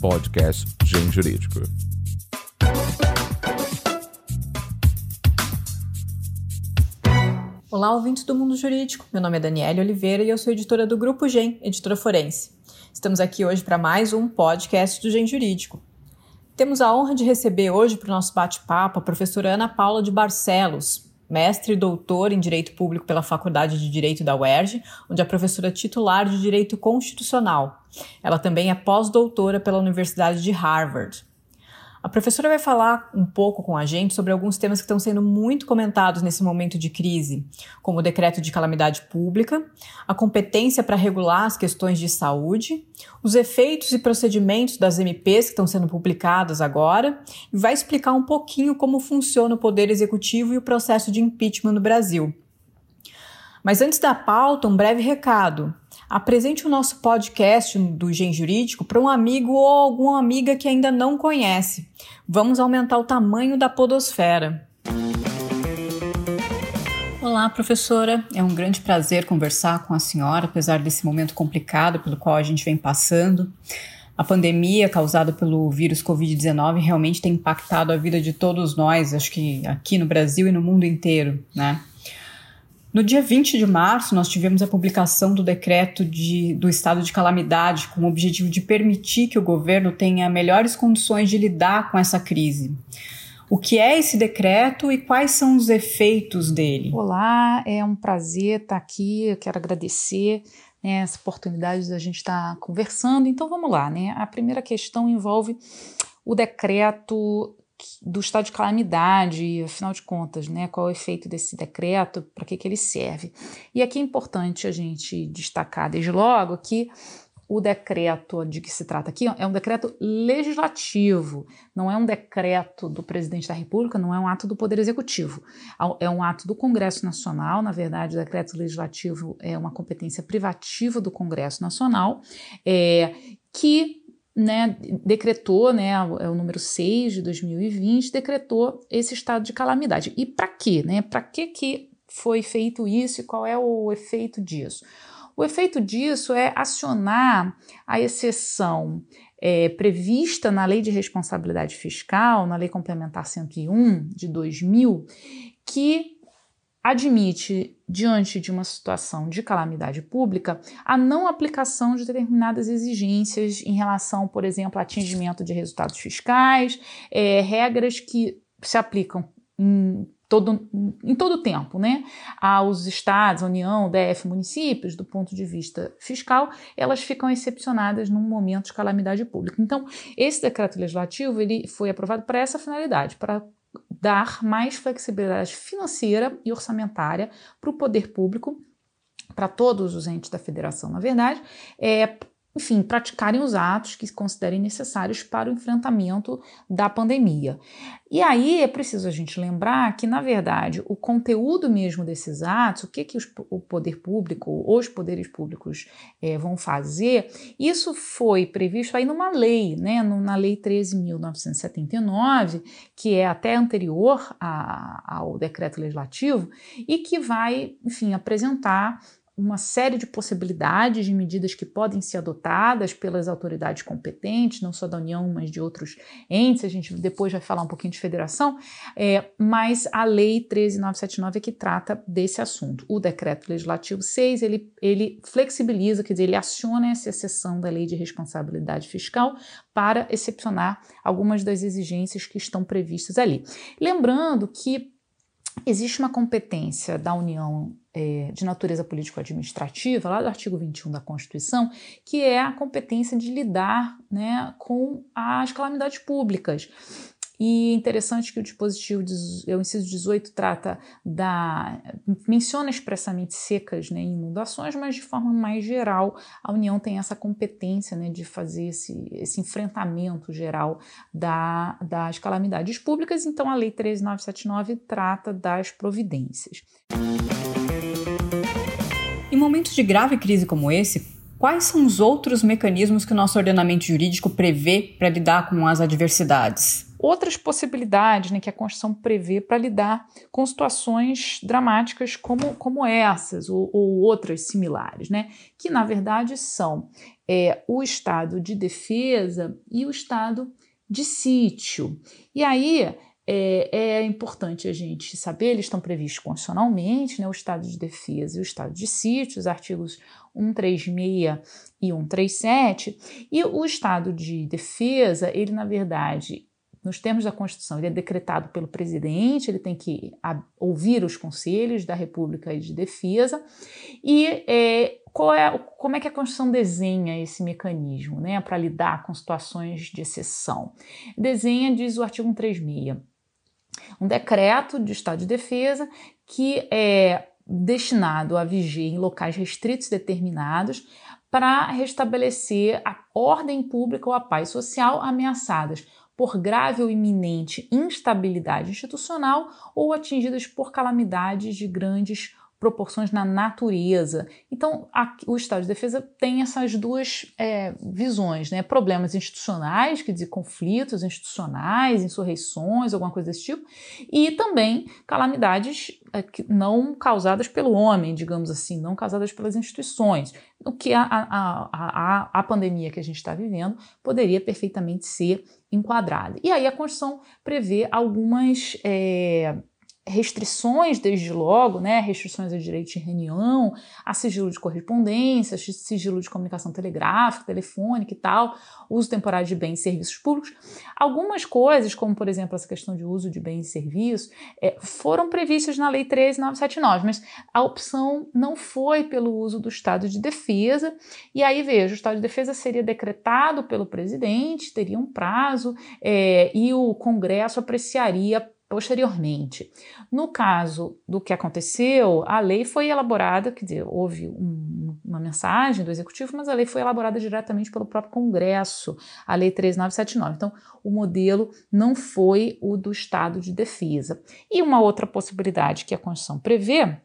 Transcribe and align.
podcast 0.00 0.66
Gen 0.82 1.12
Jurídico. 1.12 1.60
Olá, 7.70 7.92
ouvintes 7.92 8.24
do 8.24 8.34
Mundo 8.34 8.56
Jurídico. 8.56 9.04
Meu 9.12 9.20
nome 9.20 9.36
é 9.36 9.40
Daniela 9.40 9.80
Oliveira 9.80 10.22
e 10.22 10.30
eu 10.30 10.38
sou 10.38 10.54
editora 10.54 10.86
do 10.86 10.96
Grupo 10.96 11.28
Gen, 11.28 11.60
editora 11.62 11.96
forense. 11.96 12.52
Estamos 12.94 13.20
aqui 13.20 13.44
hoje 13.44 13.62
para 13.62 13.76
mais 13.76 14.14
um 14.14 14.26
podcast 14.26 15.02
do 15.02 15.10
Gen 15.10 15.26
Jurídico. 15.26 15.82
Temos 16.56 16.80
a 16.80 16.94
honra 16.94 17.14
de 17.14 17.22
receber 17.22 17.70
hoje 17.70 17.98
para 17.98 18.08
o 18.08 18.14
nosso 18.14 18.32
bate-papo 18.32 18.98
a 18.98 19.02
professora 19.02 19.52
Ana 19.52 19.68
Paula 19.68 20.02
de 20.02 20.10
Barcelos, 20.10 21.12
mestre 21.28 21.74
e 21.74 21.76
doutor 21.76 22.32
em 22.32 22.40
Direito 22.40 22.72
Público 22.72 23.04
pela 23.04 23.22
Faculdade 23.22 23.78
de 23.78 23.90
Direito 23.90 24.24
da 24.24 24.34
UERJ, 24.34 24.82
onde 25.10 25.20
é 25.20 25.24
professora 25.26 25.70
titular 25.70 26.26
de 26.26 26.40
Direito 26.40 26.78
Constitucional. 26.78 27.79
Ela 28.22 28.38
também 28.38 28.70
é 28.70 28.74
pós-doutora 28.74 29.60
pela 29.60 29.78
Universidade 29.78 30.42
de 30.42 30.50
Harvard. 30.50 31.24
A 32.02 32.08
professora 32.08 32.48
vai 32.48 32.58
falar 32.58 33.10
um 33.14 33.26
pouco 33.26 33.62
com 33.62 33.76
a 33.76 33.84
gente 33.84 34.14
sobre 34.14 34.32
alguns 34.32 34.56
temas 34.56 34.80
que 34.80 34.84
estão 34.84 34.98
sendo 34.98 35.20
muito 35.20 35.66
comentados 35.66 36.22
nesse 36.22 36.42
momento 36.42 36.78
de 36.78 36.88
crise, 36.88 37.46
como 37.82 37.98
o 37.98 38.02
decreto 38.02 38.40
de 38.40 38.50
calamidade 38.50 39.02
pública, 39.02 39.62
a 40.08 40.14
competência 40.14 40.82
para 40.82 40.96
regular 40.96 41.44
as 41.44 41.58
questões 41.58 41.98
de 41.98 42.08
saúde, 42.08 42.86
os 43.22 43.34
efeitos 43.34 43.92
e 43.92 43.98
procedimentos 43.98 44.78
das 44.78 44.98
MPs 44.98 45.46
que 45.46 45.50
estão 45.50 45.66
sendo 45.66 45.86
publicadas 45.88 46.62
agora, 46.62 47.20
e 47.52 47.58
vai 47.58 47.74
explicar 47.74 48.14
um 48.14 48.22
pouquinho 48.22 48.74
como 48.74 48.98
funciona 48.98 49.54
o 49.54 49.58
poder 49.58 49.90
executivo 49.90 50.54
e 50.54 50.56
o 50.56 50.62
processo 50.62 51.12
de 51.12 51.20
impeachment 51.20 51.72
no 51.72 51.80
Brasil. 51.80 52.34
Mas 53.62 53.82
antes 53.82 53.98
da 53.98 54.14
pauta, 54.14 54.66
um 54.66 54.76
breve 54.76 55.02
recado. 55.02 55.74
Apresente 56.10 56.66
o 56.66 56.68
nosso 56.68 56.96
podcast 56.96 57.78
do 57.78 58.12
Gen 58.12 58.32
Jurídico 58.32 58.84
para 58.84 58.98
um 58.98 59.08
amigo 59.08 59.52
ou 59.52 59.64
alguma 59.64 60.18
amiga 60.18 60.56
que 60.56 60.66
ainda 60.66 60.90
não 60.90 61.16
conhece. 61.16 61.88
Vamos 62.28 62.58
aumentar 62.58 62.98
o 62.98 63.04
tamanho 63.04 63.56
da 63.56 63.68
podosfera. 63.68 64.66
Olá, 67.22 67.48
professora. 67.48 68.24
É 68.34 68.42
um 68.42 68.52
grande 68.52 68.80
prazer 68.80 69.24
conversar 69.24 69.84
com 69.84 69.94
a 69.94 70.00
senhora, 70.00 70.46
apesar 70.46 70.80
desse 70.80 71.06
momento 71.06 71.32
complicado 71.32 72.00
pelo 72.00 72.16
qual 72.16 72.34
a 72.34 72.42
gente 72.42 72.64
vem 72.64 72.76
passando. 72.76 73.52
A 74.18 74.24
pandemia 74.24 74.88
causada 74.88 75.32
pelo 75.32 75.70
vírus 75.70 76.02
Covid-19 76.02 76.80
realmente 76.80 77.22
tem 77.22 77.34
impactado 77.34 77.92
a 77.92 77.96
vida 77.96 78.20
de 78.20 78.32
todos 78.32 78.76
nós, 78.76 79.14
acho 79.14 79.30
que 79.30 79.64
aqui 79.64 79.96
no 79.96 80.06
Brasil 80.06 80.48
e 80.48 80.52
no 80.52 80.60
mundo 80.60 80.84
inteiro, 80.84 81.44
né? 81.54 81.80
No 82.92 83.04
dia 83.04 83.22
20 83.22 83.56
de 83.56 83.66
março, 83.66 84.16
nós 84.16 84.28
tivemos 84.28 84.62
a 84.62 84.66
publicação 84.66 85.32
do 85.32 85.44
decreto 85.44 86.04
de, 86.04 86.54
do 86.54 86.68
estado 86.68 87.02
de 87.02 87.12
calamidade, 87.12 87.86
com 87.88 88.00
o 88.00 88.08
objetivo 88.08 88.50
de 88.50 88.60
permitir 88.60 89.28
que 89.28 89.38
o 89.38 89.42
governo 89.42 89.92
tenha 89.92 90.28
melhores 90.28 90.74
condições 90.74 91.30
de 91.30 91.38
lidar 91.38 91.92
com 91.92 91.98
essa 91.98 92.18
crise. 92.18 92.76
O 93.48 93.58
que 93.58 93.78
é 93.78 93.96
esse 93.96 94.16
decreto 94.16 94.90
e 94.90 94.98
quais 94.98 95.30
são 95.32 95.56
os 95.56 95.68
efeitos 95.68 96.50
dele? 96.50 96.90
Olá, 96.92 97.62
é 97.64 97.84
um 97.84 97.94
prazer 97.94 98.62
estar 98.62 98.76
aqui. 98.76 99.26
Eu 99.26 99.36
quero 99.36 99.58
agradecer 99.58 100.42
né, 100.82 101.02
essa 101.02 101.18
oportunidade 101.18 101.86
de 101.86 101.94
a 101.94 101.98
gente 101.98 102.16
estar 102.16 102.56
conversando. 102.56 103.28
Então 103.28 103.48
vamos 103.48 103.70
lá, 103.70 103.88
né? 103.88 104.14
A 104.16 104.26
primeira 104.26 104.62
questão 104.62 105.08
envolve 105.08 105.56
o 106.24 106.34
decreto 106.34 107.54
do 108.02 108.20
estado 108.20 108.46
de 108.46 108.52
calamidade, 108.52 109.62
afinal 109.62 109.92
de 109.92 110.02
contas, 110.02 110.48
né, 110.48 110.68
qual 110.68 110.88
é 110.88 110.90
o 110.90 110.92
efeito 110.92 111.28
desse 111.28 111.56
decreto, 111.56 112.22
para 112.34 112.44
que, 112.44 112.56
que 112.56 112.66
ele 112.66 112.76
serve. 112.76 113.32
E 113.74 113.82
aqui 113.82 113.98
é 113.98 114.02
importante 114.02 114.66
a 114.66 114.72
gente 114.72 115.26
destacar 115.26 115.90
desde 115.90 116.10
logo 116.10 116.56
que 116.58 116.88
o 117.50 117.60
decreto 117.60 118.44
de 118.44 118.60
que 118.60 118.70
se 118.70 118.84
trata 118.84 119.10
aqui 119.10 119.26
é 119.36 119.44
um 119.44 119.50
decreto 119.50 119.92
legislativo, 120.00 121.48
não 121.74 121.90
é 121.90 121.96
um 121.96 122.06
decreto 122.06 122.88
do 122.88 123.02
presidente 123.02 123.48
da 123.48 123.54
República, 123.54 123.98
não 123.98 124.14
é 124.14 124.20
um 124.20 124.28
ato 124.28 124.46
do 124.46 124.54
Poder 124.54 124.78
Executivo. 124.78 125.42
É 125.98 126.08
um 126.08 126.22
ato 126.22 126.46
do 126.46 126.54
Congresso 126.54 127.04
Nacional, 127.04 127.60
na 127.60 127.72
verdade, 127.72 128.16
o 128.16 128.20
decreto 128.20 128.56
legislativo 128.56 129.36
é 129.40 129.58
uma 129.58 129.72
competência 129.72 130.22
privativa 130.22 131.00
do 131.00 131.10
Congresso 131.10 131.60
Nacional, 131.60 132.20
é, 132.64 133.12
que 133.52 133.99
né, 134.40 134.76
decretou, 135.04 135.72
né, 135.72 135.90
é 135.90 136.28
o 136.28 136.34
número 136.34 136.58
6 136.58 137.14
de 137.14 137.22
2020, 137.22 138.12
decretou 138.12 138.80
esse 138.90 139.14
estado 139.14 139.44
de 139.44 139.52
calamidade. 139.52 140.12
E 140.16 140.26
para 140.26 140.48
quê? 140.48 140.82
Né? 140.84 141.02
Para 141.02 141.22
que, 141.22 141.48
que 141.48 141.90
foi 142.08 142.42
feito 142.42 142.88
isso 142.88 143.20
e 143.20 143.24
qual 143.24 143.46
é 143.46 143.56
o 143.56 143.92
efeito 143.92 144.40
disso? 144.40 144.84
O 145.36 145.44
efeito 145.44 145.80
disso 145.80 146.32
é 146.32 146.52
acionar 146.54 147.56
a 147.86 148.00
exceção 148.00 149.02
é, 149.40 149.68
prevista 149.70 150.50
na 150.50 150.66
Lei 150.66 150.82
de 150.82 150.90
Responsabilidade 150.90 151.76
Fiscal, 151.76 152.46
na 152.46 152.56
Lei 152.56 152.68
Complementar 152.68 153.26
101 153.26 154.08
de 154.08 154.28
2000, 154.28 155.06
que 155.64 156.18
admite, 156.82 157.76
diante 157.88 158.40
de 158.40 158.50
uma 158.50 158.64
situação 158.64 159.28
de 159.28 159.42
calamidade 159.42 160.00
pública, 160.00 160.60
a 160.84 160.96
não 160.96 161.26
aplicação 161.26 161.94
de 161.94 162.06
determinadas 162.06 162.68
exigências 162.68 163.62
em 163.62 163.72
relação, 163.72 164.26
por 164.26 164.44
exemplo, 164.44 164.80
atingimento 164.80 165.44
de 165.44 165.52
resultados 165.52 165.98
fiscais, 165.98 166.80
é, 167.10 167.40
regras 167.40 168.00
que 168.00 168.40
se 168.62 168.78
aplicam 168.78 169.28
em 169.58 170.06
todo, 170.30 170.70
em 171.04 171.14
todo 171.14 171.42
tempo, 171.42 171.78
né? 171.78 172.04
Aos 172.40 172.86
estados, 172.86 173.42
União, 173.42 173.90
DF, 173.90 174.28
municípios, 174.28 174.94
do 174.94 175.04
ponto 175.04 175.34
de 175.34 175.44
vista 175.44 175.92
fiscal, 175.98 176.50
elas 176.76 177.02
ficam 177.02 177.28
excepcionadas 177.28 178.08
num 178.08 178.22
momento 178.22 178.66
de 178.66 178.72
calamidade 178.72 179.24
pública. 179.24 179.60
Então, 179.60 179.84
esse 180.16 180.40
decreto 180.40 180.78
legislativo 180.78 181.40
ele 181.40 181.66
foi 181.66 181.90
aprovado 181.90 182.22
para 182.22 182.38
essa 182.38 182.58
finalidade, 182.58 183.16
para 183.16 183.42
dar 184.00 184.42
mais 184.42 184.76
flexibilidade 184.76 185.54
financeira 185.54 186.38
e 186.44 186.50
orçamentária 186.50 187.30
para 187.60 187.70
o 187.70 187.74
poder 187.74 188.12
público, 188.12 188.60
para 189.34 189.48
todos 189.48 189.94
os 189.94 190.06
entes 190.06 190.30
da 190.30 190.38
federação, 190.38 190.90
na 190.90 190.98
verdade, 190.98 191.40
é, 191.78 192.18
enfim, 192.54 192.82
praticarem 192.82 193.40
os 193.40 193.54
atos 193.54 193.94
que 193.94 194.12
considerem 194.12 194.60
necessários 194.60 195.22
para 195.22 195.48
o 195.48 195.52
enfrentamento 195.52 196.42
da 196.68 196.88
pandemia. 196.88 197.60
E 198.10 198.20
aí 198.20 198.60
é 198.60 198.66
preciso 198.66 199.06
a 199.06 199.10
gente 199.10 199.38
lembrar 199.38 199.96
que, 199.96 200.04
na 200.04 200.20
verdade, 200.20 200.82
o 200.86 200.96
conteúdo 200.96 201.70
mesmo 201.70 202.04
desses 202.04 202.42
atos, 202.42 202.82
o 202.82 202.88
que, 202.88 203.04
que 203.04 203.16
os, 203.16 203.32
o 203.48 203.60
poder 203.60 204.00
público, 204.00 204.64
os 204.66 204.88
poderes 204.88 205.28
públicos 205.28 205.88
é, 206.20 206.36
vão 206.36 206.56
fazer, 206.56 207.30
isso 207.56 207.94
foi 207.94 208.46
previsto 208.46 208.96
aí 208.96 209.04
numa 209.04 209.30
lei, 209.30 209.76
né, 209.76 210.02
na 210.02 210.34
Lei 210.34 210.56
13.979, 210.56 212.64
que 212.96 213.14
é 213.14 213.28
até 213.28 213.54
anterior 213.54 214.34
a, 214.40 215.18
ao 215.18 215.38
decreto 215.38 215.80
legislativo, 215.80 216.50
e 216.88 216.98
que 216.98 217.20
vai, 217.20 217.76
enfim, 217.84 218.12
apresentar 218.12 218.98
uma 219.36 219.56
série 219.56 219.96
de 219.96 220.06
possibilidades 220.06 221.06
de 221.06 221.14
medidas 221.14 221.54
que 221.54 221.64
podem 221.64 222.00
ser 222.00 222.18
adotadas 222.18 222.92
pelas 222.92 223.26
autoridades 223.26 223.82
competentes, 223.82 224.60
não 224.60 224.72
só 224.72 224.86
da 224.86 224.98
União, 224.98 225.32
mas 225.32 225.50
de 225.50 225.60
outros 225.60 225.96
entes. 226.28 226.64
A 226.64 226.68
gente 226.68 226.94
depois 226.94 227.32
vai 227.32 227.40
falar 227.40 227.62
um 227.62 227.66
pouquinho 227.66 227.92
de 227.92 227.98
federação, 227.98 228.58
é, 228.94 229.30
mas 229.38 229.88
a 229.92 230.04
Lei 230.04 230.40
13979 230.40 231.38
é 231.38 231.40
que 231.40 231.52
trata 231.52 232.02
desse 232.06 232.40
assunto. 232.40 232.84
O 232.88 233.00
Decreto 233.00 233.48
Legislativo 233.48 234.02
6 234.02 234.42
ele, 234.42 234.72
ele 234.82 235.20
flexibiliza, 235.24 236.04
quer 236.04 236.12
dizer, 236.12 236.24
ele 236.24 236.36
aciona 236.36 236.90
essa 236.90 237.08
exceção 237.08 237.60
da 237.60 237.70
Lei 237.70 237.86
de 237.86 237.96
Responsabilidade 237.96 238.88
Fiscal 238.88 239.34
para 239.72 240.06
excepcionar 240.10 240.80
algumas 241.02 241.42
das 241.42 241.62
exigências 241.62 242.26
que 242.26 242.36
estão 242.36 242.62
previstas 242.62 243.16
ali. 243.16 243.42
Lembrando 243.80 244.46
que 244.46 244.92
existe 245.66 245.98
uma 245.98 246.10
competência 246.10 246.98
da 246.98 247.14
União 247.14 247.74
é, 247.94 248.30
de 248.32 248.44
natureza 248.44 248.84
político-administrativa, 248.84 250.08
lá 250.08 250.22
do 250.22 250.28
artigo 250.28 250.56
21 250.56 250.90
da 250.90 251.00
Constituição, 251.00 251.70
que 252.04 252.22
é 252.22 252.40
a 252.40 252.52
competência 252.52 253.16
de 253.16 253.32
lidar 253.32 253.98
né, 254.10 254.54
com 254.58 255.04
as 255.14 255.52
calamidades 255.52 255.98
públicas. 255.98 256.68
E 257.40 257.72
é 257.72 257.74
interessante 257.74 258.34
que 258.34 258.38
o 258.38 258.42
dispositivo, 258.42 259.02
o 259.02 259.60
inciso 259.60 259.88
18, 259.88 260.32
trata 260.32 260.78
da. 261.02 261.80
menciona 262.28 262.68
expressamente 262.68 263.32
secas 263.32 263.90
né, 263.90 264.02
inundações, 264.02 264.76
mas 264.76 264.96
de 264.96 265.00
forma 265.00 265.32
mais 265.32 265.64
geral, 265.64 266.18
a 266.44 266.52
União 266.52 266.78
tem 266.78 266.98
essa 266.98 267.16
competência 267.16 267.96
né, 267.96 268.10
de 268.10 268.26
fazer 268.26 268.66
esse, 268.66 269.08
esse 269.10 269.40
enfrentamento 269.40 270.30
geral 270.34 270.80
da, 271.14 271.78
das 271.80 272.18
calamidades 272.18 272.76
públicas. 272.78 273.24
Então, 273.24 273.48
a 273.48 273.54
Lei 273.54 273.70
13979 273.70 274.76
trata 274.76 275.32
das 275.32 275.70
providências. 275.70 276.62
Em 276.92 277.59
momentos 279.40 279.74
de 279.74 279.82
grave 279.82 280.16
crise 280.16 280.46
como 280.46 280.70
esse, 280.70 281.16
quais 281.38 281.64
são 281.64 281.84
os 281.84 281.98
outros 281.98 282.42
mecanismos 282.42 283.04
que 283.04 283.12
o 283.12 283.16
nosso 283.16 283.38
ordenamento 283.38 283.84
jurídico 283.84 284.30
prevê 284.30 284.94
para 284.98 285.08
lidar 285.08 285.48
com 285.48 285.66
as 285.66 285.80
adversidades? 285.80 286.90
outras 287.02 287.36
possibilidades 287.36 288.30
né, 288.30 288.40
que 288.40 288.50
a 288.50 288.52
Constituição 288.52 288.92
prevê 288.92 289.40
para 289.40 289.56
lidar 289.56 290.06
com 290.30 290.44
situações 290.44 291.40
dramáticas 291.42 292.14
como, 292.14 292.54
como 292.56 292.84
essas 292.84 293.48
ou, 293.48 293.70
ou 293.72 294.00
outras 294.00 294.46
similares, 294.48 295.08
né, 295.08 295.30
que 295.58 295.70
na 295.70 295.84
verdade 295.84 296.36
são 296.36 296.90
é, 297.26 297.64
o 297.66 297.82
estado 297.82 298.40
de 298.40 298.54
defesa 298.54 299.58
e 299.70 299.86
o 299.86 299.90
estado 299.90 300.52
de 300.88 301.04
sítio. 301.04 301.98
E 302.34 302.44
aí 302.44 302.94
é, 303.26 303.68
é, 303.76 304.02
importante 304.02 304.66
a 304.66 304.72
gente 304.72 305.16
saber, 305.16 305.46
eles 305.50 305.66
estão 305.66 305.80
previstos 305.80 306.18
constitucionalmente, 306.18 307.20
né, 307.20 307.28
o 307.28 307.30
estado 307.30 307.66
de 307.68 307.78
defesa 307.78 308.38
e 308.38 308.40
o 308.40 308.42
estado 308.42 308.72
de 308.72 308.86
sítio, 308.86 309.38
os 309.38 309.46
artigos 309.46 309.98
136 310.34 311.38
e 311.80 311.92
137, 311.92 313.26
e 313.30 313.44
o 313.44 313.64
estado 313.64 314.12
de 314.12 314.46
defesa, 314.46 315.30
ele 315.34 315.52
na 315.52 315.64
verdade, 315.64 316.46
nos 316.82 316.98
termos 316.98 317.24
da 317.24 317.32
Constituição, 317.32 317.78
ele 317.78 317.88
é 317.88 317.90
decretado 317.90 318.48
pelo 318.48 318.66
presidente, 318.66 319.50
ele 319.50 319.58
tem 319.58 319.76
que 319.76 320.12
ouvir 320.58 321.04
os 321.04 321.16
conselhos 321.16 321.84
da 321.84 321.94
República 321.94 322.58
de 322.58 322.72
Defesa, 322.72 323.44
e 324.02 324.26
é, 324.26 324.94
é, 324.96 325.58
como 325.78 325.94
é 325.94 326.00
que 326.00 326.08
a 326.08 326.10
Constituição 326.10 326.50
desenha 326.50 327.22
esse 327.22 327.42
mecanismo 327.42 328.18
né, 328.18 328.40
para 328.40 328.56
lidar 328.56 329.02
com 329.02 329.12
situações 329.12 329.82
de 329.82 330.00
exceção? 330.00 330.72
Desenha, 331.18 331.74
diz 331.74 331.98
o 331.98 332.02
artigo 332.02 332.28
136, 332.28 332.96
um 334.00 334.06
decreto 334.06 334.78
de 334.78 334.92
estado 334.92 335.18
de 335.18 335.26
defesa 335.26 335.88
que 336.26 336.68
é 336.70 337.28
destinado 337.46 338.36
a 338.36 338.44
viger 338.44 338.92
em 338.92 338.98
locais 338.98 339.34
restritos 339.34 339.88
determinados 339.88 340.86
para 341.30 341.66
restabelecer 341.66 342.80
a 342.84 342.96
ordem 343.14 343.62
pública 343.62 344.08
ou 344.08 344.14
a 344.14 344.20
paz 344.20 344.48
social 344.48 345.00
ameaçadas 345.00 345.86
por 346.16 346.36
grave 346.36 346.82
ou 346.82 346.90
iminente 346.90 347.68
instabilidade 347.72 348.70
institucional 348.70 349.48
ou 349.74 349.92
atingidas 349.92 350.46
por 350.46 350.70
calamidades 350.70 351.56
de 351.56 351.66
grandes 351.66 352.36
proporções 352.60 353.10
na 353.10 353.24
natureza. 353.24 354.28
Então, 354.52 354.86
a, 354.94 355.16
o 355.26 355.34
Estado 355.34 355.62
de 355.62 355.68
Defesa 355.68 356.02
tem 356.18 356.42
essas 356.42 356.74
duas 356.74 357.32
é, 357.38 357.74
visões, 357.80 358.50
né? 358.50 358.62
Problemas 358.62 359.14
institucionais, 359.14 360.02
quer 360.02 360.12
dizer, 360.12 360.26
conflitos 360.26 361.02
institucionais, 361.02 362.04
insurreições, 362.04 362.92
alguma 362.92 363.10
coisa 363.10 363.30
desse 363.30 363.44
tipo, 363.44 363.66
e 364.12 364.32
também 364.32 364.84
calamidades 365.06 365.98
é, 366.12 366.22
não 366.48 366.94
causadas 366.94 367.48
pelo 367.48 367.72
homem, 367.72 368.14
digamos 368.14 368.50
assim, 368.50 368.78
não 368.78 368.94
causadas 368.94 369.32
pelas 369.32 369.56
instituições. 369.56 370.34
O 370.62 370.72
que 370.72 370.92
a, 370.92 371.02
a, 371.02 371.70
a, 371.72 372.30
a 372.40 372.42
pandemia 372.42 372.90
que 372.90 373.00
a 373.00 373.04
gente 373.04 373.16
está 373.16 373.34
vivendo 373.34 373.78
poderia 374.02 374.40
perfeitamente 374.40 375.06
ser 375.06 375.42
enquadrada. 375.72 376.38
E 376.42 376.52
aí 376.52 376.66
a 376.66 376.72
Constituição 376.72 377.22
prevê 377.42 377.88
algumas. 377.90 378.76
É, 378.84 379.56
restrições 380.10 380.98
desde 380.98 381.32
logo, 381.32 381.80
né, 381.80 382.00
restrições 382.00 382.52
ao 382.52 382.58
direito 382.58 382.92
de 382.92 382.98
reunião, 382.98 383.72
a 384.04 384.12
sigilo 384.12 384.50
de 384.50 384.58
correspondência, 384.58 385.56
sigilo 385.56 386.20
de 386.20 386.28
comunicação 386.28 386.72
telegráfica, 386.72 387.46
telefônica 387.46 388.12
e 388.12 388.16
tal, 388.16 388.54
uso 388.88 389.08
temporário 389.08 389.46
de 389.46 389.54
bens 389.54 389.80
e 389.80 389.82
serviços 389.82 390.16
públicos. 390.16 390.52
Algumas 390.96 391.44
coisas, 391.44 391.94
como 391.94 392.14
por 392.14 392.28
exemplo 392.28 392.54
essa 392.54 392.68
questão 392.68 392.96
de 392.96 393.04
uso 393.04 393.30
de 393.30 393.40
bens 393.40 393.68
e 393.68 393.70
serviços, 393.70 394.30
é, 394.60 394.76
foram 394.80 395.30
previstas 395.30 395.78
na 395.78 395.88
Lei 395.88 396.04
13979, 396.04 397.06
mas 397.06 397.22
a 397.52 397.62
opção 397.62 398.28
não 398.34 398.56
foi 398.56 399.04
pelo 399.04 399.34
uso 399.34 399.60
do 399.60 399.68
estado 399.68 400.08
de 400.08 400.20
defesa, 400.20 400.94
e 401.34 401.42
aí 401.42 401.62
veja, 401.62 401.92
o 401.92 401.96
estado 401.96 402.16
de 402.16 402.22
defesa 402.22 402.52
seria 402.52 402.82
decretado 402.82 403.64
pelo 403.64 403.86
presidente, 403.86 404.74
teria 404.74 404.98
um 404.98 405.06
prazo, 405.06 405.74
é, 406.02 406.50
e 406.54 406.74
o 406.74 406.94
Congresso 406.94 407.60
apreciaria 407.60 408.50
posteriormente. 408.70 409.68
No 410.12 410.28
caso 410.28 410.96
do 411.06 411.20
que 411.20 411.32
aconteceu, 411.32 412.22
a 412.24 412.38
lei 412.38 412.64
foi 412.64 412.86
elaborada, 412.88 413.50
quer 413.50 413.64
dizer, 413.64 413.84
houve 413.84 414.28
um, 414.28 414.96
uma 415.04 415.18
mensagem 415.18 415.84
do 415.84 415.90
executivo, 415.90 416.36
mas 416.36 416.48
a 416.48 416.54
lei 416.54 416.64
foi 416.64 416.80
elaborada 416.80 417.18
diretamente 417.18 417.68
pelo 417.68 417.84
próprio 417.84 418.12
Congresso, 418.12 418.96
a 419.26 419.34
lei 419.34 419.50
3979. 419.50 420.36
Então, 420.36 420.52
o 420.84 420.90
modelo 420.92 421.50
não 421.70 421.96
foi 421.96 422.58
o 422.62 422.76
do 422.76 422.92
estado 422.92 423.40
de 423.40 423.52
defesa. 423.52 424.22
E 424.48 424.62
uma 424.62 424.80
outra 424.80 425.04
possibilidade 425.04 425.84
que 425.84 425.94
a 425.94 425.98
Constituição 425.98 426.38
prevê 426.38 426.96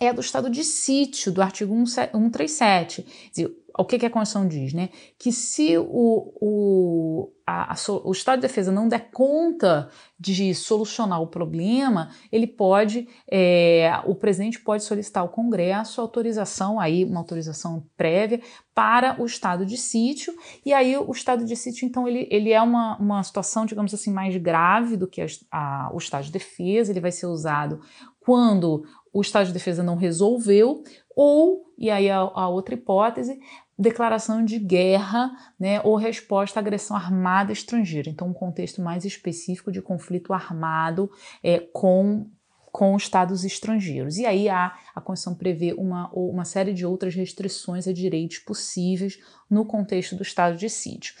é 0.00 0.12
do 0.12 0.20
estado 0.20 0.50
de 0.50 0.64
sítio, 0.64 1.32
do 1.32 1.42
artigo 1.42 1.74
137. 1.86 3.02
Quer 3.02 3.30
dizer, 3.30 3.64
o 3.76 3.84
que, 3.84 3.98
que 3.98 4.06
a 4.06 4.10
Constituição 4.10 4.46
diz, 4.46 4.72
né? 4.72 4.88
Que 5.18 5.32
se 5.32 5.76
o, 5.76 6.32
o, 6.40 7.32
a, 7.44 7.72
a, 7.72 7.76
o 8.04 8.12
Estado 8.12 8.36
de 8.36 8.42
Defesa 8.42 8.70
não 8.70 8.86
der 8.86 9.10
conta 9.10 9.90
de 10.18 10.54
solucionar 10.54 11.20
o 11.20 11.26
problema, 11.26 12.10
ele 12.30 12.46
pode, 12.46 13.08
é, 13.28 14.00
o 14.06 14.14
presidente 14.14 14.60
pode 14.60 14.84
solicitar 14.84 15.24
ao 15.24 15.28
Congresso 15.28 16.00
autorização, 16.00 16.78
aí 16.78 17.04
uma 17.04 17.18
autorização 17.18 17.84
prévia 17.96 18.40
para 18.72 19.20
o 19.20 19.26
estado 19.26 19.66
de 19.66 19.76
sítio, 19.76 20.32
e 20.64 20.72
aí 20.72 20.96
o 20.96 21.10
estado 21.10 21.44
de 21.44 21.56
sítio, 21.56 21.84
então, 21.84 22.06
ele, 22.06 22.28
ele 22.30 22.52
é 22.52 22.62
uma, 22.62 22.96
uma 22.98 23.22
situação, 23.24 23.66
digamos 23.66 23.92
assim, 23.92 24.12
mais 24.12 24.36
grave 24.36 24.96
do 24.96 25.08
que 25.08 25.20
a, 25.20 25.26
a, 25.50 25.90
o 25.92 25.98
estado 25.98 26.24
de 26.24 26.32
defesa, 26.32 26.92
ele 26.92 27.00
vai 27.00 27.12
ser 27.12 27.26
usado 27.26 27.80
quando 28.20 28.84
o 29.14 29.20
estado 29.20 29.46
de 29.46 29.52
defesa 29.52 29.82
não 29.82 29.94
resolveu, 29.94 30.82
ou, 31.14 31.72
e 31.78 31.88
aí 31.88 32.10
a, 32.10 32.18
a 32.18 32.48
outra 32.48 32.74
hipótese, 32.74 33.38
declaração 33.78 34.44
de 34.44 34.58
guerra 34.58 35.30
né, 35.58 35.80
ou 35.82 35.94
resposta 35.94 36.58
à 36.58 36.60
agressão 36.60 36.96
armada 36.96 37.52
estrangeira. 37.52 38.10
Então, 38.10 38.28
um 38.28 38.34
contexto 38.34 38.82
mais 38.82 39.04
específico 39.04 39.70
de 39.70 39.80
conflito 39.80 40.32
armado 40.32 41.08
é, 41.42 41.60
com 41.60 42.28
com 42.74 42.96
estados 42.96 43.44
estrangeiros. 43.44 44.18
E 44.18 44.26
aí 44.26 44.48
a, 44.48 44.74
a 44.96 45.00
Constituição 45.00 45.38
prevê 45.38 45.72
uma, 45.74 46.10
uma 46.12 46.44
série 46.44 46.74
de 46.74 46.84
outras 46.84 47.14
restrições 47.14 47.86
a 47.86 47.92
direitos 47.92 48.40
possíveis 48.40 49.20
no 49.48 49.64
contexto 49.64 50.16
do 50.16 50.24
estado 50.24 50.56
de 50.56 50.68
sítio. 50.68 51.14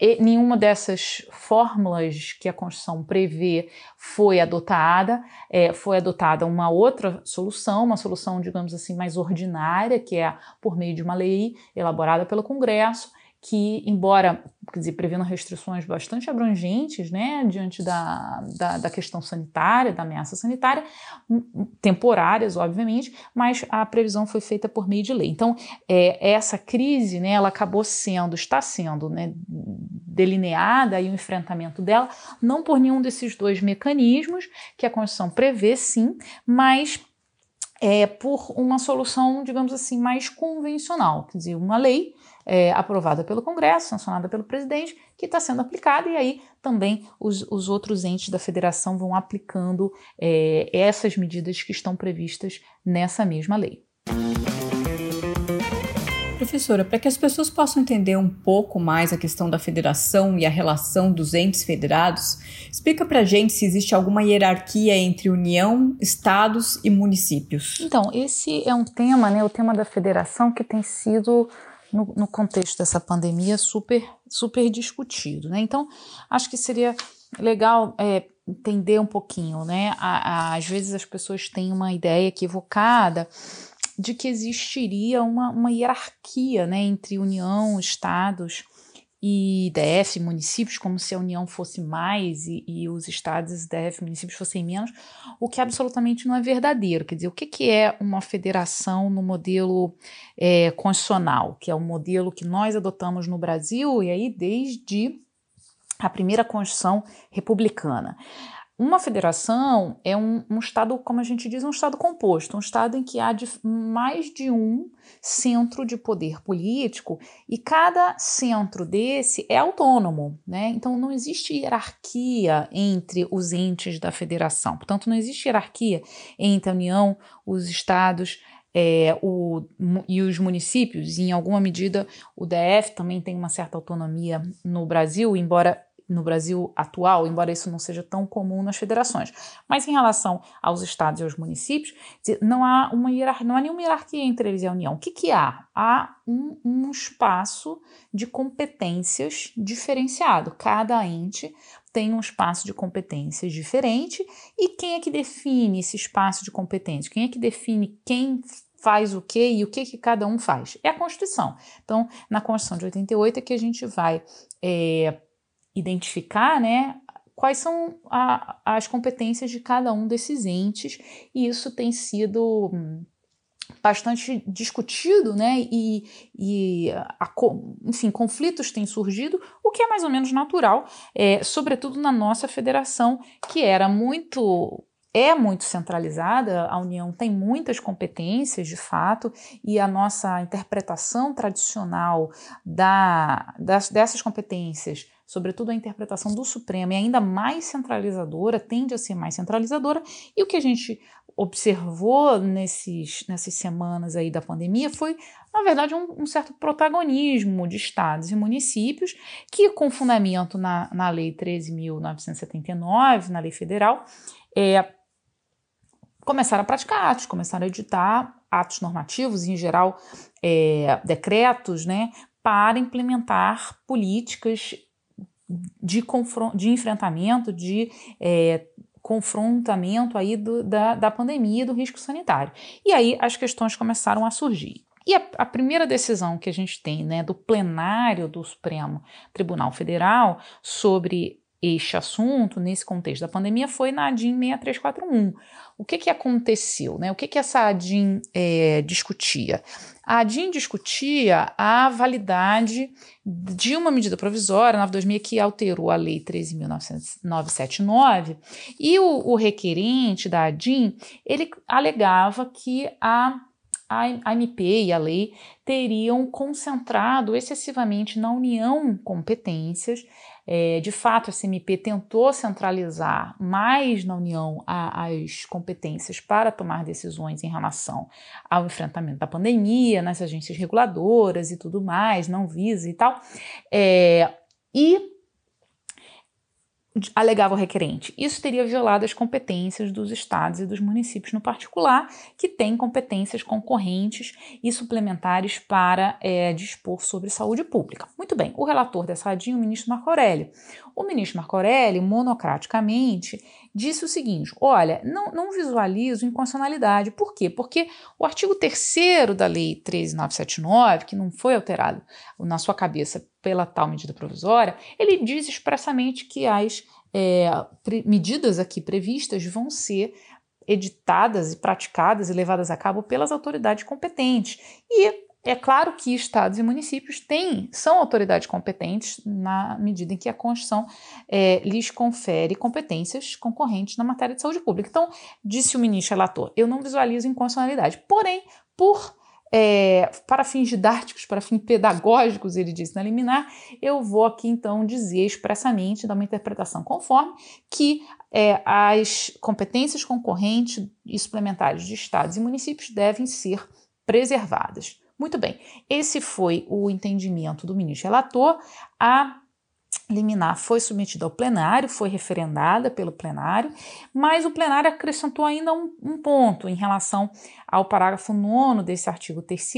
E 0.00 0.16
nenhuma 0.22 0.56
dessas 0.56 1.26
fórmulas 1.30 2.32
que 2.40 2.48
a 2.48 2.52
Constituição 2.52 3.04
prevê 3.04 3.68
foi 3.98 4.40
adotada, 4.40 5.22
é, 5.50 5.74
foi 5.74 5.98
adotada 5.98 6.46
uma 6.46 6.70
outra 6.70 7.20
solução, 7.26 7.84
uma 7.84 7.98
solução, 7.98 8.40
digamos 8.40 8.72
assim, 8.72 8.96
mais 8.96 9.18
ordinária, 9.18 10.00
que 10.00 10.16
é 10.16 10.34
por 10.62 10.78
meio 10.78 10.94
de 10.94 11.02
uma 11.02 11.14
lei 11.14 11.56
elaborada 11.76 12.24
pelo 12.24 12.42
Congresso, 12.42 13.12
que, 13.48 13.82
embora 13.86 14.42
quer 14.72 14.80
dizer, 14.80 14.92
prevendo 14.92 15.22
restrições 15.22 15.84
bastante 15.84 16.28
abrangentes 16.28 17.10
né, 17.10 17.44
diante 17.48 17.82
da, 17.82 18.44
da, 18.58 18.78
da, 18.78 18.90
questão 18.90 19.22
sanitária, 19.22 19.92
da 19.92 20.02
ameaça 20.02 20.34
sanitária, 20.34 20.84
temporárias, 21.80 22.56
obviamente, 22.56 23.16
mas 23.34 23.64
a 23.68 23.86
previsão 23.86 24.26
foi 24.26 24.40
feita 24.40 24.68
por 24.68 24.88
meio 24.88 25.02
de 25.02 25.14
lei. 25.14 25.28
Então, 25.28 25.54
é, 25.88 26.32
essa 26.32 26.58
crise, 26.58 27.20
né, 27.20 27.30
ela 27.30 27.48
acabou 27.48 27.84
sendo, 27.84 28.34
está 28.34 28.60
sendo 28.60 29.08
né, 29.08 29.32
delineada 29.46 31.00
e 31.00 31.08
o 31.08 31.14
enfrentamento 31.14 31.80
dela, 31.80 32.08
não 32.42 32.62
por 32.62 32.80
nenhum 32.80 33.00
desses 33.00 33.36
dois 33.36 33.60
mecanismos 33.60 34.48
que 34.76 34.84
a 34.84 34.90
Constituição 34.90 35.30
prevê, 35.30 35.76
sim, 35.76 36.16
mas 36.44 37.00
é, 37.80 38.06
por 38.06 38.52
uma 38.56 38.78
solução, 38.78 39.44
digamos 39.44 39.72
assim, 39.72 40.00
mais 40.00 40.28
convencional, 40.28 41.26
quer 41.26 41.38
dizer, 41.38 41.54
uma 41.54 41.76
lei 41.76 42.14
é, 42.46 42.72
aprovada 42.72 43.24
pelo 43.24 43.42
Congresso, 43.42 43.88
sancionada 43.88 44.28
pelo 44.28 44.44
presidente, 44.44 44.96
que 45.18 45.26
está 45.26 45.40
sendo 45.40 45.60
aplicada, 45.60 46.08
e 46.08 46.16
aí 46.16 46.40
também 46.62 47.06
os, 47.18 47.42
os, 47.50 47.68
outros 47.68 48.04
entes 48.04 48.28
da 48.28 48.38
federação 48.38 48.96
vão 48.96 49.14
aplicando 49.14 49.92
é, 50.18 50.70
essas 50.72 51.16
medidas 51.16 51.62
que 51.62 51.72
estão 51.72 51.96
previstas 51.96 52.60
nessa 52.84 53.24
mesma 53.24 53.56
lei. 53.56 53.84
Professora, 56.36 56.84
para 56.84 56.98
que 56.98 57.08
as 57.08 57.16
pessoas 57.16 57.48
possam 57.48 57.82
entender 57.82 58.14
um 58.16 58.28
pouco 58.28 58.78
mais 58.78 59.10
a 59.10 59.16
questão 59.16 59.48
da 59.48 59.58
federação 59.58 60.38
e 60.38 60.44
a 60.44 60.50
relação 60.50 61.10
dos 61.10 61.32
entes 61.32 61.64
federados, 61.64 62.38
explica 62.70 63.06
para 63.06 63.20
a 63.20 63.24
gente 63.24 63.54
se 63.54 63.64
existe 63.64 63.94
alguma 63.94 64.22
hierarquia 64.22 64.94
entre 64.94 65.30
União, 65.30 65.96
Estados 65.98 66.78
e 66.84 66.90
municípios. 66.90 67.80
Então, 67.80 68.10
esse 68.12 68.62
é 68.68 68.74
um 68.74 68.84
tema, 68.84 69.30
né, 69.30 69.42
o 69.42 69.48
tema 69.48 69.72
da 69.72 69.84
federação, 69.84 70.52
que 70.52 70.62
tem 70.62 70.82
sido 70.82 71.48
no, 71.92 72.12
no 72.16 72.26
contexto 72.26 72.78
dessa 72.78 73.00
pandemia 73.00 73.56
super, 73.58 74.02
super 74.28 74.68
discutido. 74.70 75.48
Né? 75.48 75.60
Então, 75.60 75.88
acho 76.30 76.50
que 76.50 76.56
seria 76.56 76.94
legal 77.38 77.94
é, 77.98 78.26
entender 78.46 79.00
um 79.00 79.06
pouquinho, 79.06 79.64
né? 79.64 79.94
Às 79.98 80.66
vezes 80.66 80.94
as 80.94 81.04
pessoas 81.04 81.48
têm 81.48 81.72
uma 81.72 81.92
ideia 81.92 82.28
equivocada 82.28 83.28
de 83.98 84.14
que 84.14 84.28
existiria 84.28 85.22
uma, 85.22 85.50
uma 85.50 85.72
hierarquia 85.72 86.66
né, 86.66 86.78
entre 86.78 87.18
União, 87.18 87.80
Estados 87.80 88.64
e 89.28 89.72
DF, 89.72 90.20
municípios, 90.20 90.78
como 90.78 91.00
se 91.00 91.12
a 91.12 91.18
União 91.18 91.48
fosse 91.48 91.80
mais 91.80 92.46
e, 92.46 92.62
e 92.64 92.88
os 92.88 93.08
estados 93.08 93.66
DF, 93.66 94.04
municípios 94.04 94.38
fossem 94.38 94.64
menos, 94.64 94.92
o 95.40 95.48
que 95.48 95.60
absolutamente 95.60 96.28
não 96.28 96.36
é 96.36 96.40
verdadeiro. 96.40 97.04
Quer 97.04 97.16
dizer, 97.16 97.26
o 97.26 97.32
que, 97.32 97.44
que 97.44 97.68
é 97.68 97.96
uma 97.98 98.20
federação 98.20 99.10
no 99.10 99.24
modelo 99.24 99.92
é, 100.38 100.70
constitucional, 100.70 101.56
que 101.60 101.72
é 101.72 101.74
o 101.74 101.80
modelo 101.80 102.30
que 102.30 102.44
nós 102.44 102.76
adotamos 102.76 103.26
no 103.26 103.36
Brasil, 103.36 104.00
e 104.00 104.12
aí 104.12 104.30
desde 104.30 105.20
a 105.98 106.08
primeira 106.08 106.44
Constituição 106.44 107.02
republicana. 107.28 108.16
Uma 108.78 108.98
federação 108.98 109.98
é 110.04 110.14
um, 110.14 110.44
um, 110.50 110.58
estado, 110.58 110.98
como 110.98 111.18
a 111.18 111.22
gente 111.22 111.48
diz, 111.48 111.64
um 111.64 111.70
estado 111.70 111.96
composto, 111.96 112.56
um 112.56 112.60
estado 112.60 112.96
em 112.96 113.02
que 113.02 113.18
há 113.18 113.32
de, 113.32 113.48
mais 113.64 114.26
de 114.26 114.50
um 114.50 114.90
centro 115.20 115.86
de 115.86 115.96
poder 115.96 116.42
político 116.42 117.18
e 117.48 117.56
cada 117.56 118.18
centro 118.18 118.84
desse 118.84 119.46
é 119.48 119.56
autônomo, 119.56 120.38
né? 120.46 120.68
Então 120.68 120.98
não 120.98 121.10
existe 121.10 121.54
hierarquia 121.54 122.68
entre 122.70 123.26
os 123.30 123.52
entes 123.52 123.98
da 123.98 124.12
federação. 124.12 124.76
Portanto, 124.76 125.08
não 125.08 125.16
existe 125.16 125.48
hierarquia 125.48 126.02
entre 126.38 126.70
a 126.70 126.74
União, 126.74 127.16
os 127.46 127.70
estados 127.70 128.40
é, 128.74 129.18
o, 129.22 129.64
e 130.06 130.20
os 130.20 130.38
municípios. 130.38 131.18
Em 131.18 131.32
alguma 131.32 131.58
medida, 131.58 132.06
o 132.36 132.44
DF 132.44 132.94
também 132.94 133.22
tem 133.22 133.34
uma 133.34 133.48
certa 133.48 133.78
autonomia 133.78 134.42
no 134.62 134.84
Brasil, 134.84 135.34
embora 135.34 135.82
no 136.08 136.22
Brasil 136.22 136.72
atual, 136.76 137.26
embora 137.26 137.50
isso 137.50 137.70
não 137.70 137.78
seja 137.78 138.02
tão 138.02 138.26
comum 138.26 138.62
nas 138.62 138.76
federações. 138.76 139.32
Mas 139.68 139.86
em 139.88 139.92
relação 139.92 140.40
aos 140.62 140.82
estados 140.82 141.20
e 141.20 141.24
aos 141.24 141.36
municípios, 141.36 141.94
não 142.40 142.64
há, 142.64 142.90
uma 142.92 143.10
hierarquia, 143.10 143.46
não 143.46 143.56
há 143.56 143.60
nenhuma 143.60 143.82
hierarquia 143.82 144.24
entre 144.24 144.48
eles 144.48 144.62
e 144.62 144.66
a 144.66 144.72
União. 144.72 144.94
O 144.94 144.98
que, 144.98 145.10
que 145.10 145.30
há? 145.30 145.66
Há 145.74 146.16
um, 146.26 146.58
um 146.64 146.90
espaço 146.90 147.80
de 148.12 148.26
competências 148.26 149.52
diferenciado. 149.56 150.52
Cada 150.52 151.04
ente 151.06 151.54
tem 151.92 152.12
um 152.12 152.20
espaço 152.20 152.66
de 152.66 152.74
competências 152.74 153.52
diferente 153.52 154.24
e 154.58 154.68
quem 154.70 154.94
é 154.94 155.00
que 155.00 155.10
define 155.10 155.80
esse 155.80 155.96
espaço 155.96 156.44
de 156.44 156.50
competência? 156.50 157.10
Quem 157.10 157.24
é 157.24 157.28
que 157.28 157.38
define 157.38 157.98
quem 158.04 158.42
faz 158.76 159.14
o 159.14 159.22
que 159.22 159.52
e 159.52 159.64
o 159.64 159.70
que, 159.70 159.84
que 159.84 159.98
cada 159.98 160.26
um 160.26 160.38
faz? 160.38 160.78
É 160.82 160.90
a 160.90 160.94
Constituição. 160.94 161.56
Então, 161.84 162.08
na 162.28 162.40
Constituição 162.40 162.78
de 162.78 162.84
88 162.84 163.38
é 163.38 163.42
que 163.42 163.54
a 163.54 163.58
gente 163.58 163.86
vai 163.86 164.22
é, 164.62 165.20
identificar, 165.76 166.60
né, 166.60 167.00
quais 167.36 167.58
são 167.58 168.00
a, 168.10 168.58
as 168.64 168.88
competências 168.88 169.50
de 169.50 169.60
cada 169.60 169.92
um 169.92 170.08
desses 170.08 170.46
entes, 170.46 170.98
e 171.34 171.46
isso 171.46 171.70
tem 171.70 171.92
sido 171.92 172.70
hum, 172.72 173.04
bastante 173.82 174.42
discutido, 174.46 175.34
né? 175.34 175.66
E, 175.70 176.04
e 176.36 176.90
a, 176.92 177.30
enfim, 177.84 178.10
conflitos 178.10 178.72
têm 178.72 178.86
surgido, 178.86 179.38
o 179.62 179.70
que 179.70 179.82
é 179.82 179.88
mais 179.88 180.02
ou 180.02 180.10
menos 180.10 180.32
natural, 180.32 180.86
é, 181.14 181.44
sobretudo 181.44 182.00
na 182.00 182.10
nossa 182.10 182.48
federação, 182.48 183.20
que 183.48 183.62
era 183.62 183.88
muito 183.88 184.82
é 185.12 185.34
muito 185.34 185.64
centralizada, 185.64 186.66
a 186.66 186.78
União 186.78 187.10
tem 187.10 187.30
muitas 187.30 187.80
competências 187.80 188.68
de 188.68 188.76
fato, 188.76 189.32
e 189.64 189.78
a 189.78 189.88
nossa 189.88 190.42
interpretação 190.42 191.32
tradicional 191.34 192.30
da, 192.62 193.54
das, 193.58 193.88
dessas 193.88 194.20
competências 194.20 195.06
sobretudo 195.26 195.70
a 195.70 195.74
interpretação 195.74 196.34
do 196.34 196.44
Supremo, 196.44 196.92
é 196.92 196.96
ainda 196.96 197.20
mais 197.20 197.64
centralizadora, 197.64 198.60
tende 198.60 198.94
a 198.94 198.98
ser 198.98 199.14
mais 199.14 199.34
centralizadora, 199.34 200.02
e 200.36 200.42
o 200.42 200.46
que 200.46 200.56
a 200.56 200.60
gente 200.60 201.00
observou 201.36 202.38
nesses, 202.38 203.26
nessas 203.28 203.52
semanas 203.54 204.16
aí 204.16 204.30
da 204.30 204.40
pandemia 204.40 204.88
foi, 204.88 205.16
na 205.52 205.62
verdade, 205.62 205.94
um, 205.94 206.22
um 206.22 206.26
certo 206.26 206.54
protagonismo 206.54 207.68
de 207.68 207.76
estados 207.76 208.30
e 208.30 208.36
municípios 208.36 209.14
que, 209.52 209.68
com 209.70 209.90
fundamento 209.90 210.56
na, 210.56 210.88
na 210.94 211.10
Lei 211.10 211.36
13.979, 211.36 213.28
na 213.28 213.40
lei 213.40 213.50
federal, 213.50 214.06
é, 214.56 214.94
começaram 216.24 216.62
a 216.62 216.66
praticar 216.66 217.10
atos, 217.10 217.26
começaram 217.26 217.64
a 217.64 217.68
editar 217.68 218.34
atos 218.50 218.80
normativos, 218.80 219.44
em 219.44 219.56
geral, 219.56 219.98
é, 220.42 221.00
decretos, 221.04 221.84
né, 221.84 222.10
para 222.42 222.78
implementar 222.78 223.78
políticas 223.86 224.74
de, 225.48 226.04
de 226.54 226.70
enfrentamento, 226.70 227.52
de 227.52 227.90
é, 228.20 228.66
confrontamento 229.00 230.18
aí 230.18 230.36
do, 230.36 230.64
da, 230.64 230.94
da 230.94 231.10
pandemia 231.10 231.62
e 231.62 231.66
do 231.66 231.72
risco 231.72 231.98
sanitário. 231.98 232.52
E 232.84 232.92
aí 232.92 233.16
as 233.20 233.36
questões 233.36 233.76
começaram 233.76 234.24
a 234.24 234.30
surgir. 234.30 234.84
E 235.06 235.14
a, 235.14 235.22
a, 235.38 235.46
primeira 235.46 235.86
decisão 235.86 236.36
que 236.36 236.50
a 236.50 236.52
gente 236.52 236.82
tem 236.82 237.04
né, 237.04 237.22
do 237.22 237.32
plenário 237.32 238.26
do 238.26 238.42
Supremo 238.42 239.00
Tribunal 239.32 239.70
Federal 239.70 240.40
sobre 240.60 241.40
este 241.62 241.96
assunto, 241.96 242.60
nesse 242.60 242.84
contexto 242.84 243.22
da 243.22 243.28
pandemia, 243.28 243.66
foi 243.66 243.90
na 243.90 244.08
ADIM 244.08 244.38
6341. 244.38 245.32
O 245.78 245.84
que, 245.84 245.98
que 245.98 246.08
aconteceu? 246.10 246.98
Né? 246.98 247.10
O 247.10 247.14
que, 247.14 247.26
que 247.28 247.38
essa 247.38 247.66
ADIM 247.66 248.20
é, 248.34 248.82
discutia? 248.82 249.62
A 250.04 250.18
ADIM 250.20 250.50
discutia 250.50 251.54
a 251.56 251.88
validade 251.88 252.90
de 253.24 253.74
uma 253.76 253.90
medida 253.90 254.14
provisória, 254.16 254.78
926, 254.78 255.28
que 255.28 255.40
alterou 255.40 255.90
a 255.90 255.96
Lei 255.96 256.22
13.979, 256.22 258.36
e 258.78 258.98
o, 258.98 259.28
o 259.28 259.34
requerente 259.34 260.28
da 260.28 260.44
ADIM, 260.44 260.94
ele 261.24 261.48
alegava 261.66 262.44
que 262.46 262.90
a 263.00 263.40
a 263.88 264.32
MP 264.32 264.84
e 264.84 264.92
a 264.92 264.98
lei 264.98 265.32
teriam 265.64 266.26
concentrado 266.26 267.36
excessivamente 267.36 268.18
na 268.18 268.32
União 268.32 268.96
competências 268.98 270.04
é, 270.46 270.80
de 270.80 270.92
fato, 270.92 271.30
a 271.30 271.32
CMP 271.32 271.76
tentou 271.76 272.32
centralizar 272.32 273.34
mais 273.40 274.04
na 274.04 274.14
União 274.14 274.62
a, 274.66 275.06
as 275.06 275.44
competências 275.44 276.20
para 276.20 276.52
tomar 276.52 276.84
decisões 276.84 277.42
em 277.42 277.48
relação 277.48 278.08
ao 278.48 278.66
enfrentamento 278.66 279.18
da 279.18 279.26
pandemia, 279.26 280.00
nas 280.02 280.22
agências 280.22 280.56
reguladoras 280.56 281.50
e 281.50 281.56
tudo 281.56 281.80
mais, 281.80 282.28
não 282.28 282.46
visa 282.46 282.88
e 282.88 282.94
tal. 282.94 283.20
É, 283.72 284.32
e 284.72 285.15
alegava 287.14 287.54
o 287.54 287.56
requerente. 287.56 288.14
Isso 288.16 288.40
teria 288.40 288.64
violado 288.64 289.04
as 289.04 289.12
competências 289.12 289.92
dos 289.92 290.10
estados 290.10 290.60
e 290.60 290.66
dos 290.66 290.80
municípios 290.80 291.32
no 291.32 291.40
particular, 291.40 292.08
que 292.36 292.48
têm 292.48 292.76
competências 292.76 293.42
concorrentes 293.42 294.34
e 294.62 294.72
suplementares 294.72 295.58
para 295.58 296.18
é, 296.22 296.52
dispor 296.52 297.02
sobre 297.02 297.30
saúde 297.30 297.64
pública. 297.64 298.08
Muito 298.16 298.34
bem, 298.34 298.52
o 298.56 298.64
relator 298.64 299.06
dessa 299.06 299.30
ADIM, 299.30 299.54
o 299.54 299.58
ministro 299.58 299.90
Marco 299.90 300.08
Aurélio. 300.08 300.50
O 300.94 301.04
ministro 301.04 301.38
Marco 301.38 301.56
Aurélio, 301.56 302.02
monocraticamente, 302.02 303.38
disse 303.74 304.04
o 304.04 304.08
seguinte: 304.08 304.52
olha, 304.60 305.02
não, 305.04 305.30
não 305.32 305.52
visualizo 305.52 306.24
inconstitucionalidade. 306.24 307.10
Por 307.10 307.34
quê? 307.34 307.50
Porque 307.50 307.88
o 308.18 308.24
artigo 308.24 308.54
3 308.54 309.36
da 309.36 309.46
Lei 309.46 309.74
13979, 309.76 311.04
que 311.04 311.14
não 311.14 311.30
foi 311.30 311.54
alterado 311.54 312.00
na 312.38 312.56
sua 312.56 312.74
cabeça 312.74 313.26
pela 313.46 313.64
tal 313.64 313.86
medida 313.86 314.12
provisória, 314.12 314.76
ele 314.98 315.24
diz 315.24 315.48
expressamente 315.48 316.24
que 316.24 316.48
as 316.48 316.82
é, 317.14 317.48
medidas 318.04 318.58
aqui 318.58 318.80
previstas 318.80 319.44
vão 319.46 319.70
ser 319.70 320.14
editadas 320.66 321.52
e 321.52 321.56
praticadas 321.58 322.28
e 322.28 322.32
levadas 322.32 322.72
a 322.72 322.76
cabo 322.76 323.04
pelas 323.04 323.30
autoridades 323.30 323.84
competentes. 323.84 324.58
E 324.90 325.26
é 325.44 325.54
claro 325.54 325.92
que 325.92 326.12
estados 326.12 326.58
e 326.58 326.62
municípios 326.64 327.20
têm, 327.20 327.68
são 327.70 328.00
autoridades 328.00 328.48
competentes 328.48 329.20
na 329.24 329.78
medida 329.78 330.12
em 330.12 330.16
que 330.16 330.28
a 330.28 330.34
Constituição 330.34 330.88
é, 331.28 331.60
lhes 331.60 331.88
confere 331.88 332.56
competências 332.56 333.36
concorrentes 333.36 333.96
na 333.96 334.02
matéria 334.02 334.34
de 334.34 334.42
saúde 334.42 334.58
pública. 334.58 334.88
Então, 334.88 335.08
disse 335.44 335.76
o 335.76 335.78
ministro 335.78 336.16
relator, 336.16 336.52
eu 336.56 336.66
não 336.66 336.82
visualizo 336.82 337.28
inconstitucionalidade. 337.28 338.02
Porém, 338.08 338.42
por 338.76 339.14
é, 339.58 340.10
para 340.26 340.44
fins 340.44 340.68
didáticos, 340.68 341.24
para 341.24 341.40
fins 341.40 341.62
pedagógicos, 341.62 342.56
ele 342.56 342.74
disse 342.74 342.94
na 342.94 343.02
liminar, 343.02 343.50
eu 343.80 344.02
vou 344.02 344.26
aqui 344.26 344.48
então 344.48 344.84
dizer 344.84 345.24
expressamente, 345.24 346.06
dar 346.06 346.12
uma 346.12 346.24
interpretação 346.24 346.84
conforme, 346.84 347.32
que 347.70 348.02
é, 348.30 348.60
as 348.66 349.32
competências 349.40 350.04
concorrentes 350.04 350.86
e 351.06 351.18
suplementares 351.18 351.86
de 351.86 351.94
estados 351.94 352.36
e 352.36 352.40
municípios 352.40 352.90
devem 352.90 353.24
ser 353.24 353.66
preservadas. 354.04 355.00
Muito 355.18 355.38
bem, 355.38 355.58
esse 355.88 356.20
foi 356.20 356.66
o 356.68 356.90
entendimento 356.90 357.66
do 357.66 357.74
ministro 357.74 358.08
relator. 358.08 358.58
A 359.00 359.40
liminar 360.08 360.56
foi 360.56 360.78
submetida 360.78 361.24
ao 361.24 361.30
plenário, 361.30 361.88
foi 361.88 362.08
referendada 362.08 362.90
pelo 362.90 363.10
plenário, 363.10 363.70
mas 364.14 364.44
o 364.44 364.50
plenário 364.50 364.88
acrescentou 364.88 365.44
ainda 365.44 365.72
um, 365.72 365.92
um 366.00 366.18
ponto 366.18 366.68
em 366.68 366.74
relação 366.74 367.28
ao 367.66 367.84
parágrafo 367.84 368.32
9 368.32 368.84
desse 368.84 369.10
artigo 369.10 369.42
3 369.42 369.74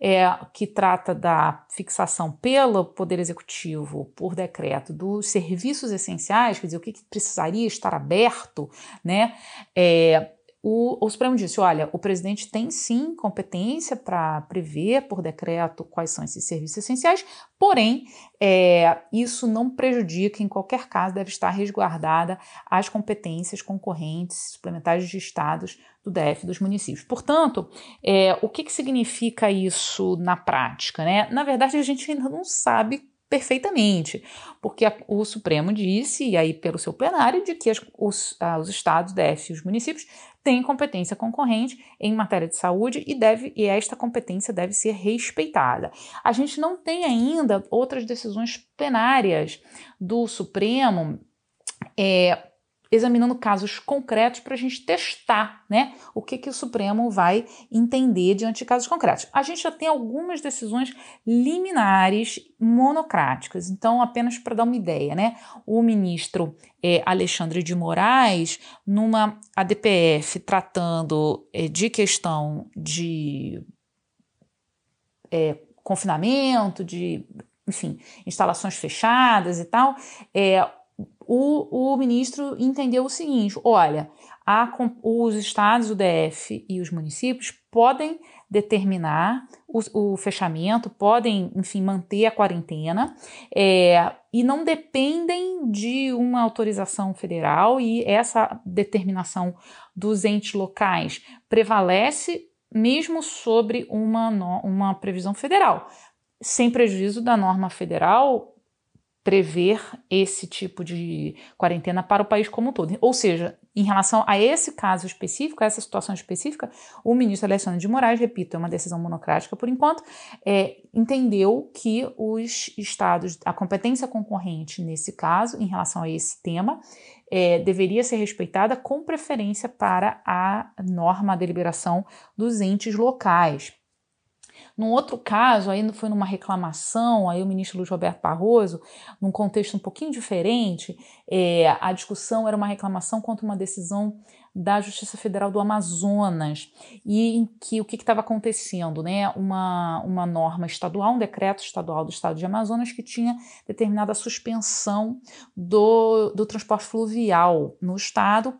é, 0.00 0.28
que 0.52 0.66
trata 0.66 1.14
da 1.14 1.64
fixação 1.70 2.32
pelo 2.32 2.84
Poder 2.84 3.20
Executivo, 3.20 4.06
por 4.16 4.34
decreto, 4.34 4.92
dos 4.92 5.28
serviços 5.28 5.92
essenciais, 5.92 6.58
quer 6.58 6.66
dizer, 6.66 6.76
o 6.76 6.80
que, 6.80 6.92
que 6.92 7.04
precisaria 7.04 7.66
estar 7.66 7.94
aberto, 7.94 8.68
né? 9.04 9.34
É, 9.76 10.32
o, 10.62 11.04
o 11.04 11.10
Supremo 11.10 11.34
disse: 11.34 11.60
olha, 11.60 11.90
o 11.92 11.98
presidente 11.98 12.48
tem 12.48 12.70
sim 12.70 13.16
competência 13.16 13.96
para 13.96 14.42
prever 14.42 15.08
por 15.08 15.20
decreto 15.20 15.82
quais 15.82 16.10
são 16.10 16.24
esses 16.24 16.46
serviços 16.46 16.76
essenciais, 16.76 17.24
porém, 17.58 18.04
é, 18.40 18.98
isso 19.12 19.48
não 19.48 19.68
prejudica, 19.68 20.40
em 20.40 20.48
qualquer 20.48 20.88
caso, 20.88 21.16
deve 21.16 21.30
estar 21.30 21.50
resguardada 21.50 22.38
as 22.70 22.88
competências 22.88 23.60
concorrentes 23.60 24.52
suplementares 24.52 25.08
de 25.08 25.18
estados 25.18 25.80
do 26.04 26.10
DF 26.10 26.46
dos 26.46 26.60
municípios. 26.60 27.04
Portanto, 27.04 27.68
é, 28.04 28.38
o 28.40 28.48
que, 28.48 28.62
que 28.62 28.72
significa 28.72 29.50
isso 29.50 30.16
na 30.16 30.36
prática? 30.36 31.04
Né? 31.04 31.28
Na 31.30 31.42
verdade, 31.42 31.76
a 31.76 31.82
gente 31.82 32.10
ainda 32.10 32.28
não 32.28 32.44
sabe 32.44 33.11
perfeitamente, 33.32 34.22
porque 34.60 34.84
a, 34.84 34.94
o 35.08 35.24
Supremo 35.24 35.72
disse, 35.72 36.28
e 36.28 36.36
aí 36.36 36.52
pelo 36.52 36.78
seu 36.78 36.92
plenário, 36.92 37.42
de 37.42 37.54
que 37.54 37.70
as, 37.70 37.80
os, 37.98 38.36
ah, 38.38 38.58
os 38.58 38.68
estados, 38.68 39.14
DF 39.14 39.50
e 39.50 39.52
os 39.54 39.64
municípios 39.64 40.06
têm 40.44 40.62
competência 40.62 41.16
concorrente 41.16 41.82
em 41.98 42.14
matéria 42.14 42.46
de 42.46 42.54
saúde 42.54 43.02
e, 43.06 43.14
deve, 43.14 43.50
e 43.56 43.64
esta 43.64 43.96
competência 43.96 44.52
deve 44.52 44.74
ser 44.74 44.90
respeitada. 44.90 45.90
A 46.22 46.30
gente 46.32 46.60
não 46.60 46.76
tem 46.76 47.06
ainda 47.06 47.64
outras 47.70 48.04
decisões 48.04 48.58
plenárias 48.76 49.62
do 49.98 50.26
Supremo 50.26 51.18
é, 51.96 52.51
examinando 52.92 53.34
casos 53.34 53.78
concretos 53.78 54.40
para 54.40 54.52
a 54.52 54.56
gente 54.56 54.84
testar 54.84 55.64
né, 55.68 55.94
o 56.14 56.20
que, 56.20 56.36
que 56.36 56.50
o 56.50 56.52
Supremo 56.52 57.10
vai 57.10 57.46
entender 57.70 58.34
diante 58.34 58.58
de 58.58 58.64
casos 58.66 58.86
concretos. 58.86 59.26
A 59.32 59.42
gente 59.42 59.62
já 59.62 59.72
tem 59.72 59.88
algumas 59.88 60.42
decisões 60.42 60.94
liminares 61.26 62.38
monocráticas, 62.60 63.70
então, 63.70 64.02
apenas 64.02 64.38
para 64.38 64.54
dar 64.54 64.64
uma 64.64 64.76
ideia, 64.76 65.14
né, 65.14 65.36
o 65.66 65.82
ministro 65.82 66.54
é, 66.82 67.02
Alexandre 67.06 67.62
de 67.62 67.74
Moraes, 67.74 68.60
numa 68.86 69.40
ADPF 69.56 70.38
tratando 70.40 71.48
é, 71.50 71.68
de 71.68 71.88
questão 71.88 72.68
de 72.76 73.64
é, 75.30 75.56
confinamento, 75.82 76.84
de 76.84 77.26
enfim, 77.66 77.98
instalações 78.26 78.74
fechadas 78.74 79.58
e 79.58 79.64
tal, 79.64 79.94
é, 80.34 80.68
o, 81.26 81.92
o 81.92 81.96
ministro 81.96 82.56
entendeu 82.58 83.04
o 83.04 83.10
seguinte: 83.10 83.58
olha, 83.64 84.10
a, 84.46 84.72
os 85.02 85.34
estados, 85.34 85.90
o 85.90 85.94
DF 85.94 86.64
e 86.68 86.80
os 86.80 86.90
municípios 86.90 87.52
podem 87.70 88.20
determinar 88.50 89.46
o, 89.66 90.12
o 90.12 90.16
fechamento, 90.16 90.90
podem, 90.90 91.50
enfim, 91.56 91.82
manter 91.82 92.26
a 92.26 92.30
quarentena 92.30 93.16
é, 93.54 94.12
e 94.32 94.44
não 94.44 94.64
dependem 94.64 95.70
de 95.70 96.12
uma 96.12 96.42
autorização 96.42 97.14
federal, 97.14 97.80
e 97.80 98.04
essa 98.04 98.60
determinação 98.66 99.54
dos 99.96 100.24
entes 100.24 100.52
locais 100.52 101.24
prevalece 101.48 102.46
mesmo 102.70 103.22
sobre 103.22 103.86
uma, 103.88 104.28
uma 104.62 104.94
previsão 104.94 105.34
federal, 105.34 105.88
sem 106.40 106.70
prejuízo 106.70 107.22
da 107.22 107.36
norma 107.36 107.70
federal 107.70 108.51
prever 109.24 109.80
esse 110.10 110.46
tipo 110.46 110.84
de 110.84 111.36
quarentena 111.56 112.02
para 112.02 112.22
o 112.22 112.26
país 112.26 112.48
como 112.48 112.70
um 112.70 112.72
todo. 112.72 112.96
Ou 113.00 113.12
seja, 113.12 113.56
em 113.74 113.84
relação 113.84 114.24
a 114.26 114.38
esse 114.38 114.72
caso 114.72 115.06
específico, 115.06 115.62
a 115.62 115.66
essa 115.66 115.80
situação 115.80 116.14
específica, 116.14 116.70
o 117.04 117.14
ministro 117.14 117.46
Alexandre 117.46 117.78
de 117.78 117.88
Moraes, 117.88 118.18
repito, 118.20 118.56
é 118.56 118.58
uma 118.58 118.68
decisão 118.68 118.98
monocrática 118.98 119.56
por 119.56 119.68
enquanto, 119.68 120.02
é, 120.44 120.76
entendeu 120.92 121.70
que 121.74 122.06
os 122.18 122.68
estados, 122.76 123.38
a 123.44 123.52
competência 123.52 124.08
concorrente 124.08 124.82
nesse 124.82 125.12
caso, 125.12 125.56
em 125.62 125.66
relação 125.66 126.02
a 126.02 126.10
esse 126.10 126.42
tema, 126.42 126.80
é, 127.30 127.60
deveria 127.60 128.04
ser 128.04 128.16
respeitada 128.16 128.76
com 128.76 129.02
preferência 129.02 129.68
para 129.68 130.20
a 130.26 130.70
norma, 130.82 131.32
a 131.32 131.36
deliberação 131.36 132.04
dos 132.36 132.60
entes 132.60 132.94
locais. 132.94 133.72
Num 134.76 134.90
outro 134.90 135.18
caso, 135.18 135.70
aí 135.70 135.86
foi 135.92 136.08
numa 136.08 136.26
reclamação, 136.26 137.28
aí 137.28 137.42
o 137.42 137.46
ministro 137.46 137.78
Luiz 137.78 137.90
Roberto 137.90 138.20
Barroso, 138.20 138.80
num 139.20 139.30
contexto 139.30 139.76
um 139.76 139.80
pouquinho 139.80 140.10
diferente, 140.10 140.96
é, 141.30 141.76
a 141.80 141.92
discussão 141.92 142.46
era 142.46 142.56
uma 142.56 142.66
reclamação 142.66 143.20
contra 143.20 143.44
uma 143.44 143.56
decisão 143.56 144.16
da 144.54 144.80
Justiça 144.80 145.16
Federal 145.16 145.50
do 145.50 145.58
Amazonas 145.58 146.70
e 147.06 147.36
em 147.36 147.46
que 147.58 147.80
o 147.80 147.84
que 147.84 147.96
estava 147.96 148.20
acontecendo, 148.20 149.02
né? 149.02 149.30
Uma, 149.30 150.02
uma 150.04 150.26
norma 150.26 150.66
estadual, 150.66 151.14
um 151.14 151.18
decreto 151.18 151.62
estadual 151.62 152.04
do 152.04 152.10
Estado 152.10 152.38
de 152.38 152.44
Amazonas 152.44 152.92
que 152.92 153.02
tinha 153.02 153.36
determinado 153.66 154.12
a 154.12 154.14
suspensão 154.14 155.18
do, 155.56 156.30
do 156.34 156.44
transporte 156.44 156.84
fluvial 156.84 157.76
no 157.80 157.96
estado, 157.96 158.54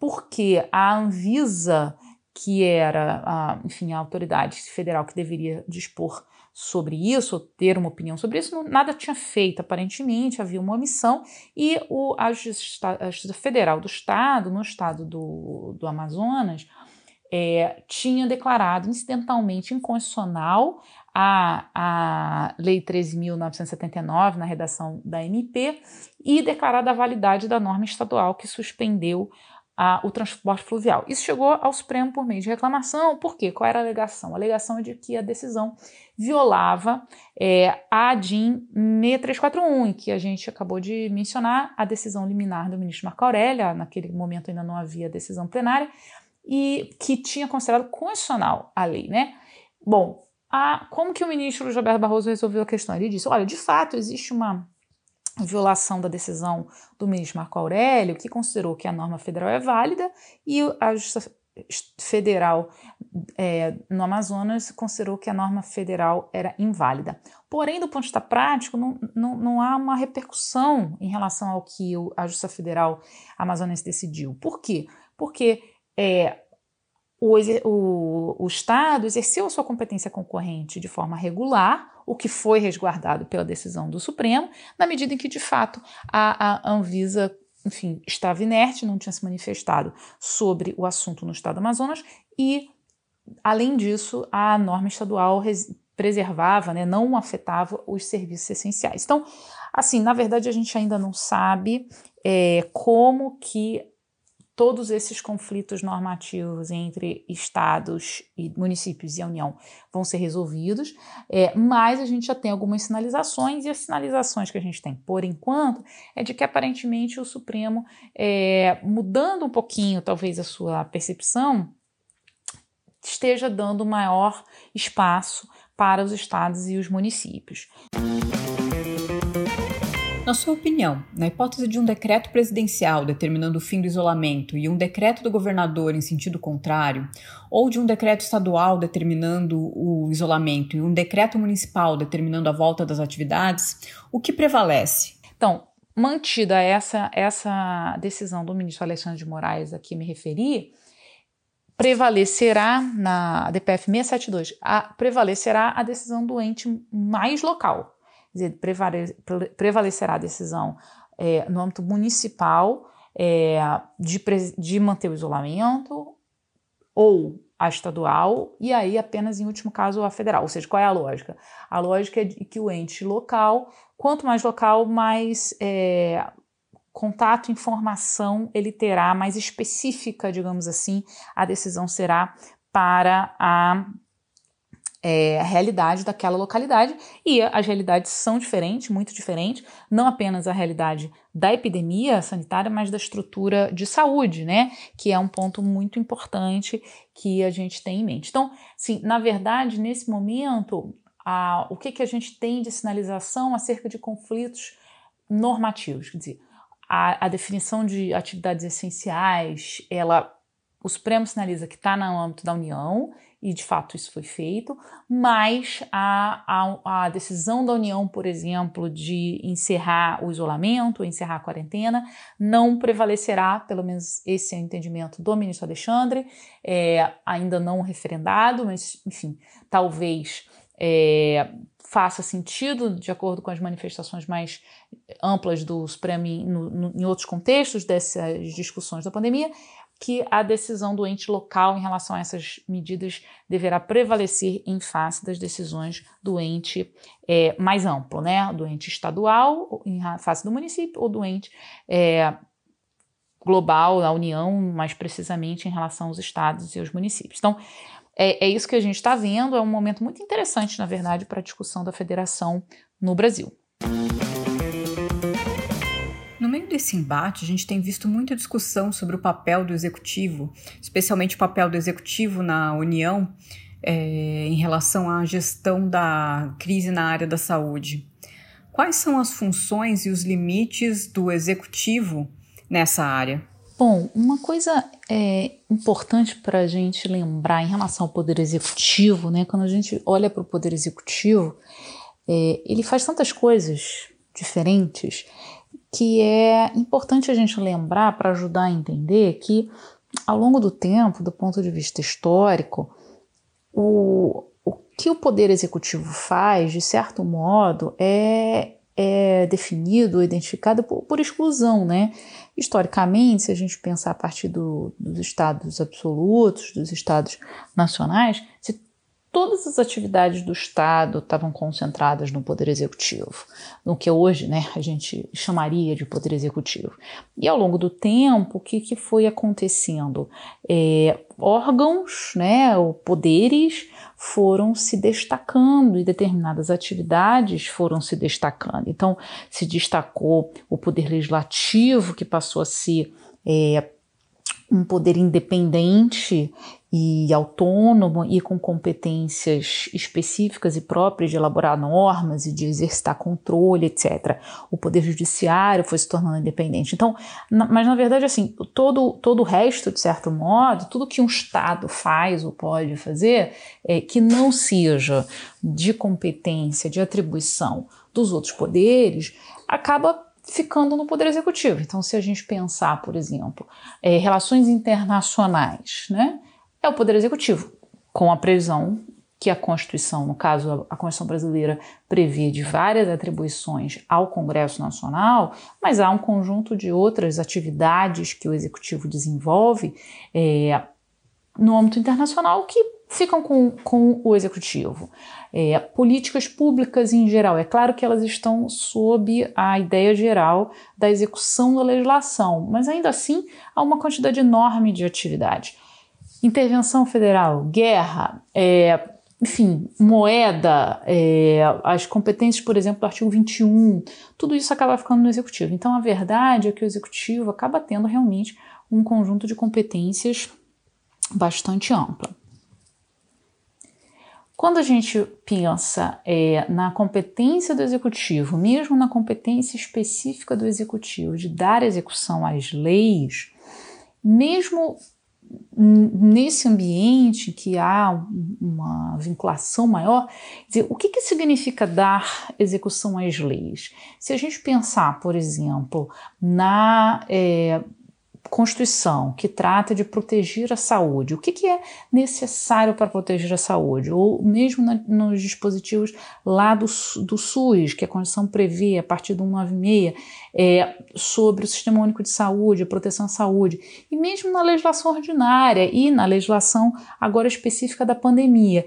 porque 0.00 0.66
a 0.72 0.96
Anvisa 0.96 1.96
que 2.34 2.62
era, 2.62 3.22
a, 3.24 3.60
enfim, 3.64 3.92
a 3.92 3.98
autoridade 3.98 4.56
federal 4.56 5.04
que 5.04 5.14
deveria 5.14 5.64
dispor 5.68 6.24
sobre 6.52 6.96
isso, 6.96 7.40
ter 7.40 7.78
uma 7.78 7.88
opinião 7.88 8.16
sobre 8.16 8.38
isso, 8.38 8.62
nada 8.64 8.92
tinha 8.92 9.14
feito, 9.14 9.60
aparentemente, 9.60 10.42
havia 10.42 10.60
uma 10.60 10.74
omissão, 10.74 11.22
e 11.56 11.80
o, 11.88 12.14
a, 12.18 12.32
Justiça, 12.32 12.98
a 13.00 13.10
Justiça 13.10 13.34
Federal 13.34 13.80
do 13.80 13.86
Estado, 13.86 14.50
no 14.50 14.60
estado 14.60 15.04
do, 15.04 15.76
do 15.78 15.86
Amazonas, 15.86 16.66
é, 17.32 17.82
tinha 17.86 18.26
declarado 18.26 18.90
incidentalmente 18.90 19.72
inconstitucional 19.72 20.82
a, 21.14 21.68
a 21.74 22.54
Lei 22.58 22.80
13.979, 22.80 24.36
na 24.36 24.44
redação 24.44 25.00
da 25.04 25.24
MP, 25.24 25.80
e 26.24 26.42
declarado 26.42 26.90
a 26.90 26.92
validade 26.92 27.48
da 27.48 27.60
norma 27.60 27.84
estadual 27.84 28.34
que 28.34 28.48
suspendeu 28.48 29.30
a, 29.82 29.98
o 30.04 30.10
transporte 30.10 30.62
fluvial. 30.62 31.06
Isso 31.08 31.22
chegou 31.22 31.48
ao 31.48 31.72
Supremo 31.72 32.12
por 32.12 32.26
meio 32.26 32.42
de 32.42 32.50
reclamação. 32.50 33.16
Por 33.16 33.38
quê? 33.38 33.50
Qual 33.50 33.66
era 33.66 33.78
a 33.78 33.82
alegação? 33.82 34.34
A 34.34 34.36
alegação 34.36 34.78
é 34.78 34.82
de 34.82 34.94
que 34.94 35.16
a 35.16 35.22
decisão 35.22 35.74
violava 36.18 37.02
é, 37.40 37.82
a 37.90 38.14
DIN 38.14 38.68
6341, 38.74 39.94
que 39.94 40.12
a 40.12 40.18
gente 40.18 40.50
acabou 40.50 40.80
de 40.80 41.08
mencionar, 41.08 41.72
a 41.78 41.86
decisão 41.86 42.28
liminar 42.28 42.70
do 42.70 42.76
ministro 42.76 43.06
Marco 43.06 43.24
Aurélio, 43.24 43.74
naquele 43.74 44.12
momento 44.12 44.50
ainda 44.50 44.62
não 44.62 44.76
havia 44.76 45.08
decisão 45.08 45.46
plenária, 45.46 45.88
e 46.44 46.94
que 47.00 47.16
tinha 47.16 47.48
considerado 47.48 47.88
constitucional 47.88 48.72
a 48.76 48.84
lei, 48.84 49.08
né? 49.08 49.34
Bom, 49.80 50.22
a, 50.50 50.88
como 50.90 51.14
que 51.14 51.24
o 51.24 51.28
ministro 51.28 51.72
Roberto 51.72 51.98
Barroso 51.98 52.28
resolveu 52.28 52.60
a 52.60 52.66
questão? 52.66 52.96
Ele 52.96 53.08
disse: 53.08 53.26
olha, 53.26 53.46
de 53.46 53.56
fato, 53.56 53.96
existe 53.96 54.34
uma 54.34 54.68
violação 55.44 56.00
da 56.00 56.08
decisão 56.08 56.66
do 56.98 57.06
ministro 57.06 57.38
Marco 57.38 57.58
Aurélio, 57.58 58.16
que 58.16 58.28
considerou 58.28 58.76
que 58.76 58.88
a 58.88 58.92
norma 58.92 59.18
federal 59.18 59.48
é 59.48 59.58
válida, 59.58 60.10
e 60.46 60.60
a 60.80 60.94
Justiça 60.94 61.30
Federal 62.00 62.70
é, 63.36 63.76
no 63.90 64.04
Amazonas 64.04 64.70
considerou 64.70 65.18
que 65.18 65.28
a 65.28 65.34
norma 65.34 65.62
federal 65.62 66.30
era 66.32 66.54
inválida. 66.58 67.20
Porém, 67.50 67.80
do 67.80 67.88
ponto 67.88 68.02
de 68.02 68.08
vista 68.08 68.20
prático, 68.20 68.76
não, 68.76 68.98
não, 69.14 69.36
não 69.36 69.60
há 69.60 69.76
uma 69.76 69.96
repercussão 69.96 70.96
em 71.00 71.10
relação 71.10 71.50
ao 71.50 71.62
que 71.62 71.92
a 72.16 72.26
Justiça 72.26 72.48
Federal 72.48 73.00
amazonense 73.36 73.84
decidiu. 73.84 74.34
Por 74.40 74.60
quê? 74.60 74.86
Porque 75.16 75.60
é, 75.98 76.38
o, 77.20 77.36
o, 77.64 78.36
o 78.44 78.46
Estado 78.46 79.06
exerceu 79.06 79.46
a 79.46 79.50
sua 79.50 79.62
competência 79.62 80.10
concorrente 80.10 80.80
de 80.80 80.88
forma 80.88 81.16
regular, 81.16 82.02
o 82.06 82.16
que 82.16 82.28
foi 82.28 82.58
resguardado 82.58 83.26
pela 83.26 83.44
decisão 83.44 83.90
do 83.90 84.00
Supremo, 84.00 84.48
na 84.78 84.86
medida 84.86 85.12
em 85.12 85.18
que, 85.18 85.28
de 85.28 85.38
fato, 85.38 85.80
a, 86.10 86.68
a 86.68 86.72
Anvisa 86.72 87.36
enfim, 87.64 88.00
estava 88.06 88.42
inerte, 88.42 88.86
não 88.86 88.98
tinha 88.98 89.12
se 89.12 89.22
manifestado 89.22 89.92
sobre 90.18 90.74
o 90.78 90.86
assunto 90.86 91.26
no 91.26 91.32
estado 91.32 91.56
do 91.56 91.58
Amazonas 91.58 92.02
e, 92.38 92.68
além 93.44 93.76
disso, 93.76 94.26
a 94.32 94.56
norma 94.56 94.88
estadual 94.88 95.42
preservava, 95.94 96.72
né, 96.72 96.86
não 96.86 97.14
afetava 97.16 97.82
os 97.86 98.06
serviços 98.06 98.48
essenciais. 98.48 99.04
Então, 99.04 99.24
assim, 99.72 100.00
na 100.00 100.14
verdade, 100.14 100.48
a 100.48 100.52
gente 100.52 100.76
ainda 100.76 100.98
não 100.98 101.12
sabe 101.12 101.86
é, 102.24 102.66
como 102.72 103.36
que 103.38 103.84
todos 104.60 104.90
esses 104.90 105.22
conflitos 105.22 105.82
normativos 105.82 106.70
entre 106.70 107.24
estados 107.26 108.22
e 108.36 108.50
municípios 108.50 109.16
e 109.16 109.22
a 109.22 109.26
União 109.26 109.56
vão 109.90 110.04
ser 110.04 110.18
resolvidos, 110.18 110.94
é, 111.30 111.56
mas 111.56 111.98
a 111.98 112.04
gente 112.04 112.26
já 112.26 112.34
tem 112.34 112.50
algumas 112.50 112.82
sinalizações, 112.82 113.64
e 113.64 113.70
as 113.70 113.78
sinalizações 113.78 114.50
que 114.50 114.58
a 114.58 114.60
gente 114.60 114.82
tem 114.82 114.94
por 114.94 115.24
enquanto 115.24 115.82
é 116.14 116.22
de 116.22 116.34
que 116.34 116.44
aparentemente 116.44 117.18
o 117.18 117.24
Supremo, 117.24 117.86
é, 118.14 118.78
mudando 118.82 119.46
um 119.46 119.50
pouquinho 119.50 120.02
talvez 120.02 120.38
a 120.38 120.44
sua 120.44 120.84
percepção, 120.84 121.72
esteja 123.02 123.48
dando 123.48 123.86
maior 123.86 124.44
espaço 124.74 125.48
para 125.74 126.04
os 126.04 126.12
estados 126.12 126.68
e 126.68 126.76
os 126.76 126.86
municípios. 126.86 127.66
Na 130.30 130.34
sua 130.34 130.54
opinião, 130.54 131.04
na 131.12 131.26
hipótese 131.26 131.66
de 131.66 131.76
um 131.76 131.84
decreto 131.84 132.30
presidencial 132.30 133.04
determinando 133.04 133.58
o 133.58 133.60
fim 133.60 133.80
do 133.80 133.88
isolamento 133.88 134.56
e 134.56 134.68
um 134.68 134.76
decreto 134.76 135.24
do 135.24 135.30
governador 135.30 135.92
em 135.92 136.00
sentido 136.00 136.38
contrário, 136.38 137.08
ou 137.50 137.68
de 137.68 137.80
um 137.80 137.84
decreto 137.84 138.20
estadual 138.20 138.78
determinando 138.78 139.58
o 139.58 140.08
isolamento 140.08 140.76
e 140.76 140.80
um 140.80 140.94
decreto 140.94 141.36
municipal 141.36 141.96
determinando 141.96 142.48
a 142.48 142.52
volta 142.52 142.86
das 142.86 143.00
atividades, 143.00 143.92
o 144.12 144.20
que 144.20 144.32
prevalece? 144.32 145.14
Então, 145.36 145.66
mantida 145.96 146.60
essa, 146.60 147.10
essa 147.12 147.96
decisão 148.00 148.44
do 148.44 148.54
ministro 148.54 148.84
Alexandre 148.84 149.18
de 149.18 149.26
Moraes 149.26 149.74
a 149.74 149.80
que 149.80 149.96
me 149.96 150.04
referi, 150.04 150.70
prevalecerá 151.76 152.80
na 152.80 153.50
DPF 153.50 153.86
672, 153.86 154.54
a, 154.62 154.94
prevalecerá 154.96 155.72
a 155.74 155.82
decisão 155.82 156.24
do 156.24 156.40
ente 156.40 156.68
mais 156.92 157.42
local 157.42 157.96
dizer, 158.32 158.58
prevalecerá 159.56 160.14
a 160.14 160.18
decisão 160.18 160.76
é, 161.18 161.48
no 161.48 161.60
âmbito 161.60 161.82
municipal 161.82 162.90
é, 163.18 163.60
de, 163.98 164.22
de 164.56 164.80
manter 164.80 165.10
o 165.10 165.14
isolamento 165.14 166.14
ou 166.94 167.40
a 167.58 167.68
estadual 167.68 168.56
e 168.58 168.72
aí 168.72 168.96
apenas 168.96 169.38
em 169.38 169.46
último 169.46 169.70
caso 169.70 170.02
a 170.02 170.10
federal. 170.10 170.42
Ou 170.42 170.48
seja, 170.48 170.66
qual 170.66 170.80
é 170.80 170.86
a 170.86 170.92
lógica? 170.92 171.36
A 171.68 171.78
lógica 171.78 172.20
é 172.20 172.24
que 172.24 172.58
o 172.58 172.70
ente 172.70 173.04
local, 173.04 173.70
quanto 173.98 174.24
mais 174.24 174.42
local, 174.42 174.86
mais 174.86 175.54
é, 175.60 176.26
contato, 176.90 177.52
informação 177.52 178.50
ele 178.54 178.72
terá, 178.72 179.14
mais 179.14 179.36
específica, 179.36 180.32
digamos 180.32 180.66
assim, 180.66 181.04
a 181.36 181.44
decisão 181.44 181.86
será 181.86 182.34
para 182.72 183.34
a 183.38 183.84
é, 185.02 185.40
a 185.40 185.42
realidade 185.42 186.04
daquela 186.04 186.36
localidade 186.36 186.94
e 187.24 187.40
as 187.40 187.66
realidades 187.66 188.10
são 188.10 188.38
diferentes, 188.38 188.90
muito 188.90 189.14
diferentes, 189.14 189.64
não 189.90 190.06
apenas 190.06 190.46
a 190.46 190.52
realidade 190.52 191.10
da 191.34 191.52
epidemia 191.52 192.20
sanitária, 192.20 192.70
mas 192.70 192.90
da 192.90 192.96
estrutura 192.96 193.70
de 193.72 193.86
saúde, 193.86 194.44
né? 194.44 194.70
Que 194.96 195.12
é 195.12 195.18
um 195.18 195.28
ponto 195.28 195.62
muito 195.62 195.98
importante 195.98 196.82
que 197.14 197.42
a 197.42 197.50
gente 197.50 197.82
tem 197.82 198.00
em 198.00 198.04
mente. 198.04 198.28
Então, 198.28 198.50
sim, 198.76 199.00
na 199.02 199.18
verdade, 199.18 199.80
nesse 199.80 200.10
momento, 200.10 200.94
a, 201.24 201.66
o 201.70 201.76
que, 201.76 201.92
que 201.92 202.02
a 202.02 202.06
gente 202.06 202.38
tem 202.38 202.60
de 202.60 202.70
sinalização 202.70 203.54
acerca 203.54 203.88
de 203.88 203.98
conflitos 203.98 204.76
normativos? 205.28 206.10
Quer 206.10 206.18
dizer, 206.18 206.40
a, 206.88 207.24
a 207.24 207.28
definição 207.28 207.86
de 207.86 208.12
atividades 208.12 208.64
essenciais, 208.64 209.80
ela 209.88 210.36
o 210.82 210.88
Supremo 210.88 211.26
sinaliza 211.26 211.66
que 211.66 211.74
está 211.74 211.96
no 211.96 212.18
âmbito 212.18 212.44
da 212.44 212.54
União 212.54 213.12
e 213.42 213.54
de 213.54 213.64
fato 213.64 213.96
isso 213.96 214.12
foi 214.12 214.22
feito, 214.22 214.76
mas 215.08 215.82
a, 215.90 216.44
a, 216.46 217.04
a, 217.04 217.08
decisão 217.08 217.64
da 217.64 217.72
União, 217.72 218.06
por 218.06 218.26
exemplo, 218.26 218.90
de 218.90 219.40
encerrar 219.42 220.22
o 220.24 220.30
isolamento, 220.30 221.04
encerrar 221.04 221.36
a 221.36 221.40
quarentena, 221.40 222.04
não 222.38 222.78
prevalecerá, 222.78 223.60
pelo 223.60 223.82
menos 223.82 224.24
esse 224.26 224.54
é 224.54 224.58
o 224.58 224.60
entendimento 224.60 225.22
do 225.22 225.34
ministro 225.36 225.66
Alexandre, 225.66 226.26
é, 226.62 227.12
ainda 227.24 227.58
não 227.58 227.80
referendado, 227.80 228.66
mas 228.66 229.00
enfim, 229.06 229.38
talvez 229.70 230.46
é, 230.78 231.50
faça 231.90 232.22
sentido, 232.22 232.94
de 232.94 233.10
acordo 233.10 233.42
com 233.42 233.50
as 233.50 233.58
manifestações 233.58 234.24
mais 234.24 234.62
amplas 235.20 235.64
do 235.64 235.88
Supremo 235.88 236.24
em 236.24 237.04
outros 237.04 237.26
contextos 237.26 237.84
dessas 237.84 238.54
discussões 238.54 239.04
da 239.04 239.10
pandemia, 239.10 239.50
que 240.00 240.24
a 240.30 240.42
decisão 240.42 240.96
do 240.96 241.06
ente 241.06 241.30
local 241.30 241.76
em 241.76 241.82
relação 241.82 242.16
a 242.16 242.20
essas 242.20 242.58
medidas 242.66 243.22
deverá 243.46 243.78
prevalecer 243.78 244.62
em 244.66 244.80
face 244.80 245.24
das 245.24 245.38
decisões 245.38 246.06
do 246.22 246.40
ente 246.40 246.90
é, 247.28 247.54
mais 247.60 247.84
amplo, 247.84 248.22
né? 248.22 248.50
Do 248.54 248.66
ente 248.66 248.88
estadual, 248.88 249.82
em 249.84 250.00
face 250.18 250.42
do 250.42 250.50
município, 250.50 251.02
ou 251.02 251.08
do 251.08 251.22
ente 251.22 251.52
é, 251.86 252.34
global, 253.44 254.00
da 254.00 254.10
União, 254.10 254.50
mais 254.50 254.94
precisamente 254.94 255.68
em 255.68 255.70
relação 255.70 256.08
aos 256.08 256.18
estados 256.18 256.74
e 256.74 256.80
aos 256.80 256.90
municípios. 256.92 257.38
Então, 257.38 257.58
é, 258.16 258.46
é 258.46 258.48
isso 258.48 258.66
que 258.66 258.76
a 258.76 258.80
gente 258.80 258.96
está 258.96 259.14
vendo, 259.14 259.54
é 259.54 259.60
um 259.60 259.66
momento 259.66 260.02
muito 260.02 260.22
interessante, 260.22 260.78
na 260.78 260.86
verdade, 260.86 261.26
para 261.26 261.40
a 261.40 261.42
discussão 261.42 261.84
da 261.84 261.92
federação 261.92 262.62
no 262.98 263.14
Brasil 263.14 263.52
meio 263.86 264.29
desse 266.70 266.96
embate, 266.96 267.44
a 267.44 267.46
gente 267.46 267.66
tem 267.66 267.80
visto 267.80 268.08
muita 268.08 268.34
discussão 268.34 268.90
sobre 268.90 269.16
o 269.16 269.18
papel 269.18 269.64
do 269.64 269.74
executivo, 269.74 270.52
especialmente 270.80 271.34
o 271.34 271.38
papel 271.38 271.68
do 271.68 271.76
executivo 271.76 272.42
na 272.42 272.72
União 272.74 273.30
é, 273.82 274.46
em 274.46 274.54
relação 274.54 275.10
à 275.10 275.24
gestão 275.24 275.88
da 275.88 276.54
crise 276.58 276.90
na 276.90 277.04
área 277.04 277.26
da 277.26 277.36
saúde. 277.36 278.06
Quais 278.72 278.96
são 278.96 279.18
as 279.18 279.32
funções 279.32 280.06
e 280.06 280.10
os 280.10 280.22
limites 280.22 281.06
do 281.06 281.30
executivo 281.30 282.28
nessa 282.68 283.04
área? 283.04 283.42
Bom, 283.78 284.10
uma 284.14 284.38
coisa 284.38 284.84
é, 285.10 285.52
importante 285.70 286.36
para 286.36 286.60
a 286.60 286.66
gente 286.66 287.08
lembrar 287.08 287.62
em 287.62 287.68
relação 287.68 288.06
ao 288.06 288.12
poder 288.12 288.38
executivo, 288.38 289.30
né? 289.30 289.44
Quando 289.46 289.62
a 289.62 289.68
gente 289.68 290.00
olha 290.04 290.28
para 290.28 290.42
o 290.42 290.44
poder 290.44 290.72
executivo, 290.72 291.56
é, 292.28 292.62
ele 292.64 292.82
faz 292.82 293.04
tantas 293.04 293.32
coisas 293.32 294.08
diferentes 294.34 295.24
que 295.92 296.20
é 296.20 296.72
importante 296.76 297.30
a 297.30 297.34
gente 297.34 297.58
lembrar 297.60 298.16
para 298.16 298.30
ajudar 298.30 298.64
a 298.64 298.70
entender 298.70 299.34
que, 299.34 299.70
ao 300.26 300.38
longo 300.38 300.60
do 300.60 300.70
tempo, 300.70 301.22
do 301.22 301.32
ponto 301.32 301.60
de 301.62 301.70
vista 301.70 302.00
histórico, 302.00 302.94
o, 303.72 304.44
o 304.64 304.72
que 304.96 305.10
o 305.10 305.16
Poder 305.16 305.50
Executivo 305.50 306.12
faz, 306.12 306.72
de 306.72 306.80
certo 306.80 307.24
modo, 307.24 307.94
é, 307.98 308.76
é 308.96 309.46
definido, 309.46 310.22
identificado 310.22 310.82
por, 310.82 311.02
por, 311.02 311.18
exclusão, 311.18 311.84
né? 311.84 312.12
Historicamente, 312.56 313.44
se 313.44 313.52
a 313.52 313.56
gente 313.56 313.78
pensar 313.78 314.12
a 314.12 314.14
partir 314.14 314.48
do, 314.48 314.92
dos 314.98 315.18
estados 315.18 315.80
absolutos, 315.80 316.72
dos 316.74 316.92
estados 316.92 317.38
nacionais, 317.76 318.42
se 318.60 318.80
todas 319.32 319.66
as 319.66 319.78
atividades 319.78 320.42
do 320.42 320.52
Estado 320.52 321.18
estavam 321.18 321.52
concentradas 321.52 322.30
no 322.30 322.42
Poder 322.42 322.68
Executivo, 322.68 323.46
no 323.84 323.96
que 323.96 324.10
hoje 324.10 324.48
né, 324.48 324.66
a 324.74 324.80
gente 324.80 325.28
chamaria 325.32 325.94
de 325.94 326.04
Poder 326.04 326.32
Executivo. 326.32 326.92
E 327.36 327.46
ao 327.46 327.56
longo 327.56 327.78
do 327.78 327.88
tempo, 327.88 328.58
o 328.58 328.60
que, 328.60 328.80
que 328.80 328.96
foi 328.96 329.26
acontecendo? 329.26 330.28
É, 330.68 331.20
órgãos, 331.38 332.32
né, 332.34 332.74
poderes, 333.04 333.88
foram 334.16 334.74
se 334.74 334.96
destacando 334.96 335.98
e 335.98 336.04
determinadas 336.04 336.70
atividades 336.70 337.66
foram 337.66 338.00
se 338.00 338.16
destacando. 338.16 338.88
Então, 338.88 339.16
se 339.48 339.64
destacou 339.64 340.52
o 340.68 340.76
Poder 340.76 341.08
Legislativo, 341.08 342.14
que 342.14 342.24
passou 342.24 342.60
a 342.62 342.66
ser. 342.66 343.14
É, 343.46 343.88
um 344.70 344.84
poder 344.84 345.16
independente 345.16 346.52
e 346.92 347.32
autônomo 347.32 348.24
e 348.24 348.40
com 348.40 348.58
competências 348.58 349.88
específicas 349.94 350.76
e 350.76 350.80
próprias 350.80 351.30
de 351.30 351.36
elaborar 351.36 351.78
normas 351.78 352.46
e 352.46 352.52
de 352.52 352.66
exercitar 352.66 353.16
controle, 353.16 353.86
etc. 353.86 354.38
O 354.70 354.76
poder 354.76 355.00
judiciário 355.02 355.84
foi 355.84 355.98
se 355.98 356.08
tornando 356.08 356.38
independente. 356.38 356.94
Então, 356.94 357.14
na, 357.48 357.66
mas 357.66 357.86
na 357.86 357.94
verdade, 357.94 358.24
assim, 358.24 358.48
todo, 358.74 359.12
todo 359.22 359.40
o 359.40 359.44
resto, 359.44 359.92
de 359.92 360.00
certo 360.00 360.32
modo, 360.32 360.86
tudo 360.86 361.06
que 361.06 361.20
um 361.20 361.26
Estado 361.26 361.86
faz 361.88 362.44
ou 362.44 362.50
pode 362.50 362.96
fazer, 362.96 363.52
é, 363.84 364.00
que 364.00 364.20
não 364.20 364.50
seja 364.50 365.24
de 365.62 365.94
competência, 365.94 366.90
de 366.90 367.00
atribuição 367.00 367.86
dos 368.12 368.32
outros 368.32 368.52
poderes, 368.52 369.36
acaba 369.68 370.18
ficando 370.42 370.96
no 370.96 371.06
Poder 371.06 371.28
Executivo. 371.28 371.80
Então, 371.80 372.02
se 372.02 372.16
a 372.16 372.20
gente 372.20 372.44
pensar, 372.44 373.00
por 373.02 373.14
exemplo, 373.14 373.64
é, 374.02 374.16
relações 374.18 374.66
internacionais, 374.66 376.06
né? 376.10 376.40
É 376.82 376.88
o 376.88 376.94
Poder 376.94 377.14
Executivo, 377.14 377.72
com 378.12 378.32
a 378.32 378.36
previsão 378.36 379.00
que 379.40 379.48
a 379.48 379.56
Constituição, 379.56 380.26
no 380.26 380.34
caso 380.34 380.86
a 380.90 380.96
Constituição 380.96 381.26
brasileira, 381.26 381.80
prevê 382.06 382.50
de 382.50 382.62
várias 382.62 383.08
atribuições 383.08 384.04
ao 384.06 384.26
Congresso 384.26 384.82
Nacional, 384.82 385.54
mas 385.80 385.98
há 385.98 386.10
um 386.10 386.18
conjunto 386.18 386.76
de 386.76 386.92
outras 386.92 387.38
atividades 387.38 388.34
que 388.34 388.46
o 388.46 388.52
Executivo 388.52 389.08
desenvolve 389.08 389.94
é, 390.34 390.82
no 391.58 391.76
âmbito 391.76 391.98
internacional 391.98 392.66
que 392.66 392.78
ficam 393.08 393.42
com, 393.42 393.70
com 393.82 394.20
o 394.22 394.36
Executivo. 394.36 395.10
É, 395.52 395.78
políticas 395.78 396.46
públicas 396.46 397.14
em 397.14 397.26
geral, 397.26 397.56
é 397.56 397.64
claro 397.64 397.94
que 397.94 398.04
elas 398.04 398.22
estão 398.22 398.68
sob 398.68 399.50
a 399.56 399.78
ideia 399.78 400.14
geral 400.14 400.70
da 400.98 401.10
execução 401.10 401.74
da 401.74 401.82
legislação, 401.82 402.60
mas 402.70 402.88
ainda 402.88 403.08
assim 403.08 403.46
há 403.74 403.82
uma 403.82 403.98
quantidade 403.98 404.38
enorme 404.38 404.92
de 404.92 405.02
atividades 405.02 405.76
intervenção 406.42 407.04
federal, 407.04 407.64
guerra, 407.64 408.42
é, 408.54 409.10
enfim, 409.40 409.88
moeda, 409.98 411.00
é, 411.06 411.62
as 411.82 412.04
competências, 412.04 412.64
por 412.64 412.76
exemplo, 412.76 413.00
do 413.00 413.06
artigo 413.06 413.30
21, 413.30 414.02
tudo 414.36 414.54
isso 414.54 414.72
acaba 414.72 414.98
ficando 414.98 415.22
no 415.22 415.28
executivo. 415.28 415.72
Então, 415.72 415.94
a 415.94 416.00
verdade 416.00 416.68
é 416.68 416.72
que 416.72 416.84
o 416.84 416.86
executivo 416.86 417.50
acaba 417.50 417.80
tendo 417.80 418.06
realmente 418.06 418.58
um 418.90 419.02
conjunto 419.02 419.46
de 419.46 419.54
competências 419.54 420.50
bastante 421.30 421.92
ampla. 421.94 422.30
Quando 424.60 424.76
a 424.76 424.82
gente 424.82 425.24
pensa 425.46 426.20
é, 426.22 426.70
na 426.70 426.90
competência 426.90 427.74
do 427.74 427.82
executivo, 427.82 428.58
mesmo 428.58 428.94
na 428.94 429.08
competência 429.08 429.74
específica 429.74 430.54
do 430.54 430.66
executivo 430.66 431.34
de 431.34 431.48
dar 431.48 431.82
execução 431.82 432.44
às 432.44 432.70
leis, 432.70 433.54
mesmo 434.22 434.98
nesse 435.76 436.68
ambiente 436.68 437.52
que 437.52 437.78
há 437.78 438.10
uma 438.60 439.16
vinculação 439.18 439.86
maior, 439.86 440.28
dizer, 440.68 440.86
o 440.88 440.94
que, 440.94 441.08
que 441.08 441.22
significa 441.22 441.86
dar 441.86 442.52
execução 442.58 443.18
às 443.18 443.38
leis? 443.38 443.94
Se 444.18 444.32
a 444.32 444.36
gente 444.36 444.60
pensar, 444.60 445.20
por 445.20 445.34
exemplo, 445.34 446.10
na 446.40 447.24
é, 447.28 447.82
Constituição 448.50 449.32
que 449.36 449.46
trata 449.46 449.94
de 449.94 450.02
proteger 450.02 450.72
a 450.72 450.76
saúde, 450.76 451.34
o 451.34 451.38
que, 451.38 451.52
que 451.52 451.66
é 451.66 451.80
necessário 452.12 452.94
para 452.94 453.06
proteger 453.06 453.52
a 453.52 453.56
saúde? 453.56 454.12
Ou 454.12 454.42
mesmo 454.42 454.84
na, 454.84 455.00
nos 455.06 455.40
dispositivos 455.40 456.12
lá 456.44 456.74
do, 456.74 456.86
do 457.24 457.38
SUS, 457.38 457.94
que 457.94 458.04
a 458.04 458.08
Constituição 458.08 458.48
prevê 458.48 458.98
a 458.98 459.02
partir 459.04 459.34
do 459.34 459.44
196, 459.44 460.14
é, 460.52 460.96
sobre 461.14 461.64
o 461.64 461.68
Sistema 461.68 462.00
Único 462.00 462.22
de 462.22 462.28
Saúde, 462.28 462.82
a 462.82 462.86
proteção 462.86 463.26
à 463.26 463.28
saúde, 463.28 463.78
e 464.10 464.16
mesmo 464.16 464.52
na 464.52 464.62
legislação 464.62 465.12
ordinária 465.12 465.88
e 465.92 466.10
na 466.10 466.24
legislação 466.24 466.92
agora 467.20 467.46
específica 467.46 468.04
da 468.04 468.14
pandemia. 468.14 468.84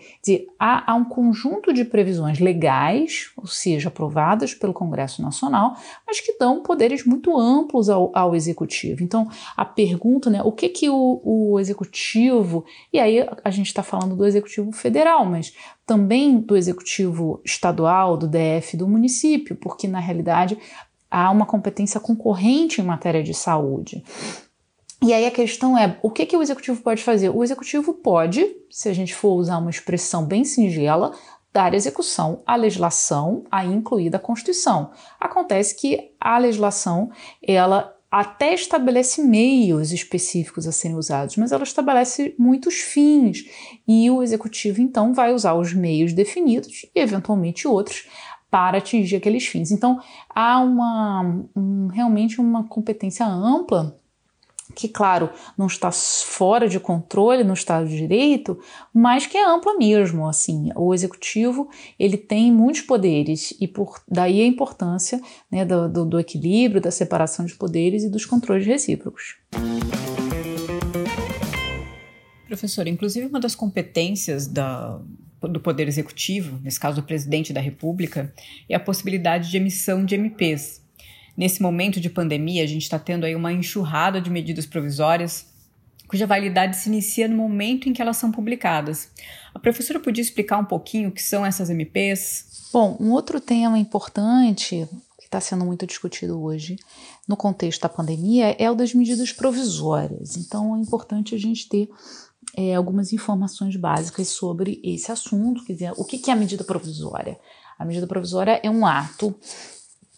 Há, 0.59 0.91
há 0.91 0.95
um 0.95 1.05
conjunto 1.05 1.71
de 1.71 1.85
previsões 1.85 2.39
legais, 2.39 3.31
ou 3.37 3.47
seja, 3.47 3.87
aprovadas 3.87 4.53
pelo 4.53 4.73
Congresso 4.73 5.21
Nacional, 5.21 5.77
mas 6.05 6.19
que 6.19 6.37
dão 6.37 6.61
poderes 6.61 7.05
muito 7.05 7.37
amplos 7.37 7.89
ao, 7.89 8.11
ao 8.13 8.35
Executivo. 8.35 9.01
Então, 9.01 9.29
a 9.55 9.65
pergunta, 9.65 10.29
né, 10.29 10.41
o 10.43 10.51
que 10.51 10.69
que 10.69 10.89
o, 10.89 11.21
o 11.23 11.59
executivo, 11.59 12.65
e 12.91 12.99
aí 12.99 13.27
a 13.43 13.49
gente 13.49 13.67
está 13.67 13.83
falando 13.83 14.15
do 14.15 14.25
executivo 14.25 14.71
federal, 14.71 15.25
mas 15.25 15.55
também 15.85 16.39
do 16.39 16.55
executivo 16.55 17.41
estadual, 17.43 18.17
do 18.17 18.27
DF, 18.27 18.77
do 18.77 18.87
município, 18.87 19.55
porque 19.55 19.87
na 19.87 19.99
realidade 19.99 20.57
há 21.09 21.29
uma 21.29 21.45
competência 21.45 21.99
concorrente 21.99 22.81
em 22.81 22.83
matéria 22.83 23.21
de 23.21 23.33
saúde. 23.33 24.03
E 25.01 25.13
aí 25.13 25.25
a 25.25 25.31
questão 25.31 25.77
é, 25.77 25.97
o 26.01 26.09
que, 26.09 26.25
que 26.25 26.37
o 26.37 26.41
executivo 26.41 26.81
pode 26.81 27.03
fazer? 27.03 27.29
O 27.29 27.43
executivo 27.43 27.93
pode, 27.93 28.47
se 28.71 28.87
a 28.87 28.93
gente 28.93 29.13
for 29.13 29.33
usar 29.33 29.57
uma 29.57 29.69
expressão 29.69 30.25
bem 30.25 30.45
singela, 30.45 31.11
dar 31.51 31.75
execução 31.75 32.41
à 32.47 32.55
legislação, 32.55 33.43
aí 33.51 33.67
incluída 33.67 34.17
a 34.17 34.19
Constituição. 34.19 34.91
Acontece 35.19 35.75
que 35.75 36.11
a 36.19 36.37
legislação, 36.39 37.11
ela 37.45 37.92
até 38.13 38.53
estabelece 38.53 39.23
meios 39.23 39.91
específicos 39.91 40.67
a 40.67 40.71
serem 40.71 40.95
usados, 40.95 41.35
mas 41.35 41.51
ela 41.51 41.63
estabelece 41.63 42.35
muitos 42.37 42.75
fins 42.75 43.43
e 43.87 44.07
o 44.11 44.21
executivo 44.21 44.79
então 44.79 45.15
vai 45.15 45.33
usar 45.33 45.55
os 45.55 45.73
meios 45.73 46.13
definidos 46.13 46.85
e 46.95 46.99
eventualmente 46.99 47.67
outros 47.67 48.07
para 48.51 48.77
atingir 48.77 49.15
aqueles 49.15 49.47
fins. 49.47 49.71
Então 49.71 49.99
há 50.29 50.59
uma 50.59 51.43
um, 51.55 51.87
realmente 51.87 52.39
uma 52.39 52.67
competência 52.67 53.25
ampla 53.25 53.99
que, 54.75 54.87
claro, 54.87 55.29
não 55.57 55.67
está 55.67 55.91
fora 55.91 56.67
de 56.67 56.79
controle 56.79 57.43
no 57.43 57.53
Estado 57.53 57.87
de 57.87 57.97
Direito, 57.97 58.59
mas 58.93 59.25
que 59.25 59.37
é 59.37 59.45
ampla 59.45 59.77
mesmo. 59.77 60.27
Assim, 60.27 60.69
o 60.75 60.93
executivo 60.93 61.69
ele 61.99 62.17
tem 62.17 62.51
muitos 62.51 62.81
poderes 62.81 63.55
e 63.59 63.67
por 63.67 64.01
daí 64.07 64.41
a 64.41 64.45
importância 64.45 65.21
né, 65.51 65.65
do, 65.65 65.87
do, 65.87 66.05
do 66.05 66.19
equilíbrio, 66.19 66.81
da 66.81 66.91
separação 66.91 67.45
de 67.45 67.55
poderes 67.55 68.03
e 68.03 68.09
dos 68.09 68.25
controles 68.25 68.65
recíprocos. 68.65 69.37
Professor, 72.47 72.87
inclusive 72.87 73.25
uma 73.25 73.39
das 73.39 73.55
competências 73.55 74.45
da, 74.45 75.01
do 75.41 75.59
Poder 75.59 75.87
Executivo, 75.87 76.59
nesse 76.61 76.79
caso 76.79 77.01
do 77.01 77.07
Presidente 77.07 77.51
da 77.51 77.61
República, 77.61 78.31
é 78.69 78.75
a 78.75 78.79
possibilidade 78.79 79.49
de 79.49 79.57
emissão 79.57 80.05
de 80.05 80.15
MPs, 80.15 80.82
Nesse 81.35 81.61
momento 81.61 81.99
de 81.99 82.09
pandemia, 82.09 82.63
a 82.63 82.67
gente 82.67 82.83
está 82.83 82.99
tendo 82.99 83.25
aí 83.25 83.35
uma 83.35 83.51
enxurrada 83.51 84.21
de 84.21 84.29
medidas 84.29 84.65
provisórias 84.65 85.51
cuja 86.07 86.27
validade 86.27 86.77
se 86.77 86.89
inicia 86.89 87.27
no 87.27 87.35
momento 87.35 87.89
em 87.89 87.93
que 87.93 87.99
elas 87.99 88.17
são 88.17 88.31
publicadas. 88.31 89.09
A 89.51 89.57
professora 89.57 89.99
podia 89.99 90.21
explicar 90.21 90.59
um 90.59 90.65
pouquinho 90.65 91.09
o 91.09 91.11
que 91.11 91.23
são 91.23 91.43
essas 91.43 91.71
MPs? 91.71 92.69
Bom, 92.71 92.95
um 92.99 93.11
outro 93.11 93.41
tema 93.41 93.79
importante 93.79 94.87
que 95.17 95.25
está 95.25 95.41
sendo 95.41 95.65
muito 95.65 95.87
discutido 95.87 96.39
hoje 96.39 96.75
no 97.27 97.35
contexto 97.35 97.81
da 97.81 97.89
pandemia 97.89 98.55
é 98.59 98.69
o 98.69 98.75
das 98.75 98.93
medidas 98.93 99.31
provisórias. 99.31 100.37
Então 100.37 100.75
é 100.75 100.79
importante 100.79 101.33
a 101.33 101.37
gente 101.39 101.67
ter 101.67 101.89
é, 102.55 102.75
algumas 102.75 103.11
informações 103.11 103.75
básicas 103.75 104.27
sobre 104.27 104.79
esse 104.83 105.11
assunto, 105.11 105.65
quer 105.65 105.73
dizer, 105.73 105.93
o 105.97 106.05
que, 106.05 106.29
é 106.29 106.33
a 106.33 106.35
medida 106.35 106.63
provisória? 106.63 107.39
A 107.79 107.85
medida 107.85 108.05
provisória 108.05 108.59
é 108.61 108.69
um 108.69 108.85
ato 108.85 109.35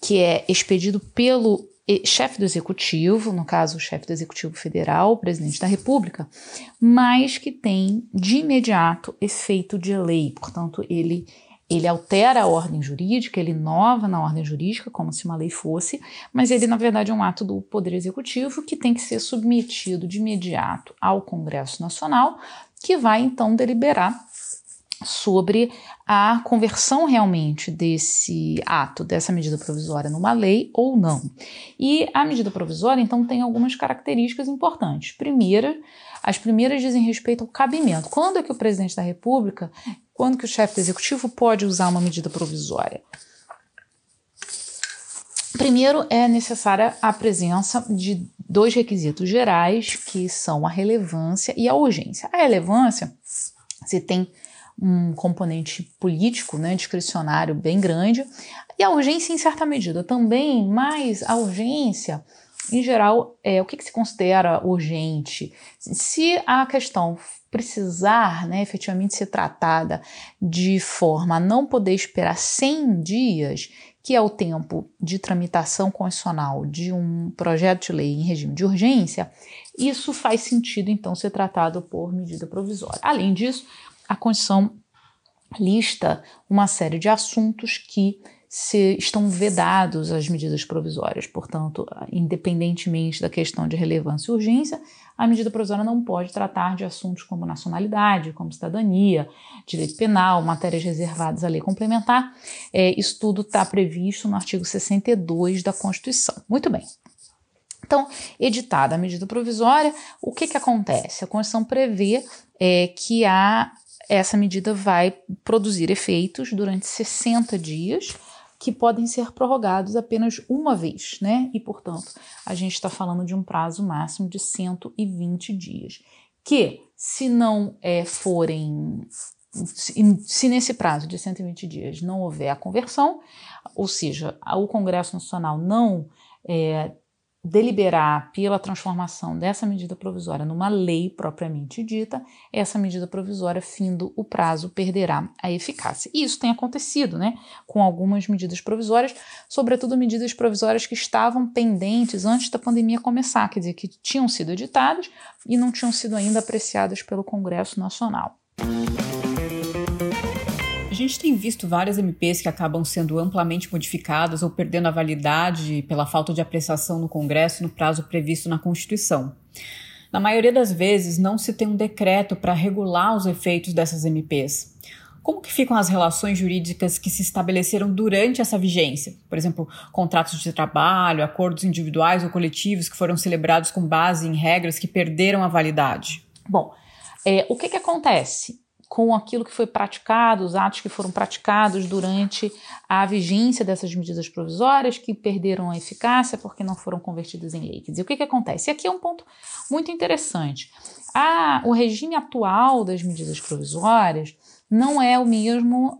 que 0.05 0.19
é 0.19 0.45
expedido 0.47 0.99
pelo 0.99 1.67
chefe 2.05 2.37
do 2.37 2.45
executivo, 2.45 3.33
no 3.33 3.43
caso 3.43 3.77
o 3.77 3.79
chefe 3.79 4.05
do 4.05 4.13
executivo 4.13 4.55
federal, 4.55 5.13
o 5.13 5.17
presidente 5.17 5.59
da 5.59 5.65
República, 5.65 6.29
mas 6.79 7.39
que 7.39 7.51
tem 7.51 8.07
de 8.13 8.37
imediato 8.37 9.15
efeito 9.19 9.79
de 9.79 9.97
lei. 9.97 10.31
Portanto, 10.39 10.85
ele 10.87 11.25
ele 11.67 11.87
altera 11.87 12.43
a 12.43 12.45
ordem 12.45 12.79
jurídica, 12.79 13.39
ele 13.39 13.49
inova 13.49 14.07
na 14.07 14.21
ordem 14.21 14.45
jurídica, 14.45 14.91
como 14.91 15.11
se 15.11 15.25
uma 15.25 15.35
lei 15.35 15.49
fosse, 15.49 15.99
mas 16.31 16.51
ele, 16.51 16.67
na 16.67 16.77
verdade, 16.77 17.09
é 17.09 17.13
um 17.13 17.23
ato 17.23 17.43
do 17.43 17.59
Poder 17.59 17.91
Executivo 17.95 18.61
que 18.61 18.75
tem 18.75 18.93
que 18.93 19.01
ser 19.01 19.19
submetido 19.19 20.07
de 20.07 20.19
imediato 20.19 20.93
ao 21.01 21.23
Congresso 21.23 21.81
Nacional, 21.81 22.37
que 22.83 22.95
vai 22.95 23.23
então 23.23 23.55
deliberar 23.55 24.27
sobre 25.05 25.71
a 26.05 26.41
conversão 26.43 27.05
realmente 27.05 27.71
desse 27.71 28.61
ato, 28.65 29.03
dessa 29.03 29.31
medida 29.31 29.57
provisória 29.57 30.09
numa 30.09 30.33
lei 30.33 30.69
ou 30.73 30.97
não. 30.97 31.21
E 31.79 32.07
a 32.13 32.25
medida 32.25 32.51
provisória, 32.51 33.01
então, 33.01 33.25
tem 33.25 33.41
algumas 33.41 33.75
características 33.75 34.47
importantes. 34.47 35.11
Primeira, 35.13 35.75
as 36.21 36.37
primeiras 36.37 36.81
dizem 36.81 37.03
respeito 37.03 37.43
ao 37.43 37.47
cabimento. 37.47 38.09
Quando 38.09 38.37
é 38.37 38.43
que 38.43 38.51
o 38.51 38.55
presidente 38.55 38.95
da 38.95 39.01
República, 39.01 39.71
quando 40.13 40.37
que 40.37 40.45
o 40.45 40.47
chefe 40.47 40.75
do 40.75 40.81
executivo 40.81 41.29
pode 41.29 41.65
usar 41.65 41.87
uma 41.87 42.01
medida 42.01 42.29
provisória? 42.29 43.01
Primeiro, 45.57 46.05
é 46.09 46.27
necessária 46.27 46.95
a 47.01 47.13
presença 47.13 47.85
de 47.89 48.27
dois 48.47 48.73
requisitos 48.73 49.29
gerais, 49.29 49.95
que 49.95 50.27
são 50.27 50.65
a 50.65 50.69
relevância 50.69 51.53
e 51.57 51.67
a 51.67 51.73
urgência. 51.73 52.29
A 52.31 52.37
relevância, 52.37 53.13
se 53.85 54.01
tem 54.01 54.29
um 54.81 55.13
componente 55.13 55.83
político, 55.99 56.57
né, 56.57 56.75
discricionário 56.75 57.55
bem 57.55 57.79
grande, 57.79 58.25
e 58.77 58.83
a 58.83 58.89
urgência 58.89 59.33
em 59.33 59.37
certa 59.37 59.65
medida 59.65 60.03
também, 60.03 60.67
mas 60.67 61.23
a 61.23 61.35
urgência, 61.35 62.23
em 62.71 62.83
geral, 62.83 63.37
é 63.43 63.61
o 63.61 63.65
que, 63.65 63.77
que 63.77 63.85
se 63.85 63.91
considera 63.91 64.65
urgente? 64.65 65.53
Se 65.79 66.41
a 66.45 66.65
questão 66.65 67.17
precisar 67.49 68.47
né, 68.49 68.61
efetivamente 68.61 69.15
ser 69.15 69.27
tratada 69.27 70.01
de 70.41 70.77
forma 70.77 71.37
a 71.37 71.39
não 71.39 71.65
poder 71.65 71.93
esperar 71.93 72.37
100 72.37 72.99
dias, 72.99 73.69
que 74.03 74.13
é 74.13 74.21
o 74.21 74.29
tempo 74.29 74.87
de 75.01 75.17
tramitação 75.17 75.89
constitucional 75.89 76.65
de 76.65 76.91
um 76.91 77.31
projeto 77.31 77.87
de 77.87 77.93
lei 77.93 78.13
em 78.13 78.23
regime 78.23 78.53
de 78.53 78.65
urgência, 78.65 79.31
isso 79.79 80.13
faz 80.13 80.41
sentido 80.41 80.89
então 80.89 81.15
ser 81.15 81.31
tratado 81.31 81.81
por 81.81 82.13
medida 82.13 82.45
provisória. 82.45 82.99
Além 83.01 83.33
disso, 83.33 83.65
a 84.07 84.15
Constituição 84.15 84.75
lista 85.59 86.23
uma 86.49 86.67
série 86.67 86.99
de 86.99 87.09
assuntos 87.09 87.77
que 87.77 88.19
se 88.57 88.95
estão 88.97 89.27
vedados 89.27 90.13
às 90.13 90.29
medidas 90.29 90.63
provisórias. 90.63 91.27
Portanto, 91.27 91.85
independentemente 92.09 93.21
da 93.21 93.29
questão 93.29 93.67
de 93.67 93.75
relevância 93.75 94.31
e 94.31 94.33
urgência, 94.33 94.81
a 95.17 95.27
medida 95.27 95.51
provisória 95.51 95.83
não 95.83 96.01
pode 96.01 96.31
tratar 96.31 96.75
de 96.75 96.85
assuntos 96.85 97.23
como 97.23 97.45
nacionalidade, 97.45 98.31
como 98.31 98.53
cidadania, 98.53 99.27
direito 99.67 99.97
penal, 99.97 100.41
matérias 100.41 100.83
reservadas 100.83 101.43
à 101.43 101.49
lei 101.49 101.59
complementar. 101.59 102.33
É, 102.71 102.97
isso 102.97 103.19
tudo 103.19 103.41
está 103.41 103.65
previsto 103.65 104.29
no 104.29 104.37
artigo 104.37 104.63
62 104.63 105.61
da 105.61 105.73
Constituição. 105.73 106.35
Muito 106.47 106.69
bem. 106.69 106.85
Então, 107.85 108.07
editada 108.39 108.95
a 108.95 108.97
medida 108.97 109.27
provisória, 109.27 109.93
o 110.21 110.31
que, 110.31 110.47
que 110.47 110.55
acontece? 110.55 111.25
A 111.25 111.27
Constituição 111.27 111.63
prevê 111.63 112.23
é, 112.57 112.87
que 112.87 113.25
há 113.25 113.71
essa 114.09 114.37
medida 114.37 114.73
vai 114.73 115.11
produzir 115.43 115.89
efeitos 115.89 116.51
durante 116.53 116.85
60 116.85 117.57
dias, 117.57 118.15
que 118.59 118.71
podem 118.71 119.05
ser 119.05 119.31
prorrogados 119.31 119.95
apenas 119.95 120.41
uma 120.49 120.75
vez, 120.75 121.17
né? 121.21 121.49
E, 121.53 121.59
portanto, 121.59 122.13
a 122.45 122.55
gente 122.55 122.73
está 122.73 122.89
falando 122.89 123.25
de 123.25 123.35
um 123.35 123.43
prazo 123.43 123.85
máximo 123.85 124.29
de 124.29 124.39
120 124.39 125.55
dias. 125.55 126.01
Que, 126.43 126.81
se 126.95 127.27
não 127.27 127.77
é, 127.81 128.05
forem. 128.05 129.01
Se, 129.51 129.93
se 130.21 130.49
nesse 130.49 130.73
prazo 130.73 131.07
de 131.07 131.17
120 131.17 131.67
dias 131.67 132.01
não 132.01 132.21
houver 132.21 132.49
a 132.49 132.55
conversão, 132.55 133.19
ou 133.75 133.87
seja, 133.87 134.37
o 134.45 134.67
Congresso 134.67 135.15
Nacional 135.15 135.57
não 135.57 136.07
é, 136.47 136.91
deliberar 137.45 138.31
pela 138.31 138.57
transformação 138.57 139.37
dessa 139.37 139.67
medida 139.67 139.95
provisória 139.95 140.43
numa 140.43 140.67
lei 140.67 141.11
propriamente 141.11 141.83
dita, 141.83 142.23
essa 142.51 142.79
medida 142.79 143.05
provisória, 143.05 143.61
findo 143.61 144.11
o 144.15 144.23
prazo, 144.23 144.69
perderá 144.69 145.29
a 145.41 145.51
eficácia. 145.51 146.09
E 146.11 146.23
isso 146.23 146.39
tem 146.39 146.49
acontecido, 146.49 147.19
né, 147.19 147.35
com 147.67 147.83
algumas 147.83 148.27
medidas 148.27 148.59
provisórias, 148.61 149.15
sobretudo 149.47 149.95
medidas 149.95 150.33
provisórias 150.33 150.87
que 150.87 150.95
estavam 150.95 151.47
pendentes 151.47 152.25
antes 152.25 152.49
da 152.49 152.57
pandemia 152.57 152.99
começar, 152.99 153.47
quer 153.49 153.59
dizer, 153.59 153.73
que 153.73 153.87
tinham 153.87 154.27
sido 154.27 154.51
editadas 154.51 155.11
e 155.47 155.55
não 155.55 155.71
tinham 155.71 155.91
sido 155.91 156.15
ainda 156.15 156.39
apreciadas 156.39 157.03
pelo 157.03 157.23
Congresso 157.23 157.79
Nacional. 157.79 158.39
Gente 160.95 161.19
tem 161.19 161.35
visto 161.35 161.67
várias 161.67 161.97
MPs 161.97 162.41
que 162.41 162.49
acabam 162.49 162.83
sendo 162.83 163.19
amplamente 163.19 163.71
modificadas 163.71 164.41
ou 164.41 164.49
perdendo 164.49 164.87
a 164.87 164.91
validade 164.91 165.83
pela 165.83 166.05
falta 166.05 166.33
de 166.33 166.41
apreciação 166.41 166.99
no 166.99 167.07
Congresso 167.07 167.61
no 167.61 167.69
prazo 167.69 168.03
previsto 168.03 168.49
na 168.49 168.57
Constituição. 168.57 169.35
Na 170.11 170.19
maioria 170.19 170.51
das 170.51 170.71
vezes, 170.71 171.17
não 171.17 171.37
se 171.37 171.53
tem 171.53 171.67
um 171.67 171.75
decreto 171.75 172.35
para 172.35 172.53
regular 172.53 173.15
os 173.15 173.25
efeitos 173.25 173.73
dessas 173.73 174.05
MPs. 174.05 174.73
Como 175.21 175.41
que 175.41 175.51
ficam 175.51 175.75
as 175.75 175.89
relações 175.89 176.37
jurídicas 176.37 176.97
que 176.97 177.09
se 177.09 177.21
estabeleceram 177.21 177.91
durante 177.91 178.41
essa 178.41 178.57
vigência? 178.57 179.15
Por 179.27 179.37
exemplo, 179.37 179.67
contratos 179.91 180.39
de 180.39 180.53
trabalho, 180.53 181.23
acordos 181.23 181.63
individuais 181.63 182.23
ou 182.23 182.29
coletivos 182.29 182.87
que 182.87 182.95
foram 182.95 183.17
celebrados 183.17 183.71
com 183.71 183.81
base 183.81 184.27
em 184.27 184.35
regras 184.35 184.79
que 184.79 184.87
perderam 184.87 185.43
a 185.43 185.47
validade? 185.47 186.23
Bom, 186.47 186.73
é, 187.25 187.45
o 187.49 187.57
que, 187.57 187.69
que 187.69 187.75
acontece? 187.75 188.63
Com 188.87 189.13
aquilo 189.15 189.43
que 189.43 189.51
foi 189.51 189.65
praticado, 189.65 190.43
os 190.43 190.55
atos 190.55 190.81
que 190.81 190.89
foram 190.89 191.11
praticados 191.11 191.85
durante 191.87 192.51
a 192.87 193.05
vigência 193.05 193.65
dessas 193.65 193.93
medidas 193.93 194.29
provisórias 194.29 194.97
que 194.97 195.13
perderam 195.13 195.71
a 195.71 195.77
eficácia 195.77 196.37
porque 196.37 196.63
não 196.63 196.75
foram 196.75 196.99
convertidas 196.99 197.53
em 197.53 197.61
lei. 197.61 197.81
Quer 197.81 197.91
dizer, 197.91 198.03
o 198.03 198.05
que, 198.05 198.17
que 198.17 198.23
acontece? 198.23 198.69
E 198.69 198.71
aqui 198.71 198.87
é 198.87 198.91
um 198.91 198.99
ponto 198.99 199.25
muito 199.69 199.91
interessante. 199.91 200.71
A, 201.13 201.61
o 201.65 201.71
regime 201.71 202.15
atual 202.15 202.83
das 202.83 203.01
medidas 203.01 203.39
provisórias 203.39 204.35
não 204.69 205.01
é 205.01 205.17
o 205.17 205.25
mesmo 205.25 205.99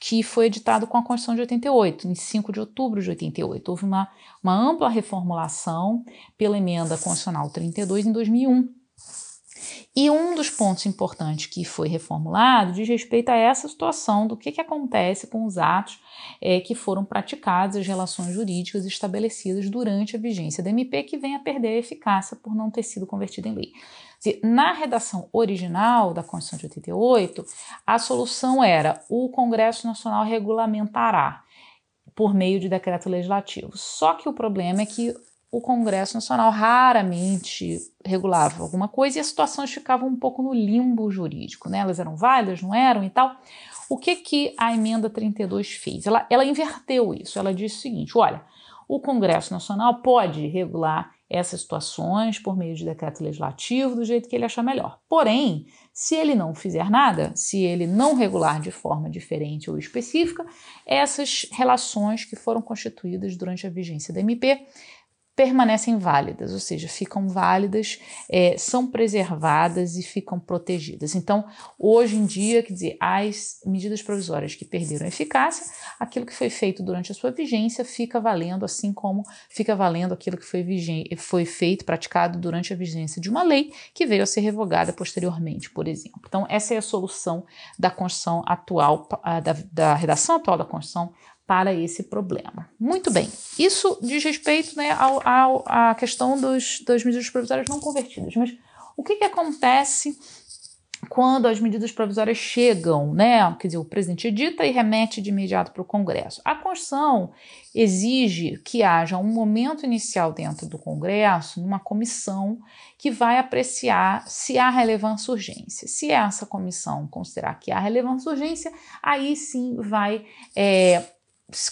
que 0.00 0.22
foi 0.22 0.46
editado 0.46 0.86
com 0.86 0.96
a 0.96 1.02
Constituição 1.02 1.34
de 1.34 1.42
88, 1.42 2.08
em 2.08 2.14
5 2.14 2.52
de 2.52 2.60
outubro 2.60 3.02
de 3.02 3.10
88. 3.10 3.68
Houve 3.68 3.84
uma, 3.84 4.08
uma 4.42 4.54
ampla 4.54 4.88
reformulação 4.88 6.02
pela 6.38 6.56
emenda 6.56 6.96
constitucional 6.96 7.50
32 7.50 8.06
em 8.06 8.12
2001. 8.12 8.68
E 9.94 10.10
um 10.10 10.34
dos 10.34 10.50
pontos 10.50 10.84
importantes 10.86 11.46
que 11.46 11.64
foi 11.64 11.88
reformulado 11.88 12.72
diz 12.72 12.88
respeito 12.88 13.30
a 13.30 13.36
essa 13.36 13.66
situação 13.66 14.26
do 14.26 14.36
que, 14.36 14.52
que 14.52 14.60
acontece 14.60 15.26
com 15.26 15.44
os 15.44 15.56
atos 15.56 15.98
é, 16.40 16.60
que 16.60 16.74
foram 16.74 17.04
praticados, 17.04 17.76
as 17.76 17.86
relações 17.86 18.34
jurídicas 18.34 18.84
estabelecidas 18.84 19.70
durante 19.70 20.16
a 20.16 20.18
vigência 20.18 20.62
da 20.62 20.70
MP, 20.70 21.02
que 21.04 21.16
vem 21.16 21.34
a 21.34 21.40
perder 21.40 21.68
a 21.68 21.78
eficácia 21.78 22.36
por 22.36 22.54
não 22.54 22.70
ter 22.70 22.82
sido 22.82 23.06
convertida 23.06 23.48
em 23.48 23.54
lei. 23.54 23.72
Na 24.42 24.72
redação 24.72 25.28
original 25.32 26.12
da 26.12 26.22
Constituição 26.22 26.58
de 26.58 26.66
88, 26.66 27.46
a 27.86 27.98
solução 27.98 28.62
era 28.62 29.04
o 29.08 29.28
Congresso 29.28 29.86
Nacional 29.86 30.24
regulamentará 30.24 31.44
por 32.14 32.34
meio 32.34 32.58
de 32.58 32.68
decreto 32.68 33.08
legislativo. 33.08 33.76
Só 33.76 34.14
que 34.14 34.28
o 34.28 34.32
problema 34.32 34.82
é 34.82 34.86
que 34.86 35.14
o 35.56 35.60
Congresso 35.62 36.12
Nacional 36.12 36.50
raramente 36.50 37.78
regulava 38.04 38.62
alguma 38.62 38.88
coisa 38.88 39.16
e 39.16 39.20
as 39.22 39.28
situações 39.28 39.72
ficavam 39.72 40.06
um 40.06 40.14
pouco 40.14 40.42
no 40.42 40.52
limbo 40.52 41.10
jurídico, 41.10 41.70
né? 41.70 41.78
Elas 41.78 41.98
eram 41.98 42.14
válidas, 42.14 42.60
não 42.60 42.74
eram 42.74 43.02
e 43.02 43.08
tal. 43.08 43.34
O 43.88 43.96
que 43.96 44.16
que 44.16 44.54
a 44.58 44.74
emenda 44.74 45.08
32 45.08 45.72
fez? 45.72 46.06
Ela, 46.06 46.26
ela 46.28 46.44
inverteu 46.44 47.14
isso. 47.14 47.38
Ela 47.38 47.54
disse 47.54 47.78
o 47.78 47.80
seguinte: 47.80 48.18
olha, 48.18 48.42
o 48.86 49.00
Congresso 49.00 49.50
Nacional 49.50 50.02
pode 50.02 50.46
regular 50.46 51.10
essas 51.28 51.62
situações 51.62 52.38
por 52.38 52.54
meio 52.54 52.74
de 52.74 52.84
decreto 52.84 53.24
legislativo 53.24 53.96
do 53.96 54.04
jeito 54.04 54.28
que 54.28 54.36
ele 54.36 54.44
achar 54.44 54.62
melhor. 54.62 55.00
Porém, 55.08 55.66
se 55.90 56.14
ele 56.14 56.34
não 56.34 56.54
fizer 56.54 56.90
nada, 56.90 57.32
se 57.34 57.64
ele 57.64 57.86
não 57.86 58.14
regular 58.14 58.60
de 58.60 58.70
forma 58.70 59.08
diferente 59.08 59.70
ou 59.70 59.78
específica, 59.78 60.44
essas 60.84 61.48
relações 61.50 62.26
que 62.26 62.36
foram 62.36 62.60
constituídas 62.60 63.36
durante 63.38 63.66
a 63.66 63.70
vigência 63.70 64.12
da 64.12 64.20
MP 64.20 64.66
permanecem 65.36 65.98
válidas, 65.98 66.54
ou 66.54 66.58
seja, 66.58 66.88
ficam 66.88 67.28
válidas, 67.28 68.00
é, 68.26 68.56
são 68.56 68.86
preservadas 68.86 69.94
e 69.96 70.02
ficam 70.02 70.40
protegidas. 70.40 71.14
Então, 71.14 71.44
hoje 71.78 72.16
em 72.16 72.24
dia, 72.24 72.62
quer 72.62 72.72
dizer, 72.72 72.96
as 72.98 73.60
medidas 73.66 74.02
provisórias 74.02 74.54
que 74.54 74.64
perderam 74.64 75.06
eficácia, 75.06 75.66
aquilo 76.00 76.24
que 76.24 76.32
foi 76.32 76.48
feito 76.48 76.82
durante 76.82 77.12
a 77.12 77.14
sua 77.14 77.30
vigência 77.30 77.84
fica 77.84 78.18
valendo, 78.18 78.64
assim 78.64 78.94
como 78.94 79.22
fica 79.50 79.76
valendo 79.76 80.14
aquilo 80.14 80.38
que 80.38 80.46
foi, 80.46 80.64
foi 81.18 81.44
feito, 81.44 81.84
praticado 81.84 82.38
durante 82.38 82.72
a 82.72 82.76
vigência 82.76 83.20
de 83.20 83.28
uma 83.28 83.42
lei 83.42 83.70
que 83.92 84.06
veio 84.06 84.22
a 84.22 84.26
ser 84.26 84.40
revogada 84.40 84.90
posteriormente, 84.90 85.68
por 85.68 85.86
exemplo. 85.86 86.22
Então, 86.26 86.46
essa 86.48 86.72
é 86.72 86.78
a 86.78 86.82
solução 86.82 87.44
da 87.78 87.90
Constituição 87.90 88.42
atual, 88.46 89.06
da, 89.42 89.54
da 89.70 89.94
redação 89.94 90.36
atual 90.36 90.56
da 90.56 90.64
Constituição 90.64 91.12
para 91.46 91.72
esse 91.72 92.04
problema. 92.04 92.68
Muito 92.78 93.10
bem, 93.10 93.30
isso 93.58 93.98
diz 94.02 94.24
respeito 94.24 94.76
né, 94.76 94.90
ao, 94.92 95.26
ao, 95.26 95.64
à 95.66 95.94
questão 95.94 96.40
dos, 96.40 96.82
das 96.84 97.04
medidas 97.04 97.30
provisórias 97.30 97.68
não 97.68 97.80
convertidas, 97.80 98.34
mas 98.34 98.56
o 98.96 99.02
que, 99.02 99.16
que 99.16 99.24
acontece 99.24 100.18
quando 101.08 101.46
as 101.46 101.60
medidas 101.60 101.92
provisórias 101.92 102.36
chegam, 102.36 103.12
né? 103.12 103.54
Quer 103.60 103.68
dizer, 103.68 103.78
o 103.78 103.84
presidente 103.84 104.28
edita 104.28 104.64
e 104.64 104.72
remete 104.72 105.20
de 105.20 105.30
imediato 105.30 105.72
para 105.72 105.82
o 105.82 105.84
Congresso. 105.84 106.40
A 106.44 106.54
Constituição 106.54 107.30
exige 107.74 108.58
que 108.64 108.82
haja 108.82 109.18
um 109.18 109.24
momento 109.24 109.84
inicial 109.84 110.32
dentro 110.32 110.66
do 110.66 110.78
Congresso, 110.78 111.60
numa 111.60 111.78
comissão 111.78 112.58
que 112.98 113.10
vai 113.10 113.38
apreciar 113.38 114.26
se 114.26 114.58
há 114.58 114.70
relevância 114.70 115.32
urgência. 115.32 115.86
Se 115.86 116.10
essa 116.10 116.46
comissão 116.46 117.06
considerar 117.06 117.54
que 117.60 117.70
há 117.70 117.78
relevância 117.78 118.30
urgência, 118.30 118.72
aí 119.02 119.36
sim 119.36 119.76
vai 119.76 120.24
é, 120.56 121.04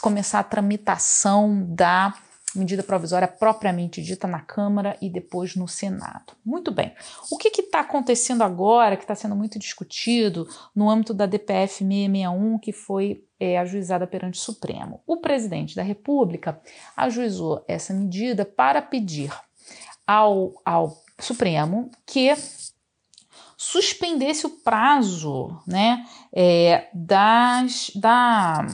começar 0.01 0.41
a 0.41 0.45
tramitação 0.45 1.67
da 1.69 2.15
medida 2.55 2.83
provisória 2.83 3.27
propriamente 3.27 4.03
dita 4.03 4.29
na 4.29 4.41
Câmara 4.41 4.97
e 5.01 5.11
depois 5.11 5.57
no 5.57 5.67
Senado. 5.67 6.35
Muito 6.45 6.71
bem. 6.71 6.95
O 7.31 7.37
que 7.37 7.49
está 7.61 7.81
acontecendo 7.81 8.43
agora, 8.43 8.97
que 8.97 9.03
está 9.03 9.15
sendo 9.15 9.35
muito 9.35 9.59
discutido 9.59 10.49
no 10.75 10.89
âmbito 10.89 11.13
da 11.13 11.27
DPF 11.27 11.79
661, 11.79 12.59
que 12.59 12.73
foi 12.73 13.25
é, 13.39 13.59
ajuizada 13.59 14.07
perante 14.07 14.39
o 14.39 14.43
Supremo? 14.43 15.03
O 15.07 15.17
presidente 15.17 15.75
da 15.75 15.83
República 15.83 16.61
ajuizou 16.97 17.65
essa 17.67 17.93
medida 17.93 18.45
para 18.45 18.81
pedir 18.81 19.33
ao, 20.07 20.53
ao 20.65 20.93
Supremo 21.19 21.91
que 22.07 22.35
suspendesse 23.57 24.47
o 24.47 24.51
prazo 24.51 25.59
né, 25.67 26.05
é, 26.37 26.89
das, 26.93 27.93
da, 27.95 28.67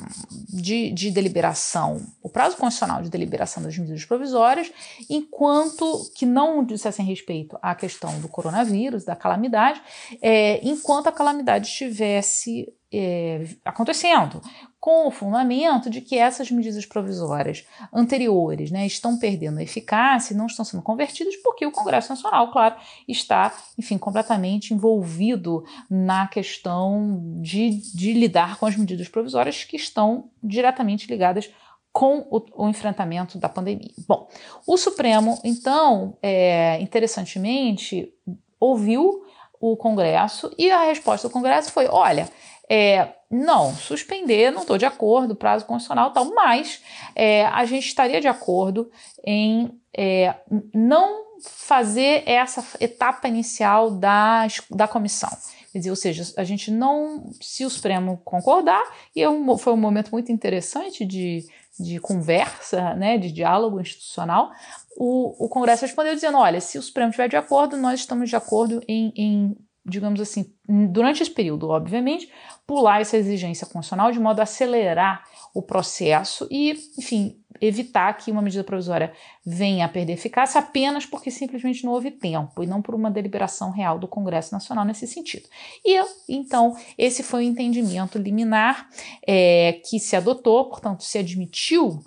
de, 0.48 0.90
de, 0.92 1.10
deliberação, 1.10 2.00
o 2.22 2.30
prazo 2.30 2.56
constitucional 2.56 3.02
de 3.02 3.10
deliberação 3.10 3.62
das 3.62 3.76
medidas 3.76 4.04
provisórias, 4.06 4.72
enquanto 5.10 6.10
que 6.16 6.24
não 6.24 6.64
dissessem 6.64 7.04
respeito 7.04 7.58
à 7.60 7.74
questão 7.74 8.18
do 8.20 8.28
coronavírus, 8.28 9.04
da 9.04 9.14
calamidade, 9.14 9.82
é, 10.22 10.66
enquanto 10.66 11.08
a 11.08 11.12
calamidade 11.12 11.68
estivesse 11.68 12.72
é, 12.92 13.46
acontecendo, 13.64 14.40
com 14.80 15.06
o 15.06 15.10
fundamento 15.10 15.90
de 15.90 16.00
que 16.00 16.16
essas 16.16 16.50
medidas 16.50 16.86
provisórias 16.86 17.66
anteriores 17.92 18.70
né, 18.70 18.86
estão 18.86 19.18
perdendo 19.18 19.60
eficácia 19.60 20.32
e 20.32 20.36
não 20.36 20.46
estão 20.46 20.64
sendo 20.64 20.82
convertidas 20.82 21.36
porque 21.36 21.66
o 21.66 21.70
Congresso 21.70 22.08
Nacional, 22.08 22.50
claro, 22.50 22.76
está, 23.06 23.54
enfim, 23.78 23.98
completamente 23.98 24.72
envolvido 24.72 25.62
na 25.88 26.26
questão 26.26 27.38
de, 27.50 27.70
de 27.92 28.12
lidar 28.12 28.58
com 28.58 28.66
as 28.66 28.76
medidas 28.76 29.08
provisórias 29.08 29.64
que 29.64 29.76
estão 29.76 30.30
diretamente 30.42 31.08
ligadas 31.08 31.50
com 31.92 32.18
o, 32.30 32.64
o, 32.64 32.68
enfrentamento 32.68 33.38
da 33.38 33.48
pandemia. 33.48 33.90
Bom, 34.06 34.28
o 34.64 34.76
Supremo, 34.76 35.40
então, 35.42 36.16
é, 36.22 36.80
interessantemente, 36.80 38.12
ouviu 38.60 39.24
o 39.60 39.76
Congresso 39.76 40.54
e 40.56 40.70
a 40.70 40.84
resposta 40.84 41.26
do 41.26 41.32
Congresso 41.32 41.72
foi: 41.72 41.88
olha, 41.88 42.28
é, 42.68 43.08
não, 43.28 43.74
suspender, 43.74 44.52
não 44.52 44.62
estou 44.62 44.78
de 44.78 44.86
acordo, 44.86 45.34
prazo 45.34 45.66
constitucional 45.66 46.12
tal, 46.12 46.32
mas 46.32 46.80
é, 47.16 47.46
a 47.46 47.64
gente 47.64 47.88
estaria 47.88 48.20
de 48.20 48.28
acordo 48.28 48.88
em 49.26 49.76
é, 49.92 50.36
não 50.72 51.24
fazer 51.42 52.22
essa 52.26 52.64
etapa 52.78 53.26
inicial 53.26 53.90
da, 53.90 54.46
da 54.70 54.86
comissão. 54.86 55.30
Quer 55.72 55.78
dizer, 55.78 55.90
ou 55.90 55.96
seja, 55.96 56.24
a 56.36 56.44
gente 56.44 56.70
não, 56.70 57.30
se 57.40 57.64
o 57.64 57.70
Supremo 57.70 58.20
concordar, 58.24 58.82
e 59.14 59.22
é 59.22 59.28
foi 59.58 59.72
um 59.72 59.76
momento 59.76 60.10
muito 60.10 60.32
interessante 60.32 61.04
de, 61.04 61.46
de 61.78 62.00
conversa, 62.00 62.94
né, 62.94 63.18
de 63.18 63.30
diálogo 63.30 63.80
institucional, 63.80 64.50
o, 64.96 65.44
o 65.44 65.48
Congresso 65.48 65.86
respondeu 65.86 66.14
dizendo: 66.14 66.38
olha, 66.38 66.60
se 66.60 66.76
o 66.76 66.82
Supremo 66.82 67.10
estiver 67.10 67.28
de 67.28 67.36
acordo, 67.36 67.76
nós 67.76 68.00
estamos 68.00 68.28
de 68.28 68.36
acordo 68.36 68.82
em, 68.88 69.12
em 69.16 69.56
digamos 69.84 70.20
assim, 70.20 70.52
durante 70.68 71.22
esse 71.22 71.30
período, 71.30 71.68
obviamente, 71.68 72.30
pular 72.66 73.00
essa 73.00 73.16
exigência 73.16 73.66
constitucional 73.66 74.12
de 74.12 74.20
modo 74.20 74.40
a 74.40 74.42
acelerar 74.42 75.24
o 75.54 75.62
processo 75.62 76.46
e, 76.50 76.72
enfim, 76.98 77.39
evitar 77.60 78.12
que 78.14 78.30
uma 78.30 78.42
medida 78.42 78.64
provisória 78.64 79.12
venha 79.44 79.86
a 79.86 79.88
perder 79.88 80.14
eficácia 80.14 80.58
apenas 80.58 81.04
porque 81.04 81.30
simplesmente 81.30 81.84
não 81.84 81.92
houve 81.92 82.10
tempo 82.10 82.62
e 82.62 82.66
não 82.66 82.80
por 82.80 82.94
uma 82.94 83.10
deliberação 83.10 83.70
real 83.70 83.98
do 83.98 84.08
Congresso 84.08 84.52
Nacional 84.52 84.84
nesse 84.84 85.06
sentido. 85.06 85.48
E 85.84 86.00
então 86.28 86.76
esse 86.96 87.22
foi 87.22 87.40
o 87.40 87.48
entendimento 87.48 88.18
liminar 88.18 88.88
é, 89.26 89.80
que 89.88 89.98
se 89.98 90.16
adotou, 90.16 90.68
portanto, 90.68 91.02
se 91.02 91.18
admitiu 91.18 92.02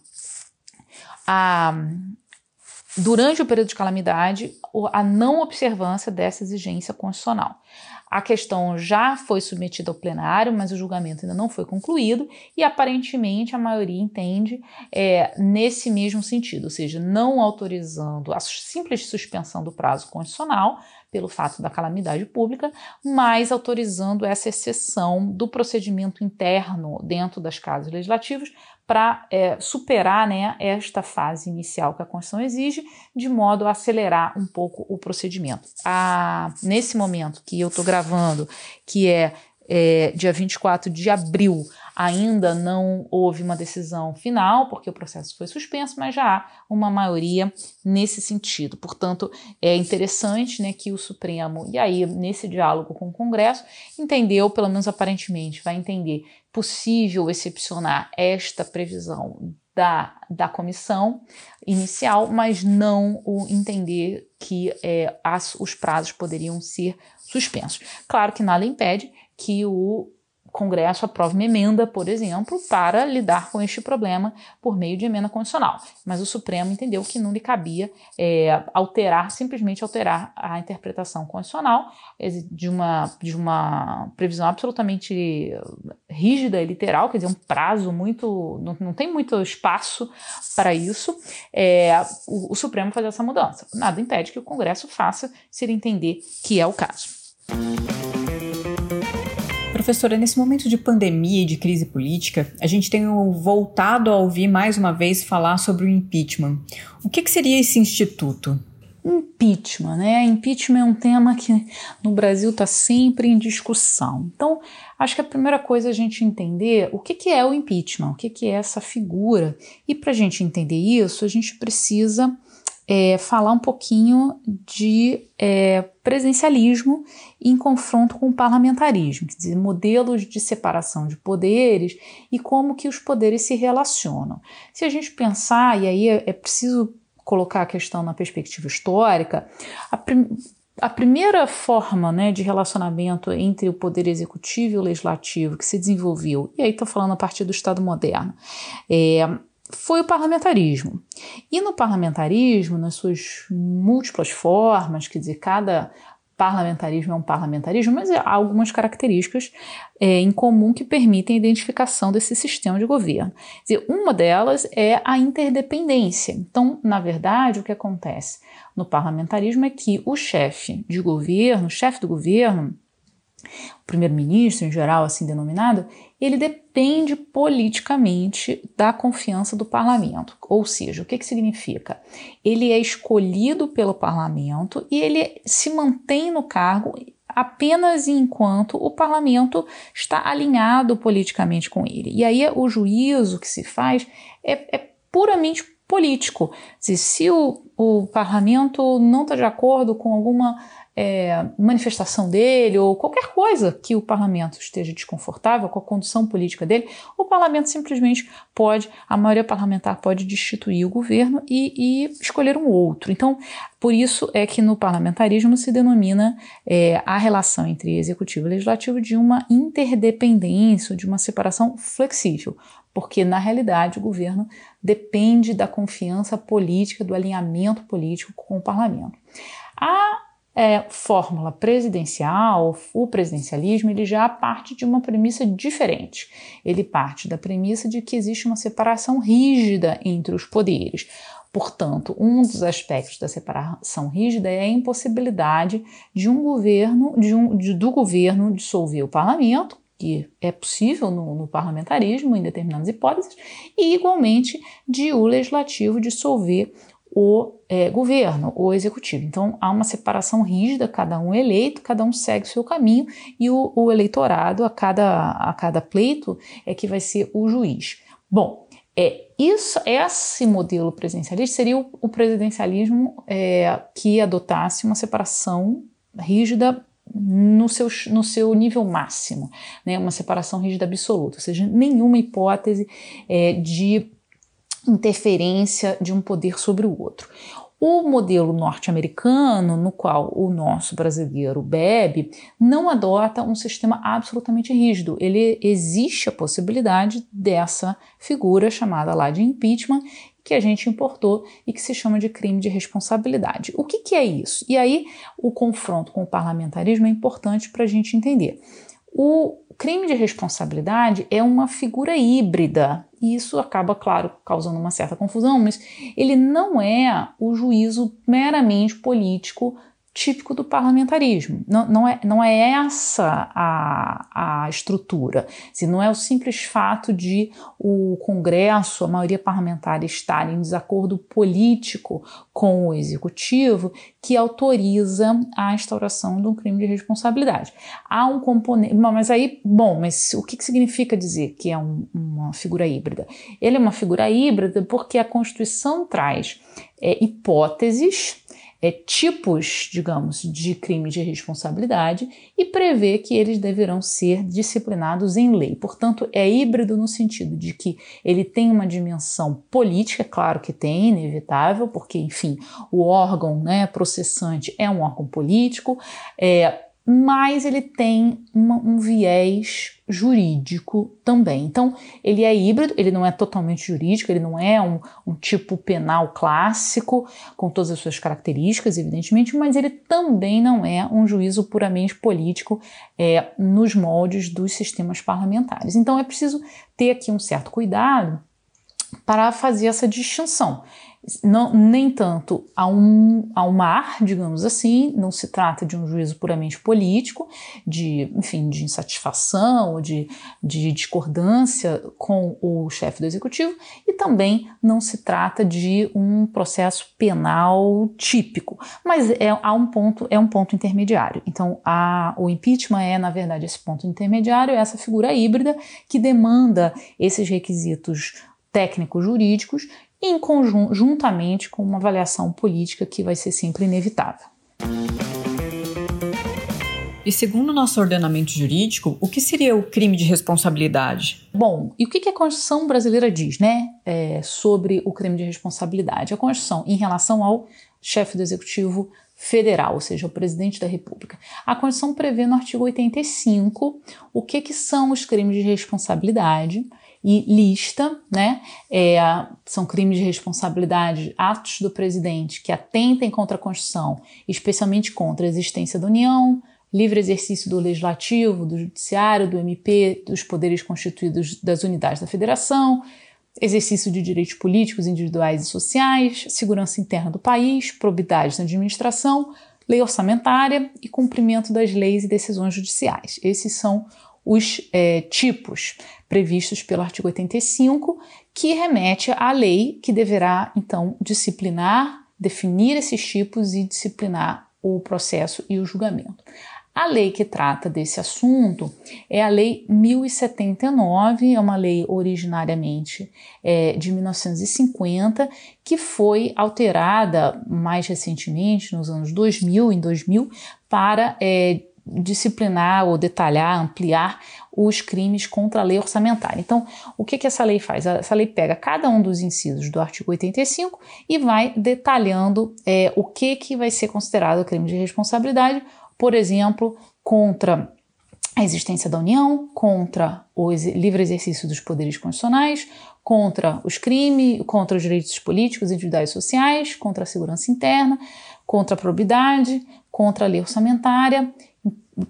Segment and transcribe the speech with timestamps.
[1.27, 1.73] a
[2.95, 4.53] durante o período de calamidade,
[4.91, 7.59] a não observância dessa exigência constitucional.
[8.13, 12.61] A questão já foi submetida ao plenário, mas o julgamento ainda não foi concluído e
[12.61, 14.61] aparentemente a maioria entende
[14.91, 20.77] é, nesse mesmo sentido, ou seja, não autorizando a simples suspensão do prazo constitucional
[21.13, 22.71] pelo fato da calamidade pública,
[23.05, 28.51] mas autorizando essa exceção do procedimento interno dentro das casas legislativas
[28.87, 32.83] para é, superar né, esta fase inicial que a Constituição exige,
[33.15, 35.69] de modo a acelerar um pouco o procedimento.
[35.85, 38.49] Ah, nesse momento que eu estou gravando,
[38.85, 39.33] que é,
[39.69, 41.63] é dia 24 de abril,
[41.95, 46.89] Ainda não houve uma decisão final, porque o processo foi suspenso, mas já há uma
[46.89, 47.53] maioria
[47.85, 48.75] nesse sentido.
[48.77, 49.31] Portanto,
[49.61, 53.63] é interessante né, que o Supremo, e aí, nesse diálogo com o Congresso,
[53.97, 61.21] entendeu, pelo menos aparentemente, vai entender possível excepcionar esta previsão da, da comissão
[61.65, 67.79] inicial, mas não o entender que é, as, os prazos poderiam ser suspensos.
[68.07, 70.11] Claro que nada impede que o
[70.53, 74.31] Congresso aprove uma emenda, por exemplo, para lidar com este problema
[74.61, 75.77] por meio de emenda condicional.
[76.05, 81.91] Mas o Supremo entendeu que não lhe cabia é, alterar, simplesmente alterar a interpretação condicional
[82.51, 85.51] de uma, de uma previsão absolutamente
[86.07, 88.59] rígida e literal, quer dizer, um prazo muito.
[88.61, 90.07] não, não tem muito espaço
[90.55, 91.17] para isso.
[91.51, 93.65] É, o, o Supremo fazer essa mudança.
[93.73, 97.07] Nada impede que o Congresso faça, se ele entender que é o caso.
[99.83, 104.47] Professora, nesse momento de pandemia e de crise política, a gente tem voltado a ouvir
[104.47, 106.57] mais uma vez falar sobre o impeachment.
[107.03, 108.57] O que, que seria esse instituto?
[109.03, 110.23] Impeachment, né?
[110.23, 111.67] Impeachment é um tema que
[112.01, 114.31] no Brasil está sempre em discussão.
[114.33, 114.61] Então,
[114.97, 118.11] acho que a primeira coisa é a gente entender o que, que é o impeachment,
[118.11, 119.57] o que, que é essa figura.
[119.85, 122.33] E para a gente entender isso, a gente precisa
[122.87, 127.03] é, falar um pouquinho de é, presidencialismo
[127.41, 131.97] em confronto com o parlamentarismo, quer dizer, modelos de separação de poderes
[132.31, 134.41] e como que os poderes se relacionam.
[134.73, 139.47] Se a gente pensar, e aí é, é preciso colocar a questão na perspectiva histórica,
[139.89, 140.27] a, prim
[140.81, 145.77] a primeira forma né, de relacionamento entre o poder executivo e o legislativo que se
[145.77, 148.33] desenvolveu, e aí estou falando a partir do Estado moderno,
[148.89, 149.29] é,
[149.75, 151.01] foi o parlamentarismo.
[151.51, 155.91] E no parlamentarismo, nas suas múltiplas formas, quer dizer, cada
[156.35, 159.51] parlamentarismo é um parlamentarismo, mas há algumas características
[159.99, 163.31] é, em comum que permitem a identificação desse sistema de governo.
[163.61, 166.33] Dizer, uma delas é a interdependência.
[166.33, 168.39] Então, na verdade, o que acontece
[168.75, 172.75] no parlamentarismo é que o chefe de governo, o chefe do governo,
[173.85, 175.85] primeiro-ministro, em geral, assim denominado,
[176.19, 180.37] ele depende politicamente da confiança do parlamento.
[180.47, 182.01] Ou seja, o que, que significa?
[182.43, 186.93] Ele é escolhido pelo parlamento e ele se mantém no cargo
[187.27, 192.11] apenas enquanto o parlamento está alinhado politicamente com ele.
[192.13, 194.07] E aí o juízo que se faz
[194.43, 196.53] é, é puramente político.
[196.79, 200.57] Se, se o, o parlamento não está de acordo com alguma
[200.95, 206.65] é, manifestação dele ou qualquer coisa que o parlamento esteja desconfortável com a condução política
[206.65, 206.87] dele,
[207.17, 212.67] o parlamento simplesmente pode, a maioria parlamentar pode destituir o governo e, e escolher um
[212.67, 213.11] outro.
[213.11, 213.37] Então,
[213.79, 219.01] por isso é que no parlamentarismo se denomina é, a relação entre executivo e legislativo
[219.01, 222.55] de uma interdependência, de uma separação flexível,
[222.93, 224.47] porque na realidade o governo
[224.81, 229.17] depende da confiança política, do alinhamento político com o parlamento.
[229.75, 236.27] A é, fórmula presidencial, o presidencialismo, ele já parte de uma premissa diferente.
[236.63, 241.07] Ele parte da premissa de que existe uma separação rígida entre os poderes.
[241.51, 245.83] Portanto, um dos aspectos da separação rígida é a impossibilidade
[246.13, 251.35] de um governo, de um, de, do governo dissolver o parlamento, que é possível no,
[251.35, 253.35] no, parlamentarismo em determinadas hipóteses,
[253.77, 256.73] e igualmente de o legislativo dissolver
[257.15, 259.23] o é, governo, o executivo.
[259.23, 263.05] Então há uma separação rígida, cada um é eleito, cada um segue o seu caminho
[263.39, 268.01] e o, o eleitorado a cada, a cada pleito é que vai ser o juiz.
[268.29, 275.83] Bom, é, isso, esse modelo presidencialista seria o, o presidencialismo é, que adotasse uma separação
[276.17, 276.83] rígida
[277.13, 279.51] no seu, no seu nível máximo,
[279.85, 282.87] né, uma separação rígida absoluta, ou seja, nenhuma hipótese
[283.29, 284.11] é, de
[284.87, 287.29] interferência de um poder sobre o outro.
[287.85, 295.17] O modelo norte-americano, no qual o nosso brasileiro bebe, não adota um sistema absolutamente rígido.
[295.19, 300.01] Ele existe a possibilidade dessa figura chamada lá de impeachment,
[300.43, 303.73] que a gente importou e que se chama de crime de responsabilidade.
[303.75, 304.65] O que, que é isso?
[304.69, 305.05] E aí
[305.37, 308.61] o confronto com o parlamentarismo é importante para a gente entender.
[309.11, 315.15] O crime de responsabilidade é uma figura híbrida, e isso acaba, claro, causando uma certa
[315.15, 315.79] confusão, mas
[316.17, 319.77] ele não é o juízo meramente político
[320.13, 321.63] típico do parlamentarismo.
[321.67, 325.47] Não, não, é, não é essa a, a estrutura.
[325.71, 331.17] Assim, não é o simples fato de o Congresso, a maioria parlamentar, estar em desacordo
[331.17, 333.91] político com o executivo
[334.21, 337.73] que autoriza a instauração de um crime de responsabilidade.
[338.07, 338.93] Há um componente.
[338.93, 343.25] Mas aí, bom, mas o que, que significa dizer que é um, uma figura híbrida?
[343.59, 346.61] Ele é uma figura híbrida porque a Constituição traz
[347.01, 348.42] é, hipóteses
[348.83, 352.27] é, tipos, digamos, de crime de responsabilidade
[352.57, 355.73] e prevê que eles deverão ser disciplinados em lei.
[355.73, 361.07] Portanto, é híbrido no sentido de que ele tem uma dimensão política, claro que tem,
[361.07, 362.57] inevitável, porque, enfim,
[362.91, 365.97] o órgão né, processante é um órgão político,
[366.37, 371.65] é, mas ele tem uma, um viés jurídico também.
[371.65, 375.75] Então, ele é híbrido, ele não é totalmente jurídico, ele não é um, um, tipo
[375.75, 377.27] penal clássico,
[377.57, 382.81] com todas as suas características, evidentemente, mas ele também não é um juízo puramente político
[383.17, 385.95] é, nos moldes dos sistemas parlamentares.
[385.95, 386.61] Então, é preciso
[386.95, 388.41] ter aqui um certo cuidado
[389.25, 390.83] para fazer essa distinção
[391.41, 396.05] não, nem tanto a um, a um mar, digamos assim, não se trata de um
[396.05, 397.47] juízo puramente político,
[397.87, 400.27] de, enfim, de insatisfação, de,
[400.61, 403.73] de discordância com o chefe do executivo,
[404.05, 410.27] e também não se trata de um processo penal típico, mas é, há um ponto,
[410.29, 411.41] é um ponto intermediário.
[411.47, 415.75] Então, a, o impeachment é, na verdade, esse ponto intermediário, essa figura híbrida
[416.09, 418.43] que demanda esses requisitos
[418.73, 419.87] técnicos jurídicos
[420.23, 424.47] em conjunto, juntamente com uma avaliação política que vai ser sempre inevitável.
[427.25, 431.49] E segundo o nosso ordenamento jurídico, o que seria o crime de responsabilidade?
[431.53, 436.33] Bom, e o que a Constituição brasileira diz, né, é, sobre o crime de responsabilidade?
[436.33, 437.67] A Constituição, em relação ao
[438.01, 441.37] chefe do Executivo Federal, ou seja, o presidente da República.
[441.65, 444.01] A Constituição prevê no artigo 85
[444.33, 446.85] o que, que são os crimes de responsabilidade
[447.23, 448.61] e lista, né?
[448.91, 449.17] É,
[449.65, 455.49] são crimes de responsabilidade, atos do presidente que atentem contra a Constituição, especialmente contra a
[455.49, 456.61] existência da União,
[456.93, 463.01] livre exercício do legislativo, do judiciário, do MP, dos poderes constituídos das unidades da federação,
[463.59, 469.53] exercício de direitos políticos, individuais e sociais, segurança interna do país, probidade na administração,
[469.87, 473.39] lei orçamentária e cumprimento das leis e decisões judiciais.
[473.43, 474.05] Esses são
[474.45, 478.19] os é, tipos previstos pelo artigo 85,
[478.53, 485.63] que remete à lei que deverá, então, disciplinar, definir esses tipos e disciplinar o processo
[485.69, 486.43] e o julgamento.
[486.93, 488.93] A lei que trata desse assunto
[489.27, 493.31] é a Lei 1079, é uma lei originariamente
[493.63, 495.49] é, de 1950,
[495.83, 500.51] que foi alterada mais recentemente, nos anos 2000, em 2000,
[500.87, 504.39] para é, disciplinar ou detalhar, ampliar
[504.75, 506.59] os crimes contra a lei orçamentária.
[506.59, 506.85] Então,
[507.17, 508.05] o que, que essa lei faz?
[508.05, 510.99] Essa lei pega cada um dos incisos do artigo 85
[511.29, 515.81] e vai detalhando é, o que, que vai ser considerado crime de responsabilidade,
[516.17, 517.91] por exemplo, contra
[518.55, 522.87] a existência da União, contra o livre exercício dos poderes constitucionais,
[523.23, 528.19] contra os crimes, contra os direitos políticos, individuais e sociais, contra a segurança interna,
[528.65, 529.81] contra a probidade,
[530.11, 531.51] contra a lei orçamentária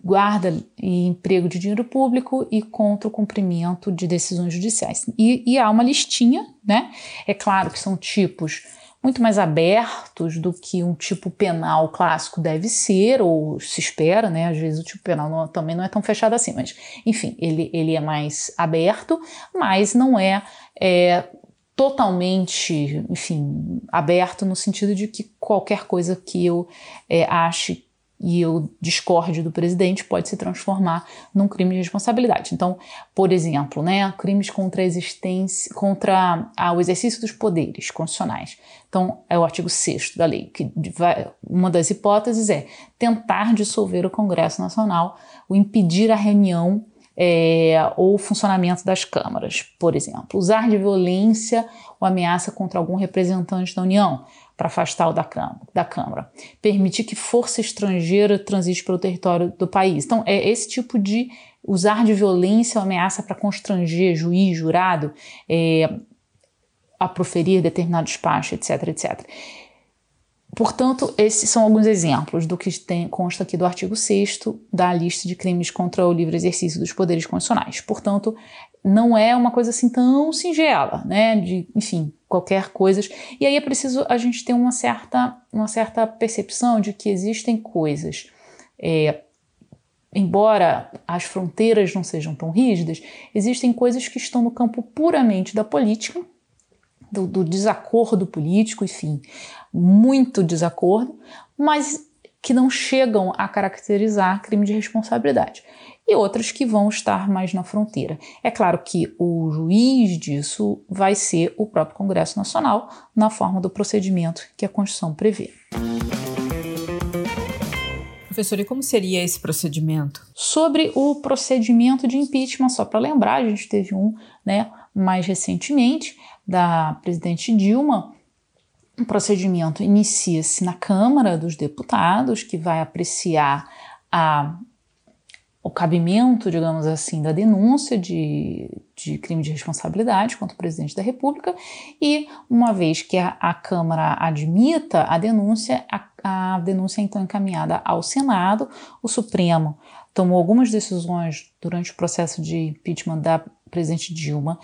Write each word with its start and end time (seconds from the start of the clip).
guarda 0.04 0.56
e 0.82 1.08
emprego 1.08 1.50
de 1.50 1.60
dinheiro 1.60 1.84
público 1.84 2.48
e 2.52 2.62
contra 2.62 3.08
o 3.08 3.12
cumprimento 3.12 3.92
de 3.92 4.08
decisões 4.08 4.54
judiciais. 4.54 5.06
E, 5.18 5.44
e, 5.46 5.58
há 5.58 5.70
uma 5.70 5.84
listinha, 5.84 6.46
né? 6.64 6.92
É 7.28 7.34
claro 7.34 7.70
que 7.70 7.80
são 7.80 7.98
tipos 7.98 8.64
muito 9.04 9.22
mais 9.22 9.38
abertos 9.38 10.38
do 10.38 10.54
que 10.54 10.82
um 10.82 10.96
tipo 10.96 11.30
penal 11.30 11.90
clássico 11.90 12.40
deve 12.40 12.70
ser, 12.70 13.22
ou 13.22 13.60
se 13.60 13.82
espera, 13.82 14.30
né? 14.30 14.48
Às 14.48 14.58
vezes 14.58 14.80
o 14.80 14.84
tipo 14.84 15.04
penal 15.04 15.30
não, 15.30 15.48
também 15.48 15.76
não 15.76 15.84
é 15.84 15.90
tão 15.90 16.02
fechado 16.02 16.34
assim, 16.34 16.54
mas 16.54 16.74
enfim, 17.06 17.36
ele, 17.38 17.70
ele 17.74 17.96
é 17.96 18.00
mais 18.00 18.54
aberto, 18.58 19.20
mas 19.54 19.94
não 19.94 20.18
é, 20.18 20.42
é 20.80 21.28
totalmente, 21.76 23.04
enfim, 23.10 23.82
aberto 23.92 24.46
no 24.46 24.56
sentido 24.56 24.96
de 24.96 25.08
que 25.08 25.32
qualquer 25.40 25.86
coisa 25.86 26.16
que 26.16 26.46
eu 26.46 26.68
é, 27.10 27.26
ache 27.26 27.86
e 28.24 28.40
eu 28.40 28.70
discorde 28.80 29.44
do 29.44 29.52
presidente 29.52 30.06
pode 30.06 30.30
se 30.30 30.38
transformar 30.38 31.06
num 31.36 31.46
crime 31.46 31.72
de 31.72 31.80
responsabilidade. 31.80 32.56
Então, 32.56 32.78
por 33.14 33.34
exemplo, 33.34 33.84
né, 33.84 34.14
crimes 34.18 34.50
contra 34.50 34.82
a 34.82 34.86
existência, 34.86 35.74
contra 35.76 36.50
o 36.74 36.80
exercício 36.80 37.20
dos 37.20 37.34
poderes 37.34 37.92
constitucionais. 37.92 38.58
Então, 38.88 39.20
é 39.30 39.38
o 39.38 39.44
artigo 39.44 39.70
6 39.70 40.16
da 40.16 40.26
lei, 40.26 40.46
que 40.46 40.72
vai, 40.98 41.30
uma 41.46 41.70
das 41.70 41.90
hipóteses 41.90 42.50
é 42.50 42.66
tentar 42.98 43.54
dissolver 43.54 44.06
o 44.06 44.10
Congresso 44.10 44.62
Nacional, 44.62 45.18
o 45.50 45.56
impedir 45.56 46.10
a 46.10 46.16
reunião 46.16 46.86
é, 47.16 47.92
ou 47.96 48.18
funcionamento 48.18 48.86
das 48.86 49.04
câmaras, 49.06 49.64
por 49.80 49.96
exemplo, 49.96 50.40
usar 50.40 50.70
de 50.70 50.78
violência 50.78 51.68
ou 52.00 52.08
ameaça 52.08 52.52
contra 52.52 52.80
algum 52.80 52.96
representante 52.96 53.76
da 53.76 53.82
União, 53.82 54.26
para 54.56 54.68
afastá-lo 54.68 55.14
da, 55.14 55.28
da 55.74 55.84
Câmara, 55.84 56.32
permitir 56.62 57.04
que 57.04 57.16
força 57.16 57.60
estrangeira 57.60 58.38
transite 58.38 58.84
pelo 58.84 59.00
território 59.00 59.52
do 59.58 59.68
país. 59.68 60.06
Então, 60.06 60.24
é 60.26 60.48
esse 60.50 60.70
tipo 60.70 61.00
de 61.00 61.30
usar 61.66 62.04
de 62.04 62.14
violência 62.14 62.80
ou 62.80 62.84
ameaça 62.84 63.24
para 63.24 63.36
constranger 63.36 64.16
juiz, 64.16 64.58
jurado, 64.58 65.14
é, 65.50 65.90
a 67.00 67.08
proferir 67.08 67.62
determinado 67.62 68.06
despacho, 68.06 68.54
etc, 68.56 68.88
etc. 68.88 69.28
Portanto, 70.56 71.12
esses 71.18 71.50
são 71.50 71.64
alguns 71.64 71.88
exemplos 71.88 72.46
do 72.46 72.56
que 72.56 72.72
tem, 72.80 73.08
consta 73.08 73.42
aqui 73.42 73.58
do 73.58 73.66
artigo 73.66 73.96
6 73.96 74.40
da 74.72 74.94
lista 74.94 75.28
de 75.28 75.36
crimes 75.36 75.72
contra 75.72 76.08
o 76.08 76.14
livre 76.14 76.36
exercício 76.36 76.80
dos 76.80 76.94
poderes 76.94 77.26
constitucionais. 77.26 77.82
Portanto, 77.82 78.36
não 78.84 79.18
é 79.18 79.36
uma 79.36 79.50
coisa 79.50 79.72
assim 79.72 79.90
tão 79.90 80.32
singela, 80.32 81.04
né? 81.06 81.38
De, 81.38 81.68
enfim, 81.76 82.14
qualquer 82.34 82.70
coisa. 82.70 83.02
E 83.40 83.46
aí 83.46 83.56
é 83.56 83.62
preciso 83.62 84.04
a 84.10 84.18
gente 84.18 84.44
ter 84.44 84.54
uma 84.54 84.72
certa, 84.72 85.38
uma 85.52 85.68
certa 85.68 86.08
percepção 86.08 86.82
de 86.82 86.92
que 86.92 87.10
existem 87.10 87.58
coisas. 87.58 88.32
É, 88.80 89.22
embora 90.12 90.92
as 91.08 91.26
fronteiras 91.26 91.94
não 91.94 92.04
sejam 92.04 92.34
tão 92.34 92.50
rígidas, 92.50 93.04
existem 93.36 93.72
coisas 93.72 94.08
que 94.08 94.18
estão 94.18 94.42
no 94.42 94.50
campo 94.50 94.82
puramente 94.82 95.54
da 95.54 95.64
política, 95.64 96.22
do, 97.12 97.28
do 97.28 97.44
desacordo 97.44 98.26
político, 98.26 98.84
enfim, 98.84 99.22
muito 99.72 100.44
desacordo, 100.44 101.20
mas 101.56 102.10
que 102.42 102.52
não 102.52 102.68
chegam 102.68 103.32
a 103.38 103.48
caracterizar 103.48 104.42
crime 104.42 104.66
de 104.66 104.74
responsabilidade. 104.74 105.64
E 106.08 106.16
outras 106.16 106.52
que 106.52 106.66
vão 106.66 106.90
estar 106.90 107.30
mais 107.30 107.54
na 107.54 107.64
fronteira. 107.64 108.20
É 108.44 108.52
claro 108.52 108.80
que 108.84 109.16
o 109.18 109.50
juiz 109.52 110.18
disso 110.18 110.84
vai 110.90 111.16
ser 111.16 111.54
o 111.58 111.66
próprio 111.66 111.96
Congresso 111.96 112.38
Nacional, 112.38 112.90
na 113.16 113.30
forma 113.30 113.62
do 113.62 113.70
procedimento 113.70 114.42
que 114.58 114.66
a 114.66 114.70
Constituição 114.70 115.14
prevê. 115.14 115.52
Professor, 118.28 118.60
e 118.60 118.66
como 118.66 118.82
seria 118.82 119.24
esse 119.24 119.40
procedimento? 119.40 120.26
Sobre 120.34 120.92
o 120.96 121.22
procedimento 121.22 122.08
de 122.08 122.18
impeachment, 122.18 122.70
só 122.70 122.84
para 122.84 123.00
lembrar, 123.00 123.36
a 123.36 123.48
gente 123.48 123.70
teve 123.70 123.94
um 123.94 124.16
né, 124.44 124.72
mais 124.94 125.26
recentemente, 125.28 126.18
da 126.46 127.00
presidente 127.02 127.56
Dilma, 127.56 128.14
o 129.00 129.06
procedimento 129.06 129.82
inicia-se 129.82 130.64
na 130.64 130.74
Câmara 130.74 131.38
dos 131.38 131.56
Deputados, 131.56 132.44
que 132.44 132.58
vai 132.58 132.80
apreciar 132.80 133.68
a, 134.12 134.58
o 135.64 135.70
cabimento, 135.70 136.52
digamos 136.52 136.86
assim, 136.86 137.22
da 137.22 137.32
denúncia 137.32 137.98
de, 137.98 138.70
de 138.94 139.18
crime 139.18 139.42
de 139.42 139.52
responsabilidade 139.52 140.36
contra 140.36 140.54
o 140.54 140.58
presidente 140.58 140.94
da 140.94 141.02
República, 141.02 141.56
e 142.02 142.28
uma 142.50 142.74
vez 142.74 143.02
que 143.02 143.18
a, 143.18 143.38
a 143.40 143.54
Câmara 143.54 144.18
admita 144.20 145.06
a 145.06 145.18
denúncia, 145.18 145.86
a, 145.90 146.56
a 146.56 146.60
denúncia 146.60 147.00
é 147.00 147.06
então 147.06 147.24
encaminhada 147.24 147.82
ao 147.86 148.04
Senado, 148.04 148.70
o 149.02 149.08
Supremo 149.08 149.78
tomou 150.14 150.38
algumas 150.38 150.70
decisões 150.70 151.52
durante 151.62 151.92
o 151.92 151.96
processo 151.96 152.42
de 152.42 152.58
impeachment 152.58 153.20
da 153.20 153.42
presidente 153.72 154.14
Dilma 154.14 154.60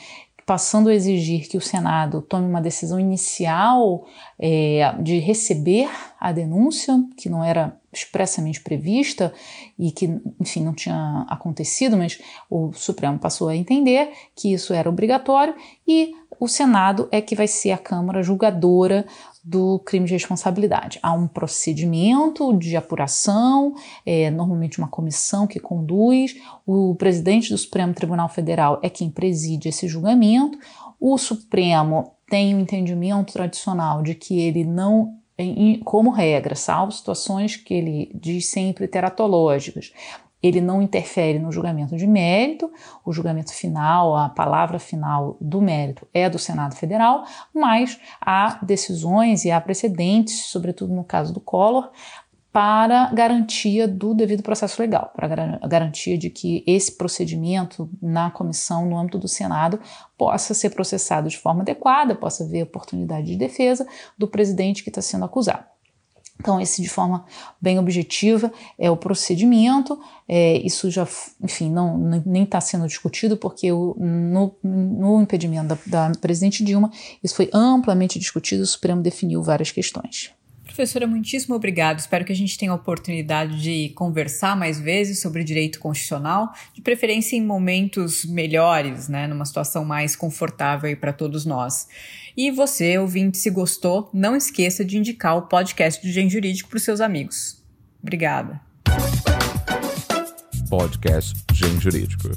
passando 0.45 0.89
a 0.89 0.95
exigir 0.95 1.47
que 1.47 1.57
o 1.57 1.61
Senado 1.61 2.23
tome 2.23 2.47
uma 2.47 2.59
decisão 2.59 2.99
inicial 2.99 4.07
é, 4.39 4.95
de 4.99 5.19
receber 5.19 5.87
a 6.19 6.31
denúncia, 6.31 6.99
que 7.15 7.29
não 7.29 7.43
era 7.43 7.78
expressamente 7.91 8.61
prevista 8.61 9.33
e 9.77 9.91
que, 9.91 10.09
enfim, 10.39 10.63
não 10.63 10.73
tinha 10.73 11.25
acontecido, 11.29 11.97
mas 11.97 12.19
o 12.49 12.71
Supremo 12.73 13.17
passou 13.17 13.49
a 13.49 13.55
entender 13.55 14.11
que 14.35 14.53
isso 14.53 14.73
era 14.73 14.89
obrigatório 14.89 15.55
e 15.87 16.13
o 16.39 16.47
Senado 16.47 17.09
é 17.11 17.19
que 17.19 17.35
vai 17.35 17.47
ser 17.47 17.71
a 17.71 17.77
Câmara 17.77 18.23
julgadora 18.23 19.05
do 19.43 19.79
crime 19.79 20.05
de 20.05 20.13
responsabilidade. 20.13 20.99
Há 21.01 21.11
um 21.11 21.27
procedimento 21.27 22.55
de 22.57 22.77
apuração, 22.77 23.73
é, 24.05 24.29
normalmente 24.29 24.77
uma 24.77 24.87
comissão 24.87 25.47
que 25.47 25.59
conduz, 25.59 26.35
o 26.65 26.95
presidente 26.95 27.49
do 27.49 27.57
Supremo 27.57 27.93
Tribunal 27.93 28.29
Federal 28.29 28.79
é 28.83 28.89
quem 28.89 29.09
preside 29.09 29.69
esse 29.69 29.87
julgamento, 29.87 30.57
o 30.99 31.17
Supremo 31.17 32.13
tem 32.29 32.53
o 32.53 32.57
um 32.57 32.61
entendimento 32.61 33.33
tradicional 33.33 34.03
de 34.03 34.13
que 34.13 34.39
ele 34.39 34.63
não 34.63 35.18
como 35.85 36.09
regra, 36.09 36.55
salvo 36.55 36.91
situações 36.91 37.55
que 37.55 37.73
ele 37.73 38.11
diz 38.13 38.47
sempre 38.47 38.87
teratológicas, 38.87 39.93
ele 40.41 40.61
não 40.61 40.81
interfere 40.81 41.37
no 41.37 41.51
julgamento 41.51 41.97
de 41.97 42.07
mérito, 42.07 42.71
o 43.05 43.11
julgamento 43.11 43.53
final, 43.53 44.15
a 44.15 44.29
palavra 44.29 44.79
final 44.79 45.35
do 45.39 45.61
mérito 45.61 46.07
é 46.13 46.29
do 46.29 46.39
Senado 46.39 46.75
Federal, 46.75 47.25
mas 47.53 47.99
há 48.21 48.57
decisões 48.61 49.43
e 49.43 49.51
há 49.51 49.59
precedentes, 49.59 50.45
sobretudo 50.45 50.93
no 50.93 51.03
caso 51.03 51.33
do 51.33 51.41
Collor, 51.41 51.91
para 52.51 53.11
garantia 53.13 53.87
do 53.87 54.13
devido 54.13 54.41
processo 54.41 54.81
legal, 54.81 55.11
para 55.15 55.59
a 55.61 55.67
garantia 55.67 56.17
de 56.17 56.29
que 56.29 56.63
esse 56.65 56.91
procedimento 56.91 57.89
na 58.01 58.31
comissão, 58.31 58.85
no 58.87 58.97
âmbito 58.97 59.19
do 59.19 59.27
Senado, 59.27 59.79
possa 60.17 60.53
ser 60.53 60.71
processado 60.71 61.29
de 61.29 61.37
forma 61.37 61.61
adequada, 61.61 62.15
possa 62.15 62.43
haver 62.43 62.63
oportunidade 62.63 63.27
de 63.27 63.35
defesa 63.35 63.87
do 64.17 64.27
presidente 64.27 64.83
que 64.83 64.89
está 64.89 65.01
sendo 65.01 65.25
acusado. 65.25 65.63
Então, 66.39 66.59
esse 66.59 66.81
de 66.81 66.87
forma 66.87 67.25
bem 67.61 67.77
objetiva 67.77 68.51
é 68.77 68.89
o 68.89 68.95
procedimento. 68.95 69.99
É, 70.27 70.57
isso 70.59 70.89
já, 70.89 71.05
enfim, 71.41 71.69
não, 71.69 71.97
nem 72.25 72.43
está 72.43 72.61
sendo 72.61 72.87
discutido, 72.87 73.35
porque 73.35 73.71
o, 73.73 73.93
no, 73.99 74.55
no 74.63 75.21
impedimento 75.21 75.67
da, 75.67 75.77
da 75.85 76.11
presidente 76.19 76.63
Dilma, 76.63 76.89
isso 77.21 77.35
foi 77.35 77.49
amplamente 77.53 78.17
discutido, 78.17 78.63
o 78.63 78.67
Supremo 78.67 79.01
definiu 79.01 79.43
várias 79.43 79.69
questões. 79.69 80.31
Professora, 80.79 81.05
muitíssimo 81.05 81.55
obrigado. 81.55 81.99
Espero 81.99 82.23
que 82.23 82.31
a 82.31 82.35
gente 82.35 82.57
tenha 82.57 82.71
a 82.71 82.75
oportunidade 82.75 83.61
de 83.61 83.89
conversar 83.95 84.55
mais 84.55 84.79
vezes 84.79 85.19
sobre 85.19 85.43
direito 85.43 85.77
constitucional, 85.77 86.53
de 86.73 86.81
preferência 86.81 87.35
em 87.35 87.45
momentos 87.45 88.23
melhores, 88.23 89.09
né, 89.09 89.27
numa 89.27 89.43
situação 89.43 89.83
mais 89.83 90.15
confortável 90.15 90.95
para 90.95 91.11
todos 91.11 91.45
nós. 91.45 91.89
E 92.37 92.49
você, 92.49 92.97
ouvinte, 92.97 93.37
se 93.37 93.49
gostou, 93.49 94.09
não 94.13 94.37
esqueça 94.37 94.85
de 94.85 94.97
indicar 94.97 95.35
o 95.35 95.41
podcast 95.49 96.01
do 96.01 96.09
Gen 96.09 96.29
Jurídico 96.29 96.69
para 96.69 96.77
os 96.77 96.83
seus 96.83 97.01
amigos. 97.01 97.61
Obrigada. 98.01 98.61
Podcast 100.69 101.37
Gen 101.51 101.77
Jurídico. 101.81 102.29